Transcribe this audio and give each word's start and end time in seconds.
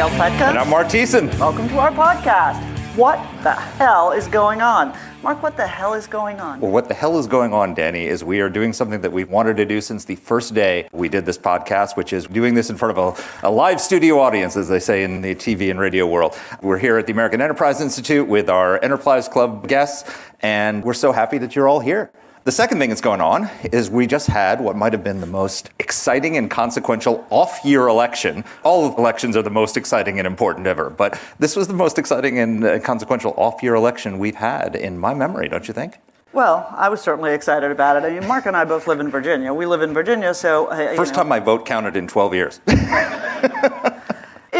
Danielle 0.00 0.18
Pletka. 0.18 0.48
And 0.48 0.58
I'm 0.58 0.70
Marc 0.70 0.86
Thiessen. 0.86 1.28
Welcome 1.38 1.68
to 1.68 1.78
our 1.78 1.90
podcast. 1.90 2.58
What 2.96 3.18
the 3.42 3.52
hell 3.52 4.12
is 4.12 4.28
going 4.28 4.62
on? 4.62 4.96
Marc, 5.22 5.42
what 5.42 5.58
the 5.58 5.66
hell 5.66 5.92
is 5.92 6.06
going 6.06 6.40
on? 6.40 6.58
Well, 6.58 6.70
what 6.70 6.88
the 6.88 6.94
hell 6.94 7.18
is 7.18 7.26
going 7.26 7.52
on, 7.52 7.74
Danny, 7.74 8.06
is 8.06 8.24
we 8.24 8.40
are 8.40 8.48
doing 8.48 8.72
something 8.72 9.02
that 9.02 9.12
we've 9.12 9.28
wanted 9.28 9.58
to 9.58 9.66
do 9.66 9.82
since 9.82 10.06
the 10.06 10.16
first 10.16 10.54
day 10.54 10.88
we 10.92 11.10
did 11.10 11.26
this 11.26 11.36
podcast, 11.36 11.98
which 11.98 12.14
is 12.14 12.26
doing 12.26 12.54
this 12.54 12.70
in 12.70 12.78
front 12.78 12.96
of 12.96 13.18
a, 13.42 13.48
a 13.48 13.50
live 13.50 13.78
studio 13.78 14.18
audience, 14.18 14.56
as 14.56 14.68
they 14.68 14.80
say 14.80 15.02
in 15.04 15.20
the 15.20 15.34
TV 15.34 15.70
and 15.70 15.78
radio 15.78 16.06
world. 16.06 16.34
We're 16.62 16.78
here 16.78 16.96
at 16.96 17.06
the 17.06 17.12
American 17.12 17.42
Enterprise 17.42 17.82
Institute 17.82 18.26
with 18.26 18.48
our 18.48 18.82
Enterprise 18.82 19.28
Club 19.28 19.68
guests, 19.68 20.10
and 20.40 20.82
we're 20.82 20.94
so 20.94 21.12
happy 21.12 21.36
that 21.36 21.54
you're 21.54 21.68
all 21.68 21.80
here. 21.80 22.10
The 22.44 22.52
second 22.52 22.78
thing 22.78 22.88
that's 22.88 23.02
going 23.02 23.20
on 23.20 23.50
is 23.70 23.90
we 23.90 24.06
just 24.06 24.26
had 24.26 24.60
what 24.62 24.74
might 24.74 24.94
have 24.94 25.04
been 25.04 25.20
the 25.20 25.26
most 25.26 25.70
exciting 25.78 26.38
and 26.38 26.50
consequential 26.50 27.26
off 27.28 27.60
year 27.64 27.86
election. 27.86 28.44
All 28.62 28.96
elections 28.96 29.36
are 29.36 29.42
the 29.42 29.50
most 29.50 29.76
exciting 29.76 30.18
and 30.18 30.26
important 30.26 30.66
ever, 30.66 30.88
but 30.88 31.20
this 31.38 31.54
was 31.54 31.68
the 31.68 31.74
most 31.74 31.98
exciting 31.98 32.38
and 32.38 32.64
uh, 32.64 32.78
consequential 32.80 33.34
off 33.36 33.62
year 33.62 33.74
election 33.74 34.18
we've 34.18 34.36
had 34.36 34.74
in 34.74 34.98
my 34.98 35.12
memory, 35.12 35.48
don't 35.48 35.68
you 35.68 35.74
think? 35.74 35.98
Well, 36.32 36.66
I 36.76 36.88
was 36.88 37.02
certainly 37.02 37.34
excited 37.34 37.70
about 37.70 37.96
it. 37.96 38.04
I 38.06 38.18
mean, 38.18 38.26
Marc 38.26 38.46
and 38.46 38.56
I 38.56 38.64
both 38.64 38.86
live 38.86 39.00
in 39.00 39.10
Virginia. 39.10 39.52
We 39.52 39.66
live 39.66 39.82
in 39.82 39.92
Virginia, 39.92 40.32
so. 40.32 40.68
uh, 40.68 40.94
First 40.96 41.12
know- 41.12 41.18
time 41.18 41.28
my 41.28 41.40
vote 41.40 41.66
counted 41.66 41.94
in 41.96 42.06
12 42.08 42.34
years. 42.34 42.60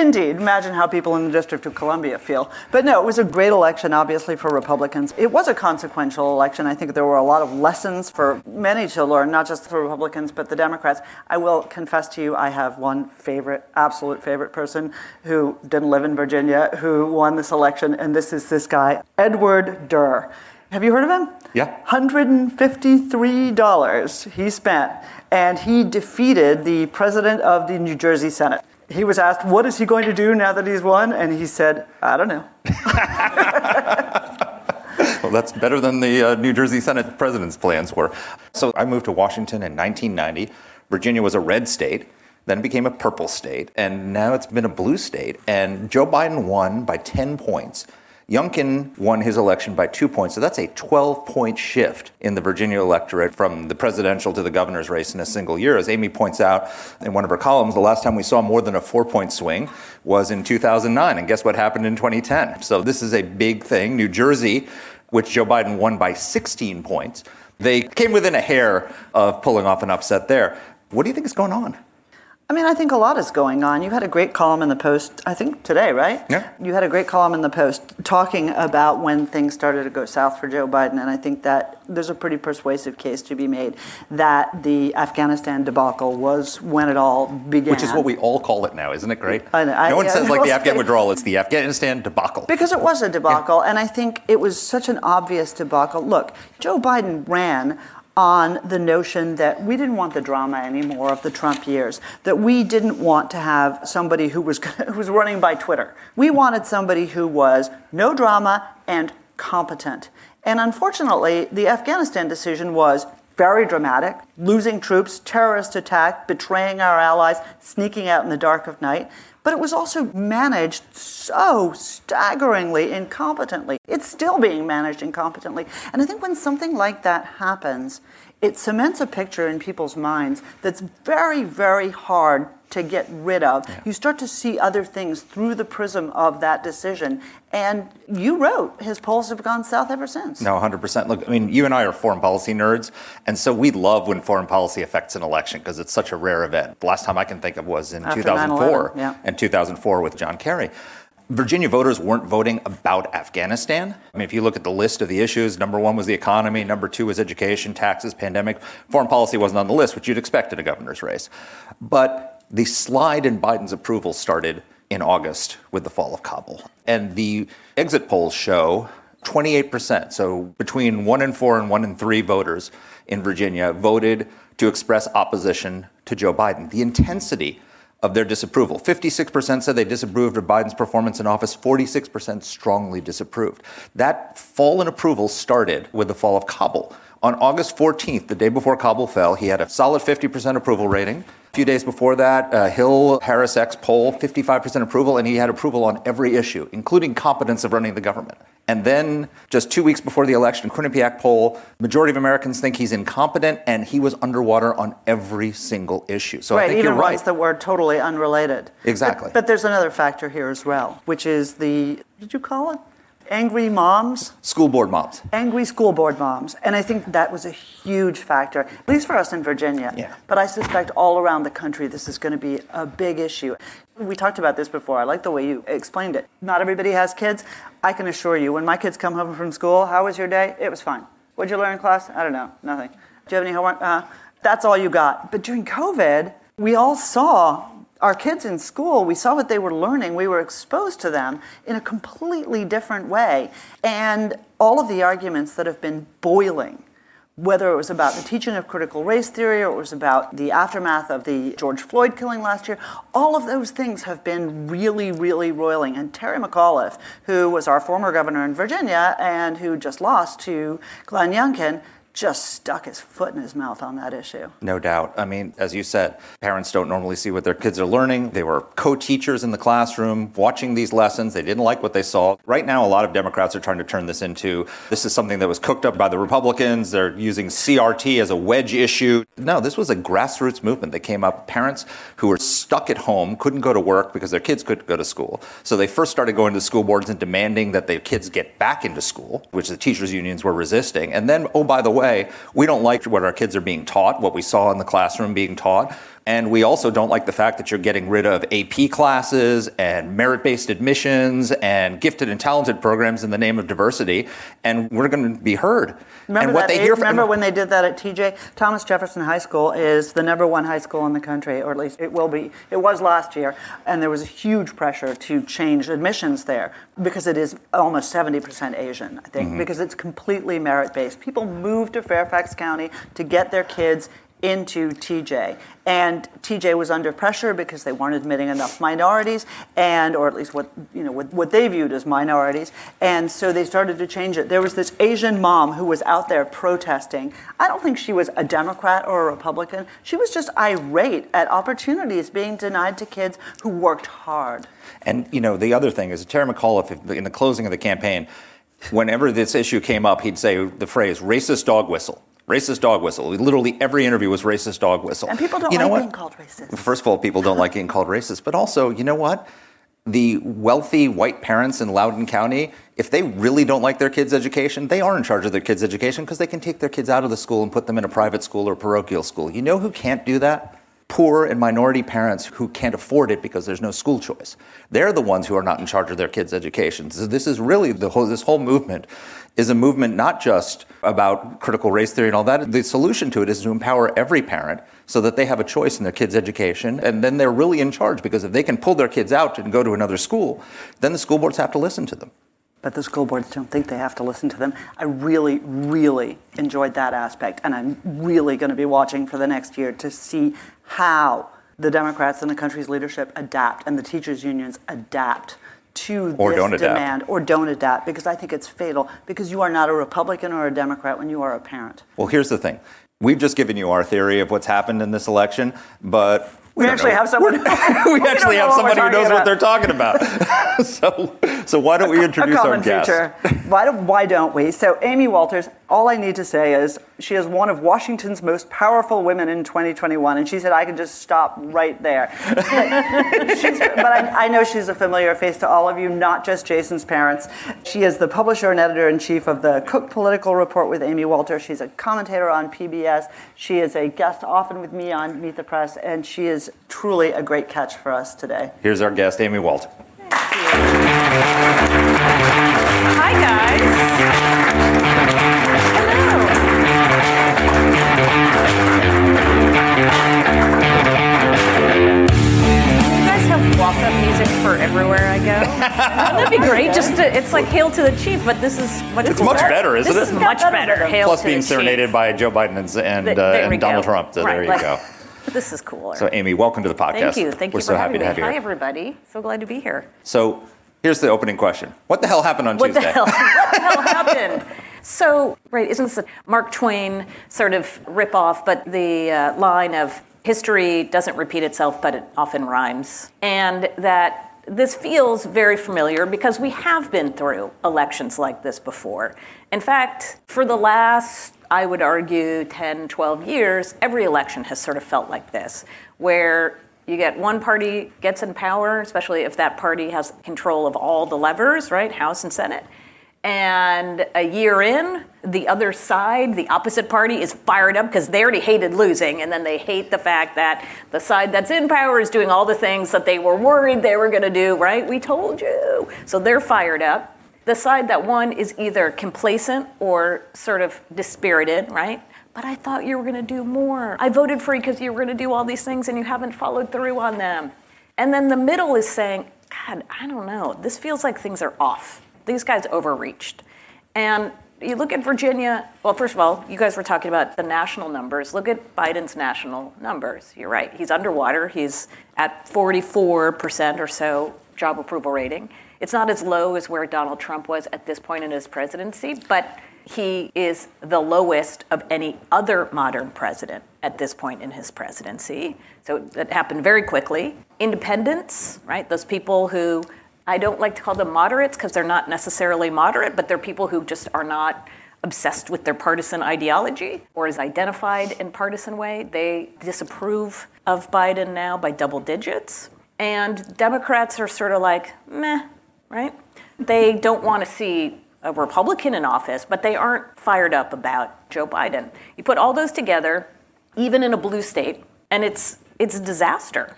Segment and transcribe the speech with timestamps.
[0.00, 0.36] Indeed.
[0.36, 2.50] Imagine how people in the District of Columbia feel.
[2.70, 5.12] But no, it was a great election, obviously, for Republicans.
[5.18, 6.66] It was a consequential election.
[6.66, 9.82] I think there were a lot of lessons for many to learn, not just for
[9.82, 11.02] Republicans, but the Democrats.
[11.28, 16.04] I will confess to you, I have one favorite, absolute favorite person who didn't live
[16.04, 20.32] in Virginia who won this election, and this is this guy, Edward Durr.
[20.70, 21.28] Have you heard of him?
[21.52, 21.78] Yeah.
[21.84, 24.92] $153 he spent,
[25.30, 28.62] and he defeated the president of the New Jersey Senate.
[28.90, 31.12] He was asked, What is he going to do now that he's won?
[31.12, 32.44] And he said, I don't know.
[35.22, 38.12] well, that's better than the uh, New Jersey Senate president's plans were.
[38.52, 40.52] So I moved to Washington in 1990.
[40.90, 42.08] Virginia was a red state,
[42.46, 45.38] then became a purple state, and now it's been a blue state.
[45.46, 47.86] And Joe Biden won by 10 points.
[48.30, 52.40] Youngkin won his election by two points, so that's a 12 point shift in the
[52.40, 55.76] Virginia electorate from the presidential to the governor's race in a single year.
[55.76, 58.62] As Amy points out in one of her columns, the last time we saw more
[58.62, 59.68] than a four point swing
[60.04, 61.18] was in 2009.
[61.18, 62.62] And guess what happened in 2010?
[62.62, 63.96] So this is a big thing.
[63.96, 64.68] New Jersey,
[65.08, 67.24] which Joe Biden won by 16 points,
[67.58, 70.56] they came within a hair of pulling off an upset there.
[70.90, 71.76] What do you think is going on?
[72.50, 73.80] I mean, I think a lot is going on.
[73.80, 76.20] You had a great column in the Post, I think today, right?
[76.28, 76.50] Yeah.
[76.60, 80.04] You had a great column in the Post talking about when things started to go
[80.04, 83.46] south for Joe Biden, and I think that there's a pretty persuasive case to be
[83.46, 83.76] made
[84.10, 87.70] that the Afghanistan debacle was when it all began.
[87.70, 89.42] Which is what we all call it now, isn't it great?
[89.54, 92.46] I I- no one yeah, says like the Afghan withdrawal, it's the Afghanistan debacle.
[92.48, 96.04] Because it was a debacle, and I think it was such an obvious debacle.
[96.04, 97.78] Look, Joe Biden ran
[98.20, 102.38] on the notion that we didn't want the drama anymore of the Trump years, that
[102.38, 105.94] we didn't want to have somebody who was who was running by Twitter.
[106.16, 110.10] We wanted somebody who was no drama and competent.
[110.44, 113.06] And unfortunately, the Afghanistan decision was
[113.38, 118.82] very dramatic, losing troops, terrorist attack, betraying our allies, sneaking out in the dark of
[118.82, 119.10] night.
[119.42, 123.76] But it was also managed so staggeringly incompetently.
[123.88, 125.66] It's still being managed incompetently.
[125.92, 128.00] And I think when something like that happens,
[128.42, 133.66] it cements a picture in people's minds that's very, very hard to get rid of.
[133.84, 137.20] You start to see other things through the prism of that decision.
[137.52, 140.40] And you wrote, his polls have gone south ever since.
[140.40, 141.08] No, 100%.
[141.08, 142.92] Look, I mean, you and I are foreign policy nerds,
[143.26, 146.44] and so we love when foreign policy affects an election because it's such a rare
[146.44, 146.78] event.
[146.78, 149.16] The last time I can think of was in After 2004, yeah.
[149.24, 150.70] and 2004 with John Kerry.
[151.30, 153.94] Virginia voters weren't voting about Afghanistan.
[154.12, 156.12] I mean, if you look at the list of the issues, number one was the
[156.12, 158.60] economy, number two was education, taxes, pandemic.
[158.88, 161.30] Foreign policy wasn't on the list, which you'd expect in a governor's race.
[161.80, 166.68] But the slide in Biden's approval started in August with the fall of Kabul.
[166.84, 167.46] And the
[167.76, 168.88] exit polls show
[169.22, 172.72] 28%, so between one in four and one in three voters
[173.06, 174.26] in Virginia voted
[174.56, 176.70] to express opposition to Joe Biden.
[176.70, 177.62] The intensity
[178.02, 178.78] of their disapproval.
[178.80, 183.62] 56% said they disapproved of Biden's performance in office, 46% strongly disapproved.
[183.94, 186.94] That fall in approval started with the fall of Kabul.
[187.22, 191.22] On August 14th, the day before Kabul fell, he had a solid 50% approval rating.
[191.52, 195.50] A few days before that, uh, Hill Harris X poll, 55% approval, and he had
[195.50, 198.38] approval on every issue, including competence of running the government.
[198.66, 202.92] And then, just two weeks before the election, Quinnipiac poll, majority of Americans think he's
[202.92, 206.40] incompetent, and he was underwater on every single issue.
[206.40, 207.10] So I right, think even you're right.
[207.10, 208.70] ones that were totally unrelated.
[208.84, 209.26] Exactly.
[209.26, 212.78] But, but there's another factor here as well, which is the, did you call it?
[213.30, 215.22] Angry moms, School board moms.
[215.32, 216.56] angry school board moms.
[216.64, 219.94] And I think that was a huge factor, at least for us in Virginia.
[219.96, 220.14] Yeah.
[220.26, 223.54] But I suspect all around the country, this is going to be a big issue.
[223.98, 224.98] We talked about this before.
[224.98, 226.26] I like the way you explained it.
[226.42, 227.44] Not everybody has kids.
[227.82, 230.56] I can assure you, when my kids come home from school, how was your day?
[230.60, 231.04] It was fine.
[231.36, 232.10] What'd you learn in class?
[232.10, 232.50] I don't know.
[232.62, 232.88] Nothing.
[232.90, 232.96] Do
[233.30, 233.80] you have any homework?
[233.80, 234.02] Uh,
[234.42, 235.30] that's all you got.
[235.30, 237.68] But during COVID, we all saw
[238.00, 240.14] our kids in school, we saw what they were learning.
[240.14, 243.50] We were exposed to them in a completely different way.
[243.84, 246.82] And all of the arguments that have been boiling,
[247.36, 250.50] whether it was about the teaching of critical race theory or it was about the
[250.50, 252.78] aftermath of the George Floyd killing last year,
[253.14, 255.96] all of those things have been really, really roiling.
[255.96, 260.80] And Terry McAuliffe, who was our former governor in Virginia and who just lost to
[261.06, 261.82] Glenn Youngkin,
[262.12, 264.50] just stuck his foot in his mouth on that issue.
[264.60, 265.14] No doubt.
[265.16, 268.30] I mean, as you said, parents don't normally see what their kids are learning.
[268.30, 271.34] They were co teachers in the classroom watching these lessons.
[271.34, 272.36] They didn't like what they saw.
[272.46, 275.38] Right now, a lot of Democrats are trying to turn this into this is something
[275.38, 276.90] that was cooked up by the Republicans.
[276.90, 279.24] They're using CRT as a wedge issue.
[279.36, 281.46] No, this was a grassroots movement that came up.
[281.46, 281.86] Parents
[282.16, 285.04] who were stuck at home couldn't go to work because their kids couldn't go to
[285.04, 285.40] school.
[285.62, 288.84] So they first started going to school boards and demanding that their kids get back
[288.84, 291.12] into school, which the teachers' unions were resisting.
[291.12, 291.99] And then, oh, by the way,
[292.54, 295.34] we don't like what our kids are being taught, what we saw in the classroom
[295.34, 295.96] being taught.
[296.26, 300.16] And we also don't like the fact that you're getting rid of AP classes and
[300.16, 304.28] merit based admissions and gifted and talented programs in the name of diversity.
[304.62, 305.96] And we're going to be heard.
[306.28, 308.36] Remember, and what that they age- hear from remember when they did that at TJ?
[308.54, 311.76] Thomas Jefferson High School is the number one high school in the country, or at
[311.76, 312.52] least it will be.
[312.70, 313.56] It was last year,
[313.86, 318.78] and there was a huge pressure to change admissions there because it is almost 70%
[318.78, 319.58] Asian, I think, mm-hmm.
[319.58, 321.18] because it's completely merit based.
[321.18, 324.08] People move to Fairfax County to get their kids
[324.42, 325.58] into TJ.
[325.86, 329.46] And TJ was under pressure because they weren't admitting enough minorities
[329.76, 332.72] and or at least what you know what, what they viewed as minorities.
[333.00, 334.48] And so they started to change it.
[334.48, 337.32] There was this Asian mom who was out there protesting.
[337.58, 339.86] I don't think she was a Democrat or a Republican.
[340.02, 344.66] She was just irate at opportunities being denied to kids who worked hard.
[345.02, 348.26] And you know, the other thing is Terry McAuliffe in the closing of the campaign,
[348.90, 353.28] whenever this issue came up, he'd say the phrase "racist dog whistle." Racist dog whistle.
[353.28, 355.28] Literally every interview was racist dog whistle.
[355.28, 355.98] And people don't you know like what?
[356.00, 356.76] being called racist.
[356.76, 359.46] First of all, people don't like being called racist, but also, you know what?
[360.04, 364.88] The wealthy white parents in Loudoun County, if they really don't like their kids' education,
[364.88, 367.22] they are in charge of their kids' education because they can take their kids out
[367.22, 369.48] of the school and put them in a private school or parochial school.
[369.48, 370.79] You know who can't do that?
[371.10, 374.56] Poor and minority parents who can't afford it because there's no school choice.
[374.92, 377.10] They're the ones who are not in charge of their kids' education.
[377.10, 379.08] So this is really the whole, this whole movement
[379.56, 382.70] is a movement not just about critical race theory and all that.
[382.70, 385.98] The solution to it is to empower every parent so that they have a choice
[385.98, 388.94] in their kids' education, and then they're really in charge because if they can pull
[388.94, 390.62] their kids out and go to another school,
[391.00, 392.30] then the school boards have to listen to them.
[392.82, 394.72] But the school boards don't think they have to listen to them.
[394.96, 399.46] I really, really enjoyed that aspect, and I'm really going to be watching for the
[399.46, 400.54] next year to see
[401.00, 401.48] how
[401.78, 405.56] the Democrats and the country's leadership adapt and the teachers' unions adapt
[405.94, 406.94] to Or this don't adapt.
[406.96, 410.52] demand or don't adapt because I think it's fatal because you are not a Republican
[410.52, 412.02] or a Democrat when you are a parent.
[412.16, 412.80] Well, here's the thing.
[413.20, 415.72] We've just given you our theory of what's happened in this election,
[416.02, 417.16] but We don't actually know.
[417.18, 417.52] have someone-
[418.04, 420.20] we we actually have somebody who knows talking what they're talking about.
[420.84, 423.08] so, so why don't we introduce a our common guest?
[423.10, 423.34] feature.
[423.68, 424.70] Why, don't, why don't we?
[424.72, 428.68] So, Amy Walters, all I need to say is she is one of Washington's most
[428.70, 432.30] powerful women in 2021, and she said I can just stop right there.
[433.60, 436.66] She's- but I, I know she's a familiar face to all of you, not just
[436.66, 437.48] Jason's parents.
[437.84, 441.24] She is the publisher and editor in chief of the Cook Political Report with Amy
[441.24, 441.58] Walter.
[441.58, 443.24] She's a commentator on PBS.
[443.54, 447.32] She is a guest often with me on Meet the Press, and she is truly
[447.32, 448.70] a great catch for us today.
[448.82, 449.88] Here's our guest, Amy Walter.
[453.12, 454.39] Hi, guys.
[464.80, 465.44] Everywhere I go.
[465.60, 466.94] Wouldn't that be great?
[466.94, 469.30] Just to, it's like "Hail to the Chief," but this is much better.
[469.32, 470.34] It's much better, isn't this it?
[470.34, 471.06] is much better.
[471.06, 472.12] Hail Plus to being the serenaded Chief.
[472.12, 474.10] by Joe Biden and, and, Th- uh, and Donald go.
[474.12, 474.34] Trump.
[474.34, 474.98] So Right, there you like- go.
[475.52, 476.14] This is cooler.
[476.16, 477.34] So Amy, welcome to the podcast.
[477.34, 477.50] Thank you.
[477.50, 478.26] Thank We're you so for happy having to me.
[478.26, 479.16] have you Hi, everybody.
[479.32, 480.06] So glad to be here.
[480.22, 480.62] So
[481.02, 481.92] here's the opening question.
[482.06, 483.12] What the hell happened on What the Tuesday?
[483.12, 483.24] hell?
[483.26, 484.64] What the hell happened?
[485.02, 488.64] So, right, isn't this a Mark Twain sort of ripoff?
[488.66, 494.49] But the uh, line of history doesn't repeat itself, but it often rhymes, and that
[494.66, 499.34] this feels very familiar because we have been through elections like this before.
[499.72, 504.96] In fact, for the last, I would argue, 10, 12 years, every election has sort
[504.96, 505.84] of felt like this,
[506.18, 510.96] where you get one party gets in power, especially if that party has control of
[510.96, 512.84] all the levers, right, House and Senate.
[513.42, 518.42] And a year in, the other side, the opposite party, is fired up because they
[518.42, 519.40] already hated losing.
[519.40, 522.66] And then they hate the fact that the side that's in power is doing all
[522.66, 525.08] the things that they were worried they were going to do, right?
[525.08, 526.08] We told you.
[526.26, 527.38] So they're fired up.
[527.64, 532.22] The side that won is either complacent or sort of dispirited, right?
[532.52, 534.16] But I thought you were going to do more.
[534.18, 536.24] I voted for you because you were going to do all these things and you
[536.24, 537.72] haven't followed through on them.
[538.18, 539.46] And then the middle is saying,
[539.86, 540.76] God, I don't know.
[540.82, 542.20] This feels like things are off.
[542.46, 543.62] These guys overreached.
[544.14, 547.62] And you look at Virginia, well, first of all, you guys were talking about the
[547.62, 548.54] national numbers.
[548.54, 550.54] Look at Biden's national numbers.
[550.56, 550.92] You're right.
[550.94, 551.68] He's underwater.
[551.68, 555.68] He's at 44% or so job approval rating.
[556.00, 559.34] It's not as low as where Donald Trump was at this point in his presidency,
[559.48, 564.90] but he is the lowest of any other modern president at this point in his
[564.90, 565.76] presidency.
[566.02, 567.54] So that happened very quickly.
[567.78, 569.06] Independents, right?
[569.08, 570.02] Those people who
[570.46, 573.88] I don't like to call them moderates because they're not necessarily moderate, but they're people
[573.88, 574.88] who just are not
[575.22, 579.28] obsessed with their partisan ideology or is identified in partisan way.
[579.30, 582.90] They disapprove of Biden now by double digits.
[583.18, 585.66] And Democrats are sort of like, meh,
[586.08, 586.32] right?
[586.78, 591.50] They don't want to see a Republican in office, but they aren't fired up about
[591.50, 592.10] Joe Biden.
[592.38, 593.46] You put all those together,
[593.96, 596.96] even in a blue state, and it's it's a disaster.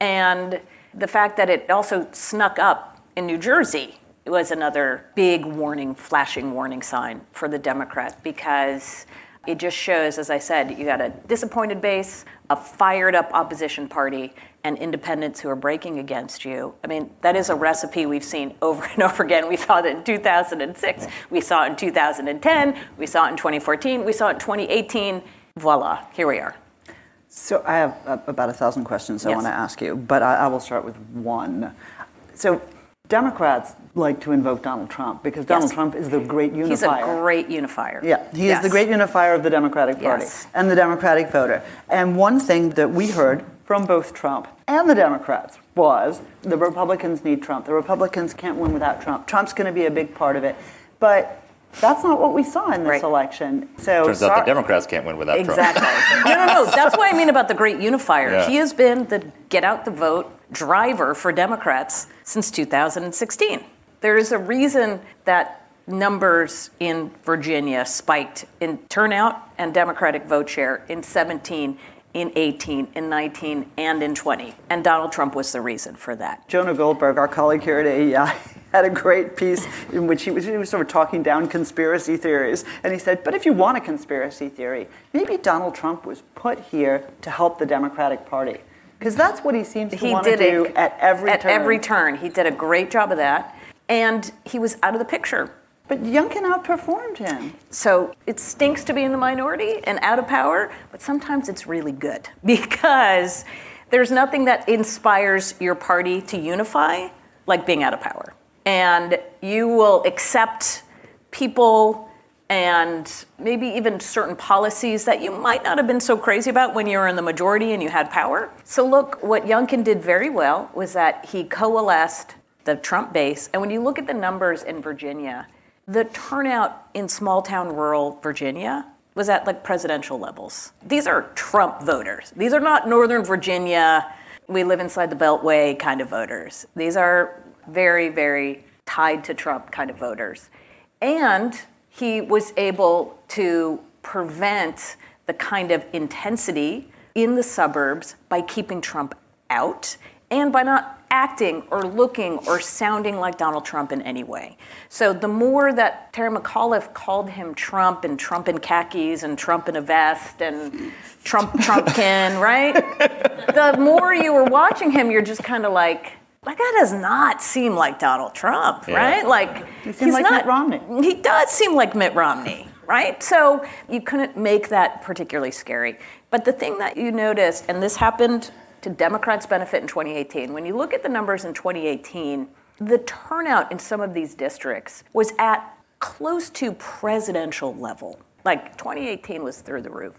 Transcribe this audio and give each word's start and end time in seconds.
And 0.00 0.60
the 0.94 1.06
fact 1.06 1.36
that 1.36 1.48
it 1.48 1.70
also 1.70 2.08
snuck 2.12 2.58
up 2.58 3.00
in 3.16 3.26
New 3.26 3.38
Jersey 3.38 3.96
was 4.26 4.50
another 4.50 5.06
big 5.14 5.44
warning, 5.44 5.94
flashing 5.94 6.52
warning 6.52 6.82
sign 6.82 7.20
for 7.32 7.48
the 7.48 7.58
Democrat 7.58 8.22
because 8.22 9.06
it 9.46 9.58
just 9.58 9.76
shows, 9.76 10.18
as 10.18 10.28
I 10.28 10.38
said, 10.38 10.78
you 10.78 10.84
got 10.84 11.00
a 11.00 11.10
disappointed 11.26 11.80
base, 11.80 12.24
a 12.50 12.56
fired 12.56 13.14
up 13.14 13.30
opposition 13.32 13.88
party, 13.88 14.34
and 14.64 14.76
independents 14.76 15.40
who 15.40 15.48
are 15.48 15.56
breaking 15.56 15.98
against 15.98 16.44
you. 16.44 16.74
I 16.84 16.86
mean, 16.86 17.10
that 17.22 17.34
is 17.34 17.48
a 17.48 17.54
recipe 17.54 18.04
we've 18.04 18.24
seen 18.24 18.54
over 18.60 18.84
and 18.84 19.02
over 19.02 19.22
again. 19.22 19.48
We 19.48 19.56
saw 19.56 19.78
it 19.78 19.86
in 19.86 20.04
2006, 20.04 21.06
we 21.30 21.40
saw 21.40 21.64
it 21.64 21.70
in 21.70 21.76
2010, 21.76 22.76
we 22.98 23.06
saw 23.06 23.26
it 23.26 23.30
in 23.30 23.36
2014, 23.36 24.04
we 24.04 24.12
saw 24.12 24.28
it 24.28 24.34
in 24.34 24.38
2018. 24.40 25.22
Voila, 25.56 26.04
here 26.12 26.26
we 26.26 26.38
are. 26.38 26.54
So 27.32 27.62
I 27.64 27.76
have 27.76 27.96
uh, 28.06 28.18
about 28.26 28.50
a 28.50 28.52
thousand 28.52 28.84
questions 28.84 29.24
I 29.24 29.30
want 29.30 29.46
to 29.46 29.50
ask 29.50 29.80
you, 29.80 29.94
but 29.94 30.20
I, 30.20 30.34
I 30.34 30.46
will 30.48 30.58
start 30.58 30.84
with 30.84 30.96
one. 31.12 31.72
So 32.34 32.60
Democrats 33.08 33.74
like 33.94 34.20
to 34.22 34.32
invoke 34.32 34.62
Donald 34.62 34.90
Trump 34.90 35.22
because 35.22 35.44
Donald 35.44 35.70
Yes. 35.70 35.74
Trump 35.74 35.94
is 35.94 36.08
the 36.08 36.18
great 36.18 36.52
unifier. 36.52 36.68
He's 36.68 36.82
a 36.82 37.20
great 37.20 37.48
unifier. 37.48 38.00
Yeah, 38.02 38.28
he 38.34 38.50
is 38.50 38.60
the 38.62 38.68
great 38.68 38.88
unifier 38.88 39.32
of 39.34 39.44
the 39.44 39.50
Democratic 39.50 40.00
Party 40.00 40.24
Yes. 40.24 40.48
and 40.54 40.68
the 40.68 40.74
Democratic 40.74 41.30
voter. 41.30 41.62
And 41.88 42.16
one 42.16 42.40
thing 42.40 42.70
that 42.70 42.90
we 42.90 43.10
heard 43.10 43.44
from 43.64 43.86
both 43.86 44.12
Trump 44.12 44.48
and 44.66 44.90
the 44.90 44.94
Democrats 44.96 45.58
was 45.76 46.20
the 46.42 46.56
Republicans 46.56 47.22
need 47.22 47.42
Trump. 47.44 47.64
The 47.64 47.72
Republicans 47.74 48.34
can't 48.34 48.58
win 48.58 48.72
without 48.72 49.00
Trump. 49.00 49.28
Trump's 49.28 49.52
going 49.52 49.66
to 49.66 49.72
be 49.72 49.86
a 49.86 49.90
big 49.90 50.16
part 50.16 50.34
of 50.34 50.42
it. 50.42 50.56
But 50.98 51.39
that's 51.80 52.02
not 52.02 52.20
what 52.20 52.34
we 52.34 52.42
saw 52.42 52.72
in 52.72 52.82
this 52.82 52.88
Right. 52.90 53.02
election. 53.02 53.68
So 53.78 54.04
Turns 54.04 54.22
out 54.22 54.44
the 54.44 54.52
Democrats 54.52 54.86
can't 54.86 55.06
win 55.06 55.16
without 55.16 55.34
Trump. 55.44 55.50
Exactly. 55.50 55.86
no, 56.32 56.46
no, 56.46 56.52
no. 56.52 56.64
That's 56.66 56.96
what 56.96 57.12
I 57.12 57.16
mean 57.16 57.28
about 57.28 57.48
the 57.48 57.54
great 57.54 57.80
unifier. 57.80 58.30
Yeah. 58.32 58.48
He 58.48 58.56
has 58.56 58.72
been 58.72 59.06
the 59.06 59.24
get 59.48 59.62
out 59.64 59.84
the 59.84 59.90
vote 59.90 60.30
driver 60.52 61.14
for 61.14 61.30
Democrats 61.32 62.08
since 62.24 62.50
2016. 62.50 63.64
There 64.00 64.16
is 64.16 64.32
a 64.32 64.38
reason 64.38 65.00
that 65.24 65.68
numbers 65.86 66.70
in 66.80 67.10
Virginia 67.24 67.84
spiked 67.84 68.46
in 68.60 68.78
turnout 68.88 69.36
and 69.58 69.72
Democratic 69.74 70.24
vote 70.24 70.48
share 70.48 70.84
in 70.88 71.02
17, 71.02 71.78
in 72.14 72.32
18, 72.34 72.88
in 72.94 73.08
19, 73.08 73.70
and 73.76 74.02
in 74.02 74.14
20. 74.14 74.54
And 74.68 74.82
Donald 74.82 75.12
Trump 75.12 75.34
was 75.34 75.52
the 75.52 75.60
reason 75.60 75.94
for 75.94 76.16
that. 76.16 76.48
Jonah 76.48 76.74
Goldberg, 76.74 77.18
our 77.18 77.28
colleague 77.28 77.62
here 77.62 77.78
at 77.78 77.86
AEI, 77.86 78.36
had 78.72 78.84
a 78.84 78.90
great 78.90 79.36
piece 79.36 79.66
in 79.92 80.06
which 80.06 80.22
he 80.24 80.30
was, 80.30 80.44
he 80.44 80.56
was 80.56 80.70
sort 80.70 80.82
of 80.82 80.88
talking 80.88 81.22
down 81.22 81.48
conspiracy 81.48 82.16
theories. 82.16 82.64
And 82.82 82.92
he 82.92 82.98
said, 82.98 83.22
but 83.24 83.34
if 83.34 83.46
you 83.46 83.52
want 83.52 83.76
a 83.76 83.80
conspiracy 83.80 84.48
theory, 84.48 84.88
maybe 85.12 85.36
Donald 85.36 85.74
Trump 85.74 86.04
was 86.04 86.22
put 86.34 86.58
here 86.60 87.08
to 87.22 87.30
help 87.30 87.58
the 87.58 87.66
Democratic 87.66 88.26
Party. 88.26 88.58
Because 88.98 89.16
that's 89.16 89.40
what 89.40 89.54
he 89.54 89.64
seems 89.64 89.92
to 89.92 89.96
he 89.96 90.12
want 90.12 90.24
to 90.24 90.36
do 90.36 90.66
it 90.66 90.76
at 90.76 90.96
every 91.00 91.30
at 91.30 91.40
turn. 91.40 91.50
every 91.50 91.78
turn. 91.78 92.16
He 92.16 92.28
did 92.28 92.46
a 92.46 92.50
great 92.50 92.90
job 92.90 93.10
of 93.10 93.16
that. 93.16 93.56
And 93.88 94.30
he 94.44 94.58
was 94.58 94.76
out 94.82 94.94
of 94.94 94.98
the 94.98 95.06
picture 95.06 95.50
But 95.90 96.04
Youngkin 96.04 96.42
outperformed 96.42 97.16
him. 97.16 97.52
So 97.70 98.14
it 98.24 98.38
stinks 98.38 98.84
to 98.84 98.92
be 98.94 99.02
in 99.02 99.10
the 99.10 99.18
minority 99.18 99.80
and 99.82 99.98
out 100.02 100.20
of 100.20 100.28
power, 100.28 100.70
but 100.92 101.02
sometimes 101.02 101.48
it's 101.48 101.66
really 101.66 101.90
good 101.90 102.28
because 102.44 103.44
there's 103.90 104.12
nothing 104.12 104.44
that 104.44 104.68
inspires 104.68 105.56
your 105.58 105.74
party 105.74 106.20
to 106.22 106.38
unify 106.38 107.08
like 107.48 107.66
being 107.66 107.82
out 107.82 107.92
of 107.92 108.00
power. 108.00 108.34
And 108.64 109.18
you 109.42 109.66
will 109.66 110.04
accept 110.04 110.84
people 111.32 112.08
and 112.48 113.12
maybe 113.40 113.66
even 113.66 113.98
certain 113.98 114.36
policies 114.36 115.04
that 115.06 115.20
you 115.20 115.32
might 115.32 115.64
not 115.64 115.76
have 115.76 115.88
been 115.88 116.00
so 116.00 116.16
crazy 116.16 116.50
about 116.50 116.72
when 116.72 116.86
you 116.86 116.98
were 116.98 117.08
in 117.08 117.16
the 117.16 117.22
majority 117.22 117.72
and 117.72 117.82
you 117.82 117.88
had 117.88 118.12
power. 118.12 118.48
So, 118.62 118.86
look, 118.86 119.20
what 119.24 119.46
Youngkin 119.46 119.82
did 119.82 120.00
very 120.00 120.30
well 120.30 120.70
was 120.72 120.92
that 120.92 121.26
he 121.26 121.42
coalesced 121.42 122.36
the 122.62 122.76
Trump 122.76 123.12
base. 123.12 123.50
And 123.52 123.60
when 123.60 123.70
you 123.70 123.82
look 123.82 123.98
at 123.98 124.06
the 124.06 124.14
numbers 124.14 124.62
in 124.62 124.80
Virginia, 124.80 125.48
the 125.90 126.04
turnout 126.04 126.86
in 126.94 127.08
small 127.08 127.42
town 127.42 127.74
rural 127.74 128.20
Virginia 128.22 128.86
was 129.16 129.28
at 129.28 129.44
like 129.44 129.64
presidential 129.64 130.20
levels. 130.20 130.72
These 130.86 131.08
are 131.08 131.22
Trump 131.34 131.82
voters. 131.82 132.32
These 132.36 132.52
are 132.52 132.60
not 132.60 132.88
Northern 132.88 133.24
Virginia, 133.24 134.14
we 134.46 134.62
live 134.62 134.78
inside 134.78 135.10
the 135.10 135.16
Beltway 135.16 135.76
kind 135.78 136.00
of 136.00 136.08
voters. 136.08 136.66
These 136.76 136.96
are 136.96 137.42
very, 137.68 138.08
very 138.08 138.64
tied 138.86 139.24
to 139.24 139.34
Trump 139.34 139.72
kind 139.72 139.90
of 139.90 139.96
voters. 139.96 140.48
And 141.02 141.60
he 141.88 142.20
was 142.20 142.52
able 142.56 143.18
to 143.28 143.80
prevent 144.02 144.96
the 145.26 145.34
kind 145.34 145.72
of 145.72 145.84
intensity 145.92 146.88
in 147.16 147.34
the 147.34 147.42
suburbs 147.42 148.14
by 148.28 148.42
keeping 148.42 148.80
Trump 148.80 149.16
out 149.50 149.96
and 150.30 150.52
by 150.52 150.62
not 150.62 150.99
acting 151.10 151.62
or 151.70 151.82
looking 151.82 152.38
or 152.46 152.60
sounding 152.60 153.18
like 153.18 153.36
Donald 153.36 153.64
Trump 153.64 153.90
in 153.92 154.00
any 154.02 154.22
way. 154.24 154.56
So 154.88 155.12
the 155.12 155.28
more 155.28 155.72
that 155.72 156.12
Terry 156.12 156.30
McAuliffe 156.34 156.94
called 156.94 157.30
him 157.30 157.54
Trump 157.54 158.04
and 158.04 158.18
Trump 158.18 158.48
in 158.48 158.58
khakis 158.58 159.22
and 159.22 159.36
Trump 159.36 159.68
in 159.68 159.76
a 159.76 159.80
vest 159.80 160.40
and 160.40 160.92
Trump 161.24 161.52
Trumpkin, 161.54 162.40
right? 162.42 162.74
The 163.54 163.76
more 163.78 164.14
you 164.14 164.32
were 164.32 164.44
watching 164.44 164.90
him, 164.90 165.10
you're 165.10 165.22
just 165.22 165.42
kind 165.42 165.66
of 165.66 165.72
like, 165.72 166.12
that 166.44 166.56
guy 166.56 166.72
does 166.78 166.92
not 166.92 167.42
seem 167.42 167.74
like 167.74 167.98
Donald 167.98 168.34
Trump, 168.34 168.84
Yeah. 168.88 168.94
right? 168.96 169.26
Like 169.26 169.66
He 169.82 169.92
he's 169.92 170.14
like 170.14 170.22
not, 170.22 170.32
Mitt 170.32 170.46
Romney. 170.46 170.80
He 171.06 171.14
does 171.20 171.50
seem 171.50 171.74
like 171.74 171.94
Mitt 171.94 172.14
Romney, 172.14 172.66
right? 172.86 173.22
So 173.22 173.64
you 173.88 174.00
couldn't 174.00 174.36
make 174.36 174.68
that 174.68 175.02
particularly 175.02 175.50
scary. 175.50 175.98
But 176.30 176.44
the 176.44 176.52
thing 176.52 176.78
that 176.78 176.96
you 176.96 177.10
noticed, 177.10 177.64
and 177.68 177.82
this 177.82 177.96
happened 177.96 178.52
to 178.82 178.90
Democrats' 178.90 179.46
benefit 179.46 179.82
in 179.82 179.88
2018, 179.88 180.52
when 180.52 180.64
you 180.64 180.76
look 180.76 180.94
at 180.94 181.02
the 181.02 181.08
numbers 181.08 181.44
in 181.44 181.54
2018, 181.54 182.48
the 182.78 182.98
turnout 182.98 183.70
in 183.70 183.78
some 183.78 184.00
of 184.00 184.14
these 184.14 184.34
districts 184.34 185.04
was 185.12 185.32
at 185.38 185.76
close 185.98 186.48
to 186.50 186.72
presidential 186.72 187.74
level. 187.76 188.18
Like 188.44 188.76
2018 188.78 189.42
was 189.42 189.60
through 189.60 189.82
the 189.82 189.90
roof. 189.90 190.18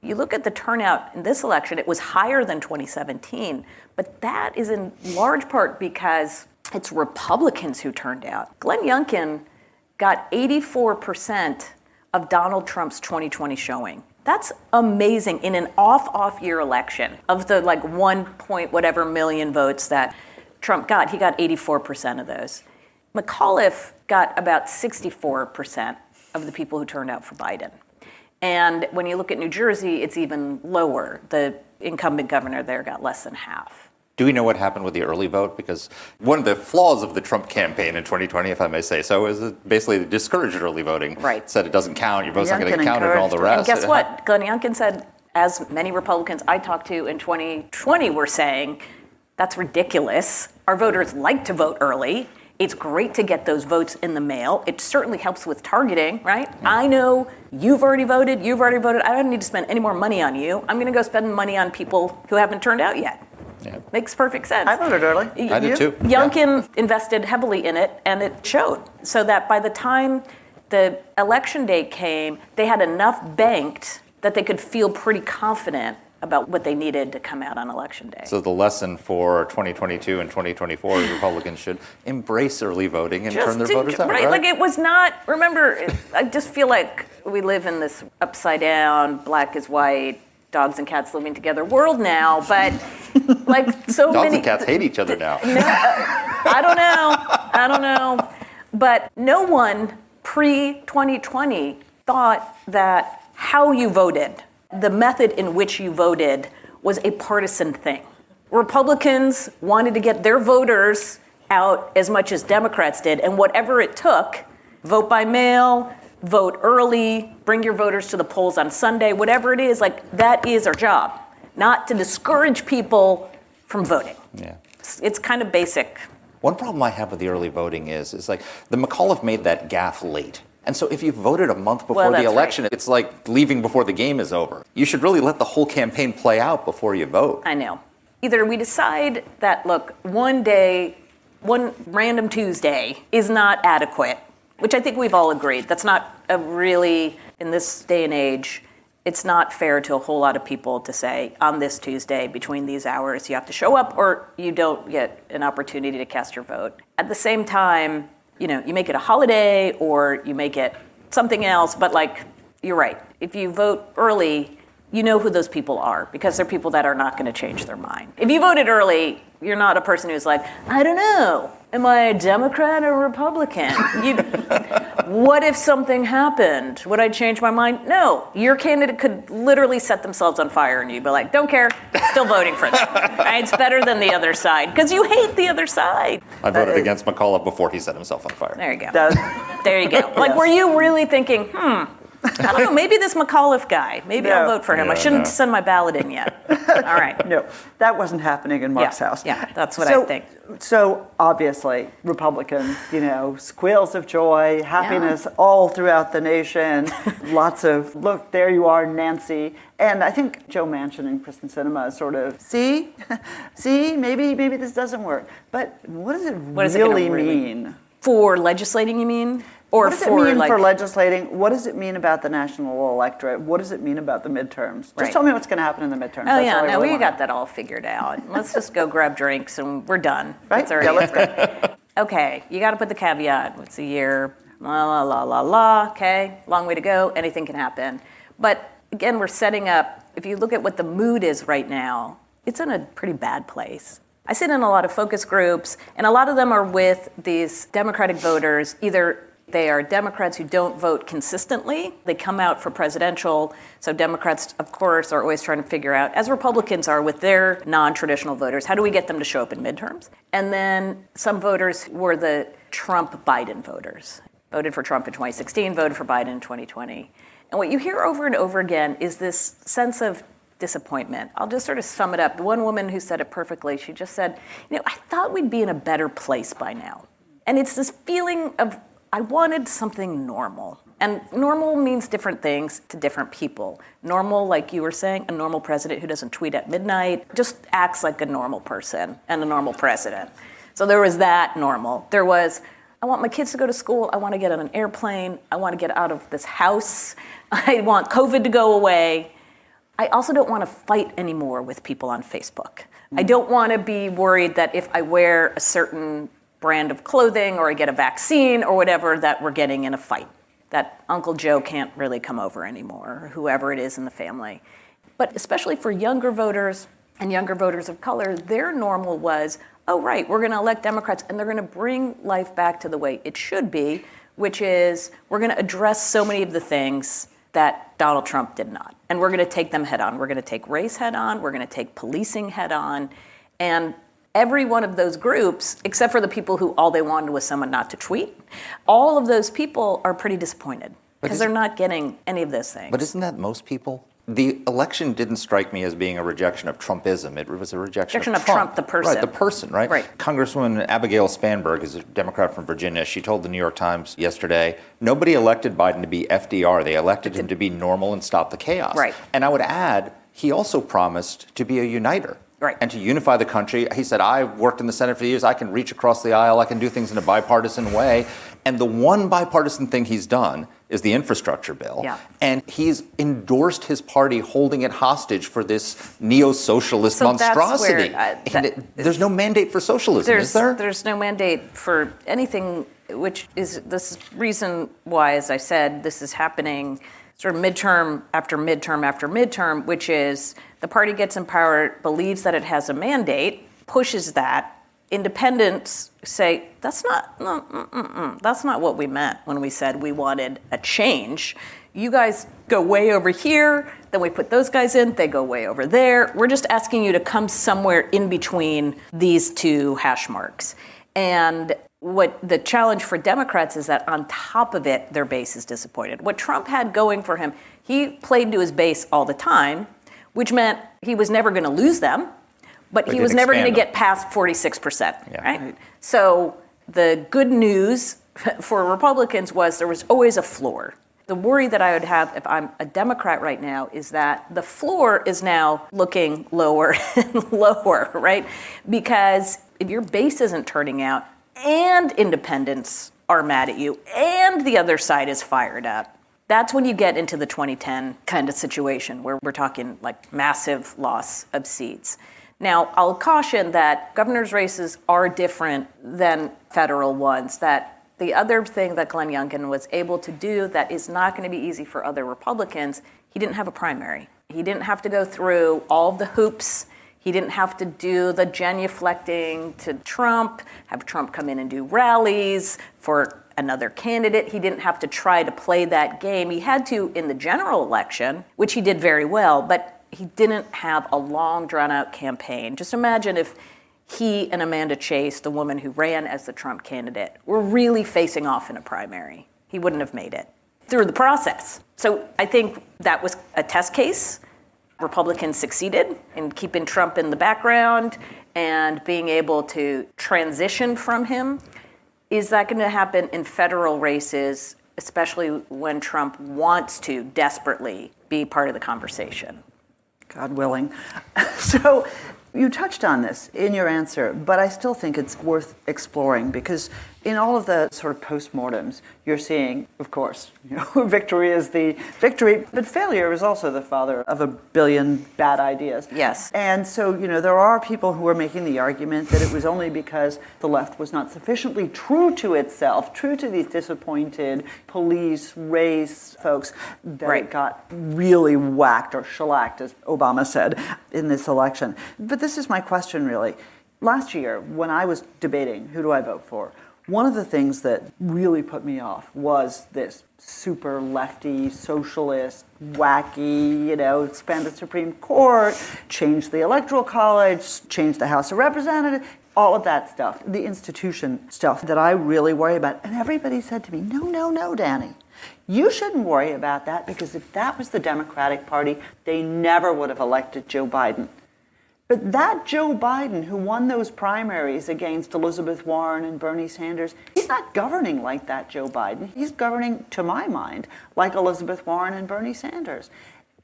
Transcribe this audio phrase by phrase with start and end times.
[0.00, 3.64] You look at the turnout in this election, it was higher than 2017,
[3.96, 8.58] but that is in large part because it's Republicans who turned out.
[8.60, 9.40] Glenn Youngkin
[9.98, 11.64] got 84%
[12.14, 14.02] of Donald Trump's 2020 showing.
[14.28, 19.54] That's amazing in an off off year election of the like one point whatever million
[19.54, 20.14] votes that
[20.60, 21.08] Trump got.
[21.08, 22.62] He got 84% of those.
[23.14, 25.96] McAuliffe got about 64%
[26.34, 27.70] of the people who turned out for Biden.
[28.42, 31.22] And when you look at New Jersey, it's even lower.
[31.30, 33.87] The incumbent governor there got less than half.
[34.18, 35.56] Do we know what happened with the early vote?
[35.56, 39.00] Because one of the flaws of the Trump campaign in 2020, if I may say
[39.00, 41.14] so, is it basically discouraged early voting.
[41.20, 41.48] Right.
[41.48, 43.38] Said it doesn't count, your vote's not going to Youngkin get counted, and all the
[43.38, 43.68] rest.
[43.68, 43.70] it.
[43.70, 44.26] And guess It what?
[44.26, 45.06] Glenn Youngkin said,
[45.36, 48.82] as many Republicans I talked to in 2020 were saying,
[49.36, 50.48] that's ridiculous.
[50.66, 52.28] Our voters like to vote early.
[52.58, 54.64] It's great to get those votes in the mail.
[54.66, 56.48] It certainly helps with targeting, right?
[56.64, 59.02] I know you've already voted, you've already voted.
[59.02, 60.64] I don't need to spend any more money on you.
[60.68, 63.24] I'm going to go spend money on people who haven't turned out yet.
[63.68, 63.78] Yeah.
[63.92, 64.68] Makes perfect sense.
[64.68, 65.50] I voted early.
[65.50, 65.92] I did too.
[66.02, 68.82] Youngkin invested heavily in it, and it showed.
[69.02, 70.22] So that by the time
[70.70, 76.48] the election day came, they had enough banked that they could feel pretty confident about
[76.48, 78.24] what they needed to come out on election day.
[78.26, 83.58] So the lesson for 2022 and 2024 is Republicans should embrace early voting and turn
[83.58, 84.08] their to- voters out.
[84.10, 85.14] right, like it was not.
[85.28, 90.78] Remember, I just feel like we live in this upside down, black is white, dogs
[90.78, 92.40] and cats living together world now.
[92.48, 92.72] But
[93.46, 95.38] like so Dogs many and cats hate each other now.
[95.42, 97.16] Uh, I don't know.
[97.52, 98.30] I don't know.
[98.72, 104.42] But no one pre 2020 thought that how you voted,
[104.80, 106.48] the method in which you voted,
[106.82, 108.02] was a partisan thing.
[108.50, 113.96] Republicans wanted to get their voters out as much as Democrats did, and whatever it
[113.96, 114.44] took
[114.84, 119.60] vote by mail, vote early, bring your voters to the polls on Sunday, whatever it
[119.60, 121.18] is like that is our job,
[121.56, 123.30] not to discourage people
[123.66, 124.16] from voting.
[124.34, 124.56] Yeah.
[124.78, 125.98] It's, it's kind of basic.
[126.40, 129.68] One problem I have with the early voting is, is like the McAuliffe made that
[129.68, 130.42] gaffe late.
[130.64, 132.32] And so if you voted a month before Well, the that's right.
[132.32, 134.64] election, it's like leaving before the game is over.
[134.74, 137.42] You should really let the whole campaign play out before you vote.
[137.46, 137.80] I know.
[138.20, 140.96] Either we decide that, look, one day,
[141.40, 144.18] one random Tuesday is not adequate,
[144.58, 145.68] which I think we've all agreed.
[145.68, 148.62] That's not a really, in this day and age,
[149.04, 152.66] it's not fair to a whole lot of people to say on this Tuesday between
[152.66, 156.36] these hours you have to show up or you don't get an opportunity to cast
[156.36, 156.82] your vote.
[156.98, 160.74] At the same time, you know, you make it a holiday or you make it
[161.10, 162.24] something else, but like
[162.62, 163.00] you're right.
[163.20, 164.57] If you vote early,
[164.92, 167.66] you know who those people are because they're people that are not going to change
[167.66, 168.12] their mind.
[168.16, 172.00] If you voted early, you're not a person who's like, I don't know, am I
[172.06, 173.70] a Democrat or Republican?
[174.02, 174.16] You,
[175.06, 176.82] what if something happened?
[176.86, 177.86] Would I change my mind?
[177.86, 178.28] No.
[178.34, 181.68] Your candidate could literally set themselves on fire and you'd be like, don't care,
[182.10, 182.86] still voting for them.
[183.38, 186.22] It's better than the other side because you hate the other side.
[186.42, 188.54] I voted Uh, against McAuliffe before he set himself on fire.
[188.56, 188.90] There you go.
[188.92, 190.12] That- There you go.
[190.16, 191.84] Like, were you really thinking, hmm,
[192.24, 194.90] I don't know, maybe this McAuliffe guy, maybe I'll vote for him.
[194.90, 195.28] I shouldn't no.
[195.30, 196.44] send my ballot in yet.
[196.68, 197.26] All right.
[197.26, 197.46] no,
[197.78, 199.24] that wasn't happening in Marc's Yeah, house.
[199.24, 200.24] yeah, that's what so, I think.
[200.58, 206.88] So obviously, Republicans, you know, squeals of joy, happiness all throughout the nation.
[207.24, 209.54] Lots of look, there you are, Nancy.
[209.78, 212.94] And I think Joe Manchin and Kyrsten Sinema sort of see,
[213.54, 215.28] see, maybe maybe this doesn't work.
[215.52, 217.76] But what does it What is it gonna really, really- mean?
[218.00, 219.44] For legislating, you mean?
[219.70, 221.38] Or what does for it mean like for legislating?
[221.38, 223.40] What does it mean about the national electorate?
[223.40, 224.82] What does it mean about the midterms?
[224.84, 225.12] Just Right.
[225.12, 226.22] tell me what's going to happen in the midterms.
[226.22, 228.26] Oh That's yeah, no, really we got that all figured out.
[228.30, 230.28] Let's just go grab drinks and we're done.
[230.48, 230.66] Right?
[230.66, 231.74] That's already Yeah, let's go.
[231.98, 233.58] Okay, you got to put the caveat.
[233.58, 234.32] It's a year.
[234.60, 235.88] La la la la la.
[235.90, 237.08] Okay, long way to go.
[237.16, 238.00] Anything can happen.
[238.38, 240.08] But again, we're setting up.
[240.14, 243.48] If you look at what the mood is right now, it's in a pretty bad
[243.48, 244.00] place.
[244.26, 247.08] I sit in a lot of focus groups, and a lot of them are with
[247.20, 248.76] these Democratic voters.
[248.80, 251.94] Either they are Democrats who don't vote consistently.
[252.04, 253.54] They come out for presidential.
[253.80, 257.62] So, Democrats, of course, are always trying to figure out, as Republicans are with their
[257.66, 260.10] non traditional voters, how do we get them to show up in midterms?
[260.32, 264.20] And then some voters were the Trump Biden voters,
[264.52, 267.10] voted for Trump in 2016, voted for Biden in 2020.
[267.50, 270.22] And what you hear over and over again is this sense of
[270.58, 271.30] disappointment.
[271.36, 272.36] I'll just sort of sum it up.
[272.36, 274.38] The one woman who said it perfectly, she just said,
[274.70, 277.06] You know, I thought we'd be in a better place by now.
[277.46, 278.78] And it's this feeling of,
[279.12, 280.80] I wanted something normal.
[281.00, 283.80] And normal means different things to different people.
[284.02, 288.02] Normal, like you were saying, a normal president who doesn't tweet at midnight, just acts
[288.02, 290.30] like a normal person and a normal president.
[290.74, 292.06] So there was that normal.
[292.10, 292.62] There was,
[293.00, 294.10] I want my kids to go to school.
[294.12, 295.38] I want to get on an airplane.
[295.52, 297.14] I want to get out of this house.
[297.52, 299.32] I want COVID to go away.
[299.98, 302.80] I also don't want to fight anymore with people on Facebook.
[303.16, 303.26] I mm.
[303.26, 306.28] don't want to be worried that if I wear a certain
[306.60, 309.98] brand of clothing or I get a vaccine or whatever, that we're getting in a
[309.98, 310.28] fight.
[310.70, 314.60] That Uncle Joe can't really come over anymore, or whoever it is in the family.
[315.16, 316.88] But especially for younger voters
[317.20, 321.24] and younger voters of color, their normal was oh, right, we're going to elect Democrats
[321.28, 324.04] and they're going to bring life back to the way it should be,
[324.36, 328.70] which is we're going to address so many of the things that Donald Trump did
[328.70, 328.94] not.
[329.08, 330.18] And we're going to take them head on.
[330.18, 331.40] We're going to take race head on.
[331.40, 333.08] We're going to take policing head on.
[333.58, 333.94] And
[334.34, 337.70] every one of those groups, except for the people who all they wanted was someone
[337.70, 338.38] not to tweet,
[338.86, 342.90] all of those people are pretty disappointed because they're not getting any of those things.
[342.90, 344.04] But isn't that most people?
[344.28, 347.38] The election didn't strike me as being a rejection of Trumpism.
[347.38, 349.14] It was a rejection, Rejection of Trump, the person.
[349.14, 349.88] Right, the person, right?
[349.88, 350.18] Right.
[350.18, 353.06] Congresswoman Abigail Spanberg is a Democrat from Virginia.
[353.06, 356.84] She told the New York Times yesterday nobody elected Biden to be FDR.
[356.84, 358.94] They elected him to be normal and stop the chaos.
[358.94, 359.14] Right.
[359.32, 362.36] And I would add, he also promised to be a uniter.
[362.60, 362.76] Right.
[362.80, 363.86] And to unify the country.
[363.94, 365.44] He said, I worked in the Senate for years.
[365.44, 366.58] I can reach across the aisle.
[366.58, 368.26] I can do things in a bipartisan way.
[368.64, 372.00] And the one bipartisan thing he's done is the infrastructure bill.
[372.02, 372.18] Yeah.
[372.40, 378.12] And he's endorsed his party holding it hostage for this neo socialist So that's monstrosity.
[378.12, 380.74] where, uh, And that- it- there's no mandate for socialism, is there?
[380.74, 386.32] There's no mandate for anything, which is this reason why, as I said, this is
[386.32, 386.98] happening
[387.38, 392.42] sort of midterm after midterm after midterm, which is the party gets in power, believes
[392.42, 394.74] that it has a mandate, pushes that.
[395.10, 400.60] Independents say that's not no, that's not what we meant when we said we wanted
[400.72, 401.56] a change.
[401.94, 405.66] You guys go way over here, then we put those guys in, they go way
[405.66, 406.32] over there.
[406.34, 410.74] We're just asking you to come somewhere in between these two hash marks.
[411.14, 415.64] And what the challenge for Democrats is that on top of it, their base is
[415.64, 416.22] disappointed.
[416.22, 419.86] What Trump had going for him, he played to his base all the time,
[420.32, 422.28] which meant he was never going to lose them,
[422.92, 425.00] but, But he was never going to get past 46%.
[425.00, 425.42] Yeah.
[425.42, 425.76] Right?
[426.00, 426.56] So
[426.88, 428.16] the good news
[428.60, 430.94] for Republicans was there was always a floor.
[431.26, 434.62] The worry that I would have if I'm a Democrat right now is that the
[434.62, 438.46] floor is now looking lower and lower, right?
[438.88, 441.26] Because if your base isn't turning out
[441.64, 446.16] and independents are mad at you and the other side is fired up,
[446.48, 450.98] that's when you get into the 2010 kind of situation where we're talking like massive
[450.98, 452.16] loss of seats.
[452.60, 458.96] Now, I'll caution that governor's races are different than federal ones, that the other thing
[458.96, 462.04] that Glenn Youngkin was able to do that is not going to be easy for
[462.04, 464.28] other Republicans, he didn't have a primary.
[464.48, 466.86] He didn't have to go through all the hoops.
[467.18, 471.84] He didn't have to do the genuflecting to Trump, have Trump come in and do
[471.84, 474.48] rallies for another candidate.
[474.48, 476.50] He didn't have to try to play that game.
[476.50, 480.66] He had to in the general election, which he did very well, but he didn't
[480.72, 482.76] have a long, drawn out campaign.
[482.76, 483.54] Just imagine if
[484.08, 488.46] he and Amanda Chase, the woman who ran as the Trump candidate, were really facing
[488.46, 489.48] off in a primary.
[489.66, 490.48] He wouldn't have made it
[490.86, 491.80] through the process.
[491.96, 494.40] So I think that was a test case.
[495.00, 498.18] Republicans succeeded in keeping Trump in the background
[498.54, 501.60] and being able to transition from him.
[502.30, 508.44] Is that going to happen in federal races, especially when Trump wants to desperately be
[508.44, 509.62] part of the conversation?
[510.28, 510.92] God willing.
[511.58, 512.06] So
[512.54, 516.88] you touched on this in your answer, but I still think it's worth exploring because
[517.24, 521.70] in all of the sort of postmortems, you're seeing, of course, you know, victory is
[521.70, 526.08] the victory, but failure is also the father of a billion bad ideas.
[526.12, 526.50] Yes.
[526.52, 529.66] And so, you know, there are people who are making the argument that it was
[529.66, 535.56] only because the left was not sufficiently true to itself, true to these disappointed police,
[535.56, 536.72] race folks,
[537.04, 537.44] that Right.
[537.44, 540.78] it got really whacked or shellacked, as Obama said,
[541.12, 541.96] in this election.
[542.18, 543.54] But this is my question, really.
[544.00, 546.72] Last year, when I was debating who do I vote for,
[547.08, 553.88] one of the things that really put me off was this super lefty, socialist, wacky,
[553.88, 555.74] you know, expand the Supreme Court,
[556.10, 561.50] change the Electoral College, change the House of Representatives, all of that stuff, the institution
[561.50, 563.00] stuff that I really worry about.
[563.02, 565.14] And everybody said to me, no, no, no, Danny.
[565.66, 570.10] You shouldn't worry about that because if that was the Democratic Party, they never would
[570.10, 571.28] have elected Joe Biden.
[572.08, 577.48] But that Joe Biden, who won those primaries against Elizabeth Warren and Bernie Sanders, he's
[577.48, 579.28] not governing like that Joe Biden.
[579.34, 583.10] He's governing, to my mind, like Elizabeth Warren and Bernie Sanders.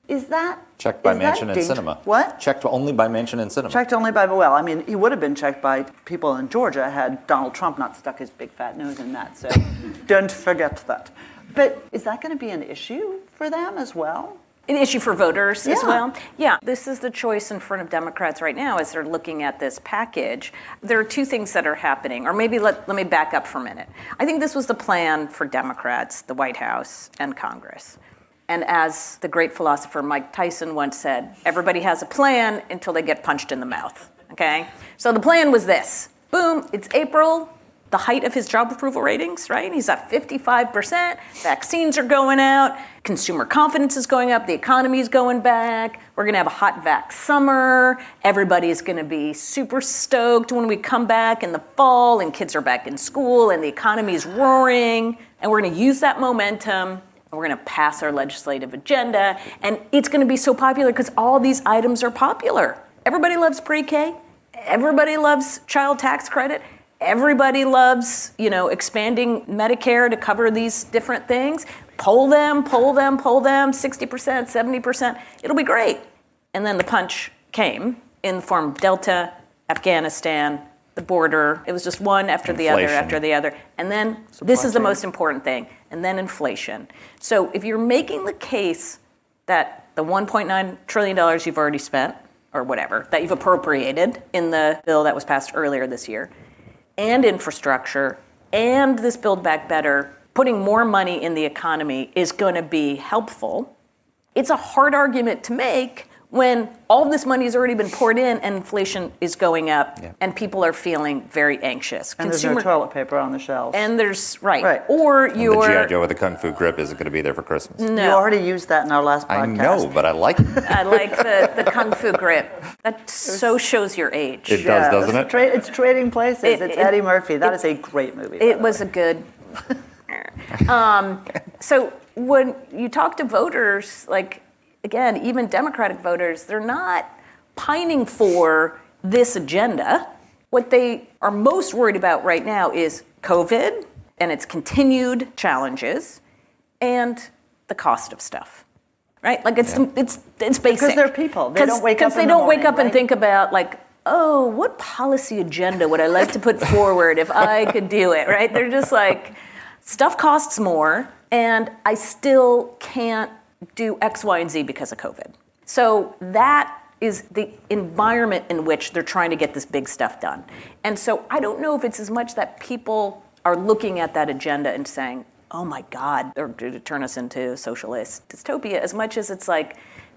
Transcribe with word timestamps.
Is 0.08 0.26
that 0.26 0.58
Checked 0.76 1.02
by 1.02 1.14
Manchin 1.14 1.48
and 1.48 1.58
Sinema. 1.58 2.04
What? 2.04 2.38
Checked 2.38 2.66
only 2.66 2.92
by 2.92 3.08
Manchin 3.08 3.40
and 3.40 3.50
Sinema. 3.50 3.70
Checked 3.70 3.94
only 3.94 4.12
by 4.12 4.26
well, 4.26 4.52
I 4.52 4.60
mean, 4.60 4.84
he 4.86 4.94
would 4.94 5.12
have 5.12 5.20
been 5.20 5.34
checked 5.34 5.62
by 5.62 5.84
people 6.04 6.36
in 6.36 6.50
Georgia 6.50 6.90
had 6.90 7.26
Donald 7.26 7.54
Trump 7.54 7.78
not 7.78 7.96
stuck 7.96 8.18
his 8.18 8.28
big 8.28 8.50
fat 8.50 8.76
nose 8.76 9.00
in 9.00 9.14
that. 9.14 9.38
So 9.38 9.48
don't 10.06 10.30
forget 10.30 10.84
that. 10.86 11.10
But 11.54 11.82
is 11.92 12.02
that 12.02 12.20
going 12.20 12.36
to 12.36 12.38
be 12.38 12.50
an 12.50 12.62
issue 12.62 13.20
for 13.32 13.48
them 13.48 13.78
as 13.78 13.94
well? 13.94 14.36
An 14.66 14.76
issue 14.76 14.98
for 14.98 15.12
voters 15.14 15.66
as 15.66 15.82
well. 15.82 16.14
Yeah, 16.38 16.56
this 16.62 16.88
is 16.88 16.98
the 16.98 17.10
choice 17.10 17.50
in 17.50 17.60
front 17.60 17.82
of 17.82 17.90
Democrats 17.90 18.40
right 18.40 18.56
now 18.56 18.78
as 18.78 18.92
they're 18.92 19.04
looking 19.04 19.42
at 19.42 19.60
this 19.60 19.78
package. 19.84 20.54
There 20.80 20.98
are 20.98 21.04
two 21.04 21.26
things 21.26 21.52
that 21.52 21.66
are 21.66 21.74
happening, 21.74 22.26
or 22.26 22.32
maybe 22.32 22.58
let, 22.58 22.88
let 22.88 22.96
me 22.96 23.04
back 23.04 23.34
up 23.34 23.46
for 23.46 23.58
a 23.58 23.64
minute. 23.64 23.88
I 24.18 24.24
think 24.24 24.40
this 24.40 24.54
was 24.54 24.66
the 24.66 24.74
plan 24.74 25.28
for 25.28 25.46
Democrats, 25.46 26.22
the 26.22 26.32
White 26.32 26.56
House, 26.56 27.10
and 27.18 27.36
Congress. 27.36 27.98
And 28.48 28.64
as 28.64 29.16
the 29.16 29.28
great 29.28 29.52
philosopher 29.52 30.02
Mike 30.02 30.32
Tyson 30.32 30.74
once 30.74 30.98
said, 30.98 31.36
everybody 31.44 31.80
has 31.80 32.02
a 32.02 32.06
plan 32.06 32.62
until 32.70 32.94
they 32.94 33.02
get 33.02 33.22
punched 33.22 33.52
in 33.52 33.60
the 33.60 33.66
mouth. 33.66 34.10
Okay? 34.32 34.66
So 34.96 35.12
the 35.12 35.20
plan 35.20 35.52
was 35.52 35.66
this 35.66 36.08
boom, 36.30 36.66
it's 36.72 36.88
April, 36.94 37.48
the 37.94 37.98
height 37.98 38.24
of 38.24 38.34
his 38.34 38.48
job 38.48 38.72
approval 38.72 39.02
ratings, 39.02 39.48
right? 39.48 39.72
He's 39.72 39.88
at 39.88 40.10
55%. 40.10 41.16
Vaccines 41.44 41.96
are 41.96 42.02
going 42.02 42.40
out. 42.40 42.76
Consumer 43.04 43.44
confidence 43.44 43.96
is 43.96 44.04
going 44.04 44.32
up. 44.32 44.48
The 44.48 44.52
economy 44.52 44.98
is 44.98 45.08
going 45.08 45.42
back. 45.42 46.00
We're 46.16 46.24
going 46.24 46.34
to 46.34 46.38
have 46.38 46.48
a 46.48 46.50
hot 46.50 46.82
vac 46.82 47.12
summer. 47.12 48.02
Everybody's 48.24 48.82
going 48.82 48.96
to 48.96 49.04
be 49.04 49.32
super 49.32 49.80
stoked 49.80 50.50
when 50.50 50.66
we 50.66 50.76
come 50.76 51.06
back 51.06 51.44
in 51.44 51.52
the 51.52 51.60
fall 51.76 52.18
and 52.18 52.34
kids 52.34 52.56
are 52.56 52.60
back 52.60 52.88
in 52.88 52.98
school 52.98 53.50
and 53.50 53.62
the 53.62 53.68
economy 53.68 54.14
is 54.14 54.26
roaring. 54.26 55.16
And 55.40 55.48
we're 55.48 55.60
going 55.60 55.72
to 55.72 55.80
use 55.80 56.00
that 56.00 56.18
momentum 56.18 57.00
we're 57.30 57.46
going 57.46 57.58
to 57.58 57.64
pass 57.64 58.00
our 58.00 58.12
legislative 58.12 58.74
agenda. 58.74 59.36
And 59.60 59.80
it's 59.90 60.08
going 60.08 60.20
to 60.20 60.26
be 60.26 60.36
so 60.36 60.54
popular 60.54 60.92
because 60.92 61.10
all 61.16 61.40
these 61.40 61.62
items 61.66 62.04
are 62.04 62.10
popular. 62.10 62.78
Everybody 63.04 63.36
loves 63.36 63.60
pre 63.60 63.82
K. 63.82 64.14
Everybody 64.54 65.16
loves 65.16 65.60
child 65.66 65.98
tax 65.98 66.28
credit 66.28 66.62
everybody 67.04 67.64
loves, 67.64 68.32
you 68.38 68.50
know, 68.50 68.68
expanding 68.68 69.44
Medicare 69.46 70.10
to 70.10 70.16
cover 70.16 70.50
these 70.50 70.84
different 70.84 71.28
things. 71.28 71.66
Poll 71.96 72.28
them, 72.28 72.64
poll 72.64 72.92
them, 72.92 73.18
poll 73.18 73.40
them, 73.40 73.70
60%, 73.70 74.08
70%. 74.08 75.22
It'll 75.42 75.56
be 75.56 75.62
great. 75.62 76.00
And 76.54 76.64
then 76.64 76.78
the 76.78 76.84
punch 76.84 77.30
came 77.52 78.00
in 78.22 78.36
the 78.36 78.42
form 78.42 78.70
of 78.70 78.78
Delta, 78.78 79.32
Afghanistan, 79.68 80.60
the 80.94 81.02
border. 81.02 81.62
It 81.66 81.72
was 81.72 81.84
just 81.84 82.00
one 82.00 82.28
after 82.28 82.52
the 82.52 82.68
other 82.68 82.86
after 82.86 83.20
the 83.20 83.32
other. 83.34 83.56
And 83.78 83.90
then 83.90 84.24
this 84.40 84.64
is 84.64 84.72
the 84.72 84.80
most 84.80 85.04
important 85.04 85.44
thing. 85.44 85.66
And 85.90 86.04
then 86.04 86.18
inflation. 86.18 86.88
So 87.20 87.50
if 87.52 87.64
you're 87.64 87.78
making 87.78 88.24
the 88.24 88.32
case 88.32 88.98
that 89.46 89.88
the 89.94 90.04
1.9 90.04 90.76
trillion 90.86 91.16
dollars 91.16 91.46
you've 91.46 91.58
already 91.58 91.78
spent 91.78 92.16
or 92.52 92.62
whatever 92.62 93.06
that 93.10 93.22
you've 93.22 93.30
appropriated 93.30 94.22
in 94.32 94.50
the 94.50 94.80
bill 94.86 95.04
that 95.04 95.14
was 95.14 95.24
passed 95.24 95.52
earlier 95.54 95.86
this 95.86 96.08
year 96.08 96.30
and 96.96 97.24
infrastructure 97.24 98.18
and 98.52 98.98
this 98.98 99.16
build 99.16 99.42
back 99.42 99.68
better 99.68 100.16
putting 100.34 100.58
more 100.58 100.84
money 100.84 101.22
in 101.22 101.34
the 101.34 101.44
economy 101.44 102.10
is 102.14 102.32
going 102.32 102.54
to 102.54 102.62
be 102.62 102.96
helpful. 102.96 103.76
It's 104.34 104.50
a 104.50 104.56
hard 104.56 104.94
argument 104.94 105.44
to 105.44 105.52
make 105.52 106.08
when 106.34 106.68
all 106.90 107.08
this 107.08 107.24
money 107.24 107.44
has 107.44 107.54
already 107.54 107.74
been 107.74 107.88
poured 107.90 108.18
in 108.18 108.38
and 108.40 108.56
inflation 108.56 109.12
is 109.20 109.36
going 109.36 109.70
up 109.70 110.00
and 110.20 110.34
people 110.34 110.64
are 110.64 110.72
feeling 110.72 111.22
very 111.28 111.62
anxious 111.62 112.16
And 112.18 112.28
there's 112.28 112.42
no 112.44 112.60
toilet 112.60 112.90
paper 112.90 113.16
on 113.16 113.30
the 113.30 113.38
shelves. 113.38 113.76
and 113.76 113.96
there's 114.00 114.42
right, 114.42 114.64
Right. 114.64 114.82
or 114.88 115.26
And 115.26 115.36
the 115.36 115.84
GI 115.84 115.86
Joe 115.90 116.00
with 116.00 116.08
the 116.08 116.16
kung 116.16 116.36
fu 116.36 116.50
grip 116.50 116.80
isn't 116.80 116.96
going 116.96 117.04
to 117.04 117.12
be 117.12 117.22
there 117.22 117.34
for 117.34 117.42
Christmas. 117.42 117.80
you 117.80 117.88
no 117.90 118.16
already 118.16 118.38
used 118.38 118.68
that 118.68 118.84
in 118.84 118.90
our 118.90 119.02
last 119.02 119.28
podcast. 119.28 119.38
I 119.42 119.46
know, 119.46 119.86
but 119.86 120.04
I 120.04 120.10
like 120.10 120.40
it. 120.40 120.46
I 120.68 120.82
like 120.82 121.16
the, 121.16 121.52
the 121.54 121.70
kung 121.76 121.92
fu 121.92 122.10
grip. 122.12 122.50
That 122.82 123.08
so 123.08 123.56
shows 123.56 123.96
your 123.96 124.12
age. 124.12 124.50
It 124.50 124.64
does, 124.64 124.90
doesn't 124.90 125.14
it? 125.16 125.28
Tra- 125.30 125.44
it's 125.44 125.68
Trading 125.68 126.10
Places. 126.10 126.42
It- 126.44 126.62
it's 126.62 126.76
it- 126.76 126.80
Eddie 126.80 127.00
Murphy. 127.00 127.36
That 127.36 127.52
it- 127.52 127.56
is 127.56 127.64
a 127.64 127.74
great 127.74 128.16
movie. 128.16 128.38
It 128.38 128.58
was 128.60 128.80
way. 128.80 128.86
a 128.86 128.90
good. 128.90 129.22
um, 130.68 131.24
so 131.60 131.92
when 132.16 132.56
you 132.72 132.88
talk 132.88 133.16
to 133.18 133.24
voters, 133.24 134.04
like 134.08 134.42
again, 134.84 135.16
even 135.24 135.48
Democratic 135.48 136.00
voters, 136.00 136.44
they're 136.44 136.60
not 136.60 137.10
pining 137.56 138.06
for 138.06 138.80
this 139.02 139.34
agenda. 139.34 140.08
What 140.50 140.70
they 140.70 141.08
are 141.20 141.30
most 141.30 141.74
worried 141.74 141.96
about 141.96 142.24
right 142.24 142.44
now 142.44 142.70
is 142.70 143.02
COVID 143.22 143.86
and 144.18 144.30
its 144.30 144.46
continued 144.46 145.36
challenges, 145.36 146.20
and 146.80 147.30
the 147.66 147.74
cost 147.74 148.12
of 148.12 148.20
stuff. 148.20 148.64
Right? 149.22 149.44
Like 149.44 149.58
it's 149.58 149.74
it's 149.96 150.18
it's 150.38 150.58
basic. 150.58 150.80
Because 150.80 150.94
they're 150.94 151.08
people. 151.08 151.50
They 151.50 151.66
don't 151.66 151.82
wake 151.82 151.96
up 151.96 152.10
Because 152.10 152.14
they 152.14 152.22
the 152.22 152.28
don't 152.28 152.46
wake 152.46 152.58
morning, 152.58 152.74
up 152.74 152.78
and 152.78 152.92
think 152.92 153.10
about 153.10 153.52
like, 153.52 153.80
oh, 154.06 154.46
what 154.48 154.78
policy 154.78 155.40
agenda 155.40 155.88
would 155.88 156.00
I 156.00 156.08
like 156.08 156.30
to 156.32 156.38
put 156.38 156.60
forward 156.72 157.18
if 157.18 157.30
I 157.30 157.64
could 157.72 157.88
do 157.88 158.12
it? 158.12 158.28
Right? 158.28 158.52
They're 158.52 158.70
just 158.70 158.92
like, 158.92 159.34
stuff 159.80 160.18
costs 160.18 160.60
more, 160.60 161.08
and 161.30 161.70
I 161.86 161.94
still 161.94 162.76
can't 162.80 163.30
do 163.74 163.98
X, 164.00 164.24
Y, 164.24 164.38
and 164.38 164.50
Z 164.50 164.62
because 164.64 164.92
of 164.92 164.98
COVID. 164.98 165.32
So 165.64 166.14
that 166.20 166.80
is 167.00 167.22
the 167.32 167.50
environment 167.70 168.44
in 168.48 168.64
which 168.64 168.92
they're 168.92 169.02
trying 169.02 169.30
to 169.30 169.36
get 169.36 169.52
this 169.54 169.66
big 169.66 169.88
stuff 169.88 170.20
done. 170.20 170.44
And 170.84 170.98
so 170.98 171.24
I 171.30 171.40
don't 171.40 171.60
know 171.60 171.76
if 171.76 171.84
it's 171.84 172.00
as 172.00 172.10
much 172.10 172.34
that 172.34 172.60
people 172.60 173.22
are 173.44 173.56
looking 173.56 174.00
at 174.00 174.14
that 174.14 174.30
agenda 174.30 174.70
and 174.70 174.86
saying, 174.86 175.24
oh 175.50 175.64
my 175.64 175.82
God, 175.90 176.32
they're 176.34 176.48
going 176.48 176.72
to 176.72 176.80
turn 176.80 177.02
us 177.02 177.16
into 177.16 177.56
socialist 177.56 178.28
dystopia, 178.28 178.78
as 178.80 178.94
much 178.94 179.16
as 179.16 179.30
it's 179.30 179.48
like, 179.48 179.76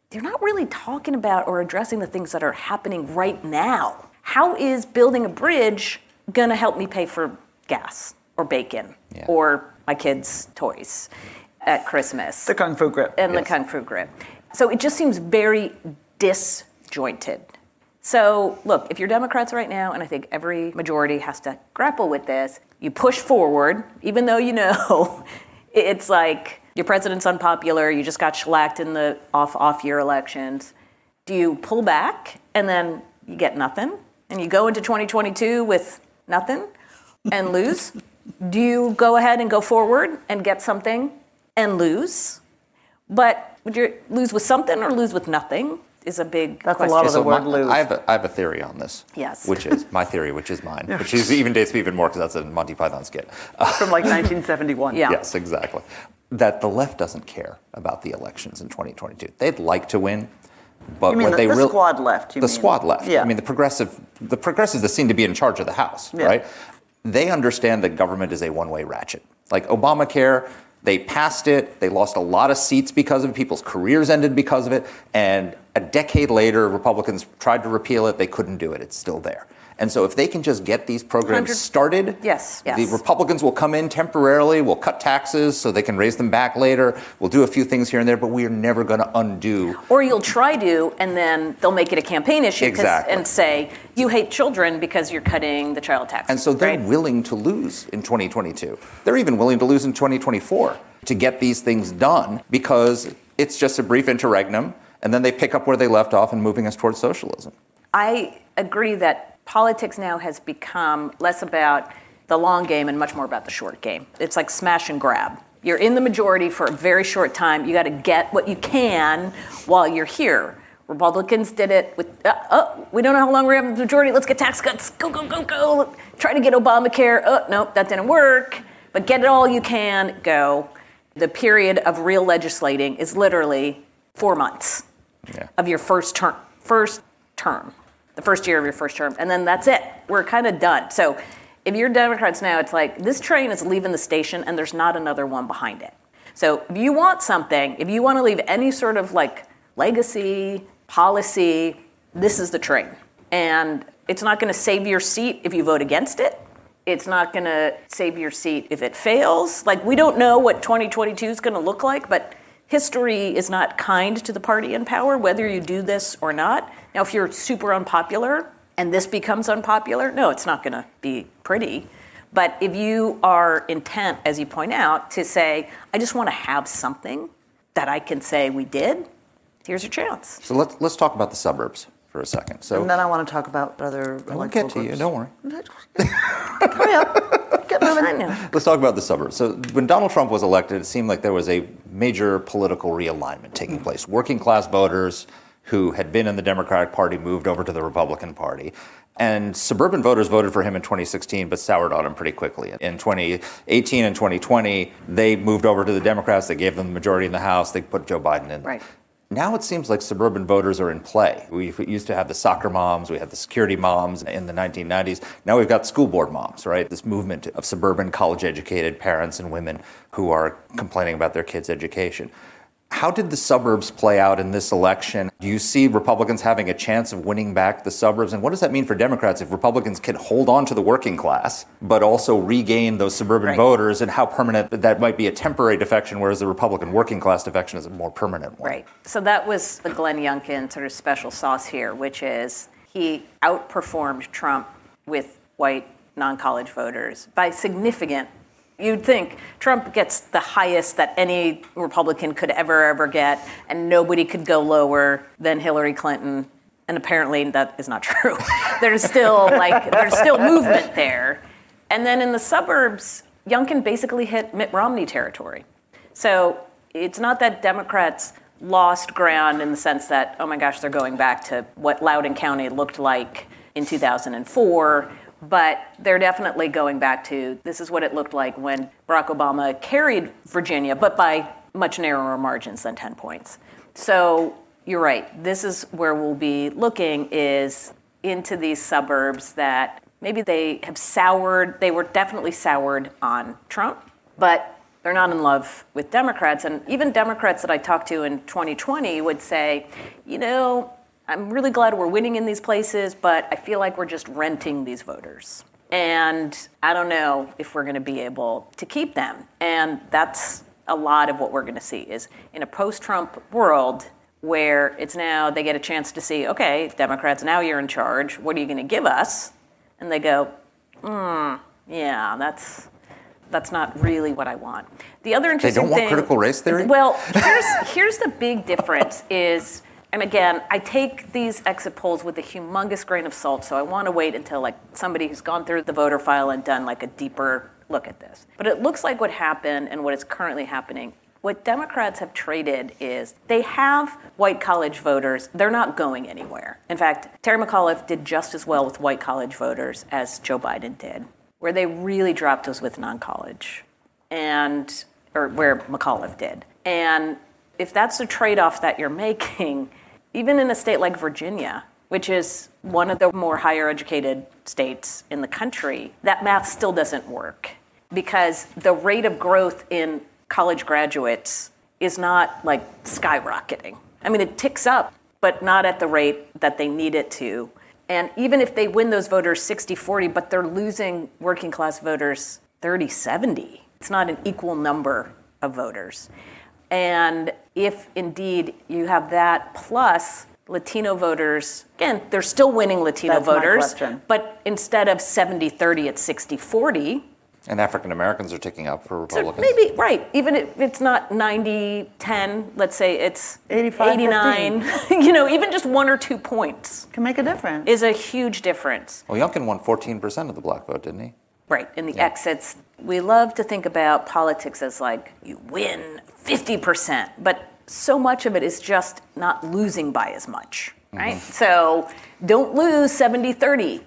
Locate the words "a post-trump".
312.64-313.42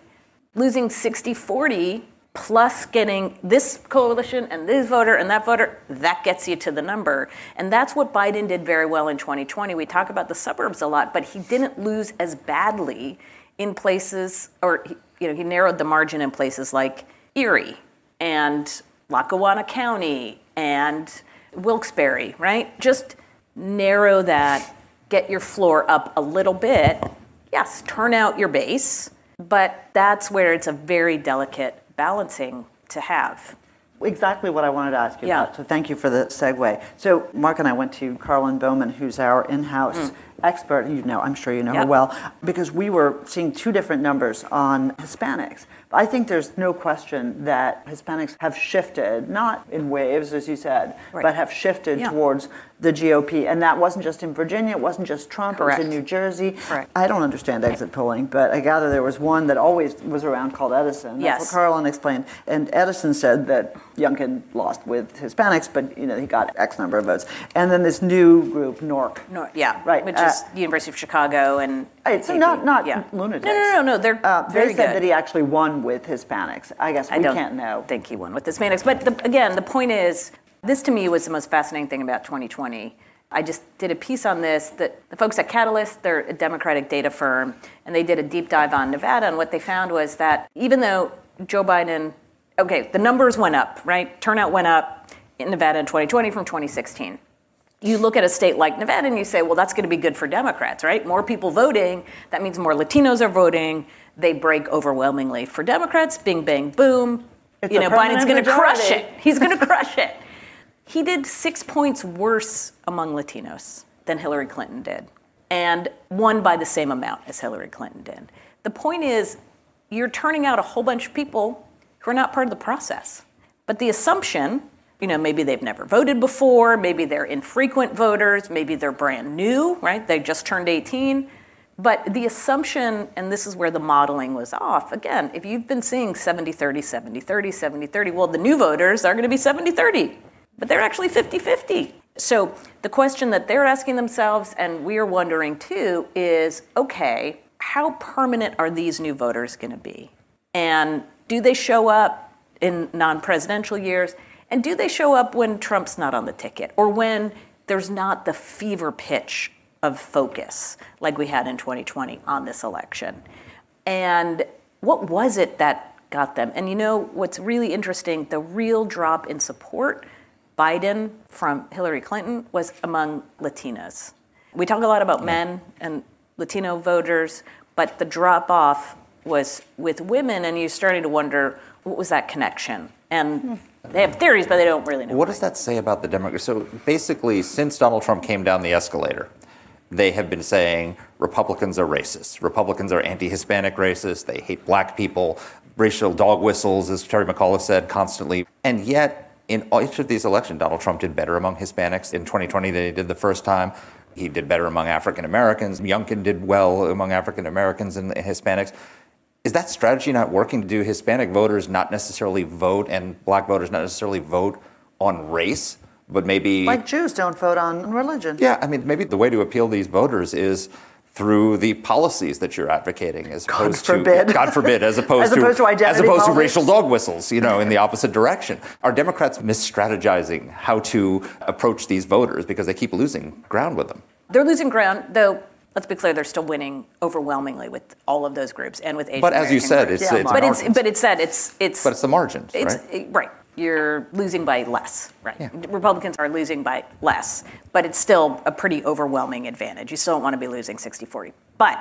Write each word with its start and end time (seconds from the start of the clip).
Losing 0.54 0.90
60 0.90 1.34
40 1.34 2.04
plus 2.32 2.86
getting 2.86 3.38
this 3.42 3.80
coalition 3.88 4.46
and 4.50 4.68
this 4.68 4.88
voter 4.88 5.16
and 5.16 5.28
that 5.30 5.44
voter, 5.44 5.82
that 5.88 6.22
gets 6.24 6.46
you 6.46 6.56
to 6.56 6.70
the 6.70 6.82
number. 6.82 7.28
And 7.56 7.72
that's 7.72 7.96
what 7.96 8.12
Biden 8.12 8.48
did 8.48 8.64
very 8.64 8.86
well 8.86 9.08
in 9.08 9.16
2020. 9.16 9.74
We 9.74 9.86
talk 9.86 10.10
about 10.10 10.28
the 10.28 10.34
suburbs 10.34 10.80
a 10.80 10.86
lot, 10.86 11.12
but 11.12 11.24
he 11.24 11.40
didn't 11.40 11.78
lose 11.78 12.12
as 12.18 12.34
badly 12.34 13.18
in 13.58 13.74
places, 13.74 14.50
or 14.62 14.84
you 15.18 15.28
know, 15.28 15.34
he 15.34 15.44
narrowed 15.44 15.78
the 15.78 15.84
margin 15.84 16.20
in 16.20 16.30
places 16.30 16.72
like 16.72 17.04
Erie 17.40 17.76
and 18.20 18.82
Lackawanna 19.08 19.64
County 19.64 20.40
and 20.56 21.22
Wilkes-Barre, 21.54 22.34
right? 22.38 22.78
Just 22.78 23.16
narrow 23.56 24.22
that, 24.22 24.76
get 25.08 25.30
your 25.30 25.40
floor 25.40 25.90
up 25.90 26.12
a 26.16 26.20
little 26.20 26.52
bit. 26.52 27.02
Yes, 27.50 27.82
turn 27.86 28.12
out 28.14 28.38
your 28.38 28.48
base, 28.48 29.10
But 29.48 29.88
that's 29.94 30.30
where 30.30 30.52
it's 30.52 30.66
a 30.66 30.72
very 30.72 31.16
delicate 31.16 31.82
balancing 31.96 32.66
to 32.90 33.00
have. 33.00 33.56
Exactly 34.02 34.50
what 34.50 34.64
I 34.64 34.68
wanted 34.70 34.90
to 34.90 34.98
ask 34.98 35.22
you 35.22 35.28
Yeah. 35.28 35.44
about. 35.44 35.56
So 35.56 35.62
thank 35.62 35.88
you 35.88 35.96
for 35.96 36.10
the 36.10 36.26
segue. 36.26 36.82
So 36.98 37.26
Marc 37.32 37.58
and 37.58 37.66
I 37.66 37.72
went 37.72 37.90
to 37.94 38.16
Karlyn 38.16 38.58
Bowman, 38.58 38.90
who's 38.90 39.18
our 39.18 39.46
in-house 39.46 40.10
mm. 40.10 40.14
Expert. 40.42 40.88
You 40.88 41.02
know, 41.02 41.20
I'm 41.20 41.34
sure 41.34 41.52
you 41.52 41.62
know. 41.62 41.72
Yep. 41.72 41.82
her 41.84 41.88
well, 41.88 42.32
because 42.44 42.70
we 42.72 42.90
were 42.90 43.18
seeing 43.24 43.52
two 43.52 43.72
different 43.72 44.02
numbers 44.02 44.44
on 44.50 44.92
Hispanics. 44.92 45.66
I 45.92 46.06
think 46.06 46.28
there's 46.28 46.56
no 46.56 46.72
question 46.72 47.44
that 47.44 47.84
Hispanics 47.86 48.36
have 48.40 48.56
shifted, 48.56 49.28
not 49.28 49.66
in 49.72 49.90
waves, 49.90 50.32
as 50.32 50.46
you 50.48 50.54
said, 50.54 50.94
Right. 51.12 51.22
but 51.22 51.34
have 51.34 51.52
shifted 51.52 51.98
Yeah. 51.98 52.10
towards 52.10 52.48
the 52.78 52.92
GOP. 52.92 53.46
And 53.46 53.60
that 53.60 53.76
wasn't 53.76 54.04
just 54.04 54.22
in 54.22 54.32
Virginia, 54.32 54.70
it 54.70 54.80
wasn't 54.80 55.06
just 55.08 55.28
Trump, 55.30 55.60
it 55.60 55.64
was 55.64 55.78
in 55.80 55.90
New 55.90 56.00
Jersey. 56.00 56.52
Correct. 56.66 56.90
I 56.96 57.06
don't 57.08 57.22
understand 57.22 57.64
exit 57.64 57.90
polling, 57.92 58.24
but 58.26 58.52
I 58.52 58.60
gather 58.60 58.88
there 58.88 59.02
was 59.02 59.18
one 59.20 59.48
that 59.48 59.58
always 59.58 59.96
was 60.02 60.24
around 60.24 60.52
called 60.52 60.72
Edison. 60.72 61.20
That's 61.20 61.22
Yes. 61.22 61.52
what 61.52 61.60
Karlyn 61.60 61.86
explained. 61.86 62.24
And 62.46 62.70
Edison 62.72 63.12
said 63.12 63.46
that 63.48 63.74
Youngkin 63.98 64.42
lost 64.54 64.86
with 64.86 65.14
Hispanics, 65.20 65.68
but 65.70 65.98
you 65.98 66.06
know 66.06 66.16
he 66.18 66.26
got 66.26 66.52
X 66.56 66.78
number 66.78 66.96
of 66.98 67.04
votes. 67.06 67.26
And 67.54 67.70
then 67.70 67.82
this 67.82 68.00
new 68.00 68.48
group, 68.50 68.80
NORC. 68.80 69.18
No, 69.30 69.48
yeah, 69.54 69.80
Right, 69.84 70.04
Which 70.04 70.14
is 70.14 70.29
University 70.54 70.90
of 70.90 70.96
Chicago 70.96 71.58
and. 71.58 71.86
So 72.24 72.34
AP. 72.34 72.38
not 72.40 72.64
not 72.64 72.86
yeah. 72.86 73.04
lunatics. 73.12 73.44
No, 73.46 73.52
no, 73.52 73.72
no, 73.74 73.82
no. 73.82 73.98
They're 73.98 74.20
Uh, 74.24 74.48
very 74.50 74.68
they 74.68 74.74
said 74.74 74.86
good. 74.88 74.96
that 74.96 75.02
he 75.02 75.12
actually 75.12 75.42
won 75.42 75.82
with 75.82 76.04
Hispanics. 76.06 76.72
I 76.78 76.92
guess 76.92 77.10
we 77.10 77.16
I 77.16 77.18
don't 77.20 77.34
can't 77.36 77.54
know. 77.54 77.84
think 77.88 78.06
he 78.06 78.16
won 78.16 78.34
with 78.34 78.44
Hispanics. 78.44 78.84
But 78.84 79.02
the, 79.02 79.14
again, 79.24 79.54
the 79.54 79.62
point 79.62 79.90
is, 79.92 80.32
this 80.62 80.82
to 80.82 80.90
me 80.90 81.08
was 81.08 81.24
the 81.24 81.30
most 81.30 81.50
fascinating 81.50 81.88
thing 81.88 82.02
about 82.02 82.24
2020. 82.24 82.96
I 83.32 83.42
just 83.42 83.62
did 83.78 83.90
a 83.92 83.94
piece 83.94 84.26
on 84.26 84.40
this 84.40 84.70
that 84.70 85.08
the 85.10 85.16
folks 85.16 85.38
at 85.38 85.48
Catalist, 85.48 86.02
they're 86.02 86.20
a 86.26 86.32
Democratic 86.32 86.88
data 86.88 87.10
firm, 87.10 87.54
and 87.86 87.94
they 87.94 88.02
did 88.02 88.18
a 88.18 88.24
deep 88.24 88.48
dive 88.48 88.74
on 88.74 88.90
Nevada. 88.90 89.26
And 89.26 89.36
what 89.36 89.52
they 89.52 89.60
found 89.60 89.92
was 89.92 90.16
that 90.16 90.50
even 90.56 90.80
though 90.80 91.12
Joe 91.46 91.62
Biden, 91.62 92.12
okay, 92.58 92.90
the 92.92 92.98
numbers 92.98 93.38
went 93.38 93.54
up, 93.54 93.80
right? 93.84 94.20
Turnout 94.20 94.50
went 94.50 94.66
up 94.66 95.10
in 95.38 95.48
Nevada 95.50 95.78
in 95.78 95.86
2020 95.86 96.30
from 96.32 96.44
2016 96.44 97.18
you 97.82 97.96
look 97.96 98.16
at 98.16 98.24
a 98.24 98.28
state 98.28 98.56
like 98.56 98.78
Nevada 98.78 99.06
and 99.06 99.16
you 99.16 99.24
say, 99.24 99.42
well, 99.42 99.54
that's 99.54 99.72
going 99.72 99.84
to 99.84 99.88
be 99.88 99.96
good 99.96 100.16
for 100.16 100.26
Democrats, 100.26 100.84
right? 100.84 101.06
More 101.06 101.22
people 101.22 101.50
voting, 101.50 102.04
that 102.30 102.42
means 102.42 102.58
more 102.58 102.74
Latinos 102.74 103.20
are 103.20 103.28
voting. 103.28 103.86
They 104.16 104.34
break 104.34 104.68
overwhelmingly 104.68 105.46
for 105.46 105.62
Democrats. 105.62 106.18
Bing, 106.18 106.44
bang, 106.44 106.70
boom. 106.70 107.24
It's 107.62 107.72
you 107.72 107.80
know, 107.80 107.90
Biden's 107.90 108.24
going 108.24 108.42
to 108.42 108.50
crush 108.50 108.90
it. 108.90 109.06
He's 109.20 109.38
going 109.38 109.56
to 109.58 109.66
crush 109.66 109.96
it. 109.96 110.14
He 110.86 111.02
did 111.02 111.24
six 111.24 111.62
points 111.62 112.04
worse 112.04 112.72
among 112.86 113.14
Latinos 113.14 113.84
than 114.06 114.18
Hillary 114.18 114.46
Clinton 114.46 114.82
did, 114.82 115.06
and 115.50 115.88
won 116.08 116.42
by 116.42 116.56
the 116.56 116.66
same 116.66 116.90
amount 116.90 117.22
as 117.28 117.38
Hillary 117.38 117.68
Clinton 117.68 118.02
did. 118.02 118.32
The 118.62 118.70
point 118.70 119.04
is, 119.04 119.36
you're 119.88 120.10
turning 120.10 120.46
out 120.46 120.58
a 120.58 120.62
whole 120.62 120.82
bunch 120.82 121.06
of 121.06 121.14
people 121.14 121.66
who 122.00 122.10
are 122.10 122.14
not 122.14 122.32
part 122.32 122.46
of 122.46 122.50
the 122.50 122.56
process. 122.56 123.22
But 123.66 123.78
the 123.78 123.88
assumption, 123.88 124.62
you 125.00 125.06
know, 125.06 125.18
maybe 125.18 125.42
they've 125.42 125.62
never 125.62 125.84
voted 125.84 126.20
before, 126.20 126.76
maybe 126.76 127.04
they're 127.04 127.24
infrequent 127.24 127.94
voters, 127.94 128.50
maybe 128.50 128.74
they're 128.74 128.92
brand 128.92 129.34
new, 129.36 129.76
right? 129.76 130.06
They 130.06 130.18
just 130.18 130.46
turned 130.46 130.68
18. 130.68 131.28
But 131.78 132.12
the 132.12 132.26
assumption, 132.26 133.08
and 133.16 133.32
this 133.32 133.46
is 133.46 133.56
where 133.56 133.70
the 133.70 133.80
modeling 133.80 134.34
was 134.34 134.52
off, 134.52 134.92
again, 134.92 135.30
if 135.32 135.46
you've 135.46 135.66
been 135.66 135.80
seeing 135.80 136.14
70 136.14 136.52
30, 136.52 136.82
70 136.82 137.20
30, 137.20 137.50
70 137.50 137.86
30, 137.86 138.10
well, 138.10 138.26
the 138.26 138.38
new 138.38 138.58
voters 138.58 139.04
are 139.06 139.14
going 139.14 139.22
to 139.22 139.30
be 139.30 139.38
70 139.38 139.70
30, 139.70 140.18
but 140.58 140.68
they're 140.68 140.82
actually 140.82 141.08
50 141.08 141.38
50. 141.38 141.94
So 142.18 142.54
the 142.82 142.90
question 142.90 143.30
that 143.30 143.48
they're 143.48 143.64
asking 143.64 143.96
themselves, 143.96 144.54
and 144.58 144.84
we're 144.84 145.06
wondering 145.06 145.58
too, 145.58 146.06
is 146.14 146.62
okay, 146.76 147.40
how 147.58 147.92
permanent 147.92 148.56
are 148.58 148.70
these 148.70 149.00
new 149.00 149.14
voters 149.14 149.56
going 149.56 149.70
to 149.70 149.78
be? 149.78 150.10
And 150.52 151.02
do 151.28 151.40
they 151.40 151.54
show 151.54 151.88
up 151.88 152.34
in 152.60 152.90
non 152.92 153.22
presidential 153.22 153.78
years? 153.78 154.14
And 154.50 154.64
do 154.64 154.74
they 154.74 154.88
show 154.88 155.14
up 155.14 155.34
when 155.34 155.58
Trump's 155.58 155.96
not 155.96 156.14
on 156.14 156.24
the 156.24 156.32
ticket 156.32 156.72
or 156.76 156.88
when 156.88 157.32
there's 157.66 157.88
not 157.88 158.24
the 158.24 158.32
fever 158.32 158.90
pitch 158.90 159.52
of 159.82 159.98
focus 159.98 160.76
like 161.00 161.16
we 161.16 161.28
had 161.28 161.46
in 161.46 161.56
2020 161.56 162.20
on 162.26 162.44
this 162.44 162.64
election? 162.64 163.22
And 163.86 164.44
what 164.80 165.08
was 165.08 165.36
it 165.36 165.58
that 165.58 165.94
got 166.10 166.34
them? 166.36 166.52
And 166.54 166.68
you 166.68 166.74
know 166.74 166.98
what's 166.98 167.38
really 167.38 167.72
interesting? 167.72 168.26
The 168.28 168.40
real 168.40 168.84
drop 168.84 169.28
in 169.28 169.40
support 169.40 170.06
Biden 170.58 171.10
from 171.28 171.70
Hillary 171.70 172.00
Clinton 172.02 172.44
was 172.52 172.72
among 172.84 173.22
Latinas. 173.40 174.12
We 174.52 174.66
talk 174.66 174.82
a 174.82 174.86
lot 174.86 175.00
about 175.00 175.24
men 175.24 175.60
and 175.80 176.02
Latino 176.36 176.76
voters, 176.76 177.42
but 177.76 177.98
the 177.98 178.04
drop 178.04 178.50
off 178.50 178.96
was 179.24 179.62
with 179.78 180.00
women, 180.00 180.44
and 180.44 180.58
you're 180.58 180.68
starting 180.68 181.02
to 181.02 181.08
wonder 181.08 181.58
what 181.84 181.96
was 181.96 182.08
that 182.10 182.28
connection? 182.28 182.90
And 183.10 183.40
hmm. 183.40 183.54
They 183.84 184.02
have 184.02 184.16
theories, 184.16 184.46
but 184.46 184.56
they 184.56 184.64
don't 184.64 184.86
really 184.86 185.06
know. 185.06 185.16
What 185.16 185.28
does 185.28 185.40
that 185.40 185.56
say 185.56 185.78
about 185.78 186.02
the 186.02 186.08
Democrats? 186.08 186.44
So 186.44 186.60
basically, 186.84 187.42
since 187.42 187.78
Donald 187.78 188.02
Trump 188.02 188.22
came 188.22 188.44
down 188.44 188.62
the 188.62 188.72
escalator, 188.72 189.28
they 189.90 190.12
have 190.12 190.30
been 190.30 190.42
saying 190.42 190.96
Republicans 191.18 191.78
are 191.78 191.86
racist. 191.86 192.42
Republicans 192.42 192.92
are 192.92 193.00
anti 193.00 193.28
Hispanic 193.28 193.76
racist. 193.76 194.26
They 194.26 194.40
hate 194.40 194.64
black 194.64 194.96
people. 194.96 195.38
Racial 195.76 196.12
dog 196.12 196.40
whistles, 196.40 196.90
as 196.90 197.02
Terry 197.02 197.24
McAuliffe 197.24 197.62
said, 197.62 197.88
constantly. 197.88 198.46
And 198.64 198.84
yet, 198.84 199.34
in 199.48 199.66
each 199.82 199.98
of 199.98 200.08
these 200.08 200.24
elections, 200.24 200.60
Donald 200.60 200.80
Trump 200.80 201.00
did 201.00 201.16
better 201.16 201.36
among 201.36 201.56
Hispanics 201.56 202.14
in 202.14 202.24
2020 202.24 202.70
than 202.70 202.84
he 202.84 202.92
did 202.92 203.08
the 203.08 203.14
first 203.14 203.44
time. 203.44 203.72
He 204.14 204.28
did 204.28 204.46
better 204.46 204.66
among 204.66 204.88
African 204.88 205.24
Americans. 205.24 205.80
Youngkin 205.80 206.22
did 206.22 206.46
well 206.46 206.86
among 206.86 207.12
African 207.12 207.46
Americans 207.46 207.96
and 207.96 208.12
Hispanics. 208.14 208.72
Is 209.44 209.52
that 209.52 209.70
strategy 209.70 210.12
not 210.12 210.30
working? 210.30 210.66
Do 210.66 210.82
Hispanic 210.82 211.30
voters 211.30 211.68
not 211.68 211.90
necessarily 211.90 212.42
vote 212.42 212.88
and 212.90 213.22
black 213.24 213.48
voters 213.48 213.70
not 213.70 213.80
necessarily 213.80 214.18
vote 214.18 214.60
on 215.00 215.30
race, 215.30 215.78
but 216.08 216.26
maybe. 216.26 216.64
Like 216.64 216.84
Jews 216.86 217.12
don't 217.14 217.38
vote 217.38 217.56
on 217.56 217.90
religion. 217.90 218.36
yeah, 218.38 218.58
I 218.60 218.66
mean, 218.66 218.86
maybe 218.86 219.04
the 219.04 219.16
way 219.16 219.30
to 219.30 219.40
appeal 219.40 219.66
these 219.68 219.86
voters 219.86 220.34
is 220.34 220.68
through 221.12 221.56
the 221.56 221.74
policies 221.74 222.38
that 222.38 222.56
you're 222.56 222.70
advocating, 222.70 223.26
as 223.28 223.44
God 223.44 223.62
opposed 223.62 223.86
forbid. 223.86 224.28
to 224.28 224.34
God 224.34 224.52
forbid, 224.52 224.82
as 224.82 224.96
opposed, 225.02 225.32
As 225.32 225.36
opposed 225.36 225.56
to 225.58 225.66
identity 225.66 225.98
as 225.98 226.00
opposed 226.00 226.26
to 226.26 226.32
racial 226.32 226.64
dog 226.64 226.88
whistles, 226.88 227.32
you 227.32 227.40
know, 227.40 227.60
in 227.60 227.68
the 227.68 227.78
opposite 227.78 228.12
direction. 228.12 228.60
Are 228.82 228.92
Democrats 228.92 229.38
misstrategizing 229.38 230.50
how 230.50 230.80
to 230.80 231.26
approach 231.42 231.88
these 231.88 232.04
voters 232.04 232.46
because 232.46 232.66
they 232.66 232.74
keep 232.74 232.92
losing 232.92 233.44
ground 233.48 233.76
with 233.76 233.88
them? 233.88 234.02
They're 234.30 234.44
losing 234.44 234.68
ground, 234.68 235.06
though. 235.14 235.42
Let's 235.74 235.86
be 235.86 235.94
clear; 235.94 236.12
they're 236.12 236.24
still 236.24 236.42
winning 236.44 236.84
overwhelmingly 237.02 237.68
with 237.68 237.94
all 238.06 238.26
of 238.26 238.34
those 238.34 238.52
groups 238.52 238.80
and 238.80 238.96
with 238.96 239.08
Asian. 239.08 239.20
But 239.20 239.32
as 239.32 239.52
you 239.52 239.60
said, 239.60 239.88
groups. 239.88 240.02
it's, 240.02 240.12
Yeah, 240.12 240.18
it's 240.18 240.32
but 240.32 240.44
it's 240.44 240.62
but 240.74 240.86
it's 240.86 241.00
said 241.00 241.20
it's 241.20 241.54
it's 241.60 241.84
But 241.84 241.90
it's 241.90 242.00
the 242.02 242.08
margins, 242.08 242.50
it's 242.54 242.74
right? 242.76 242.94
it- 242.94 243.08
right. 243.10 243.30
You're 243.56 244.06
losing 244.12 244.44
by 244.44 244.62
less, 244.62 245.12
right? 245.22 245.36
Yeah. 245.38 245.50
Republicans 245.68 246.16
are 246.18 246.28
losing 246.30 246.62
by 246.62 246.84
less, 247.02 247.44
but 247.72 247.84
it's 247.84 247.98
still 247.98 248.40
a 248.46 248.52
pretty 248.52 248.82
overwhelming 248.84 249.46
advantage. 249.48 249.90
You 249.90 249.96
still 249.98 250.14
don't 250.14 250.22
want 250.22 250.32
to 250.34 250.38
be 250.38 250.46
losing 250.46 250.76
60-40, 250.78 251.32
but 251.58 251.78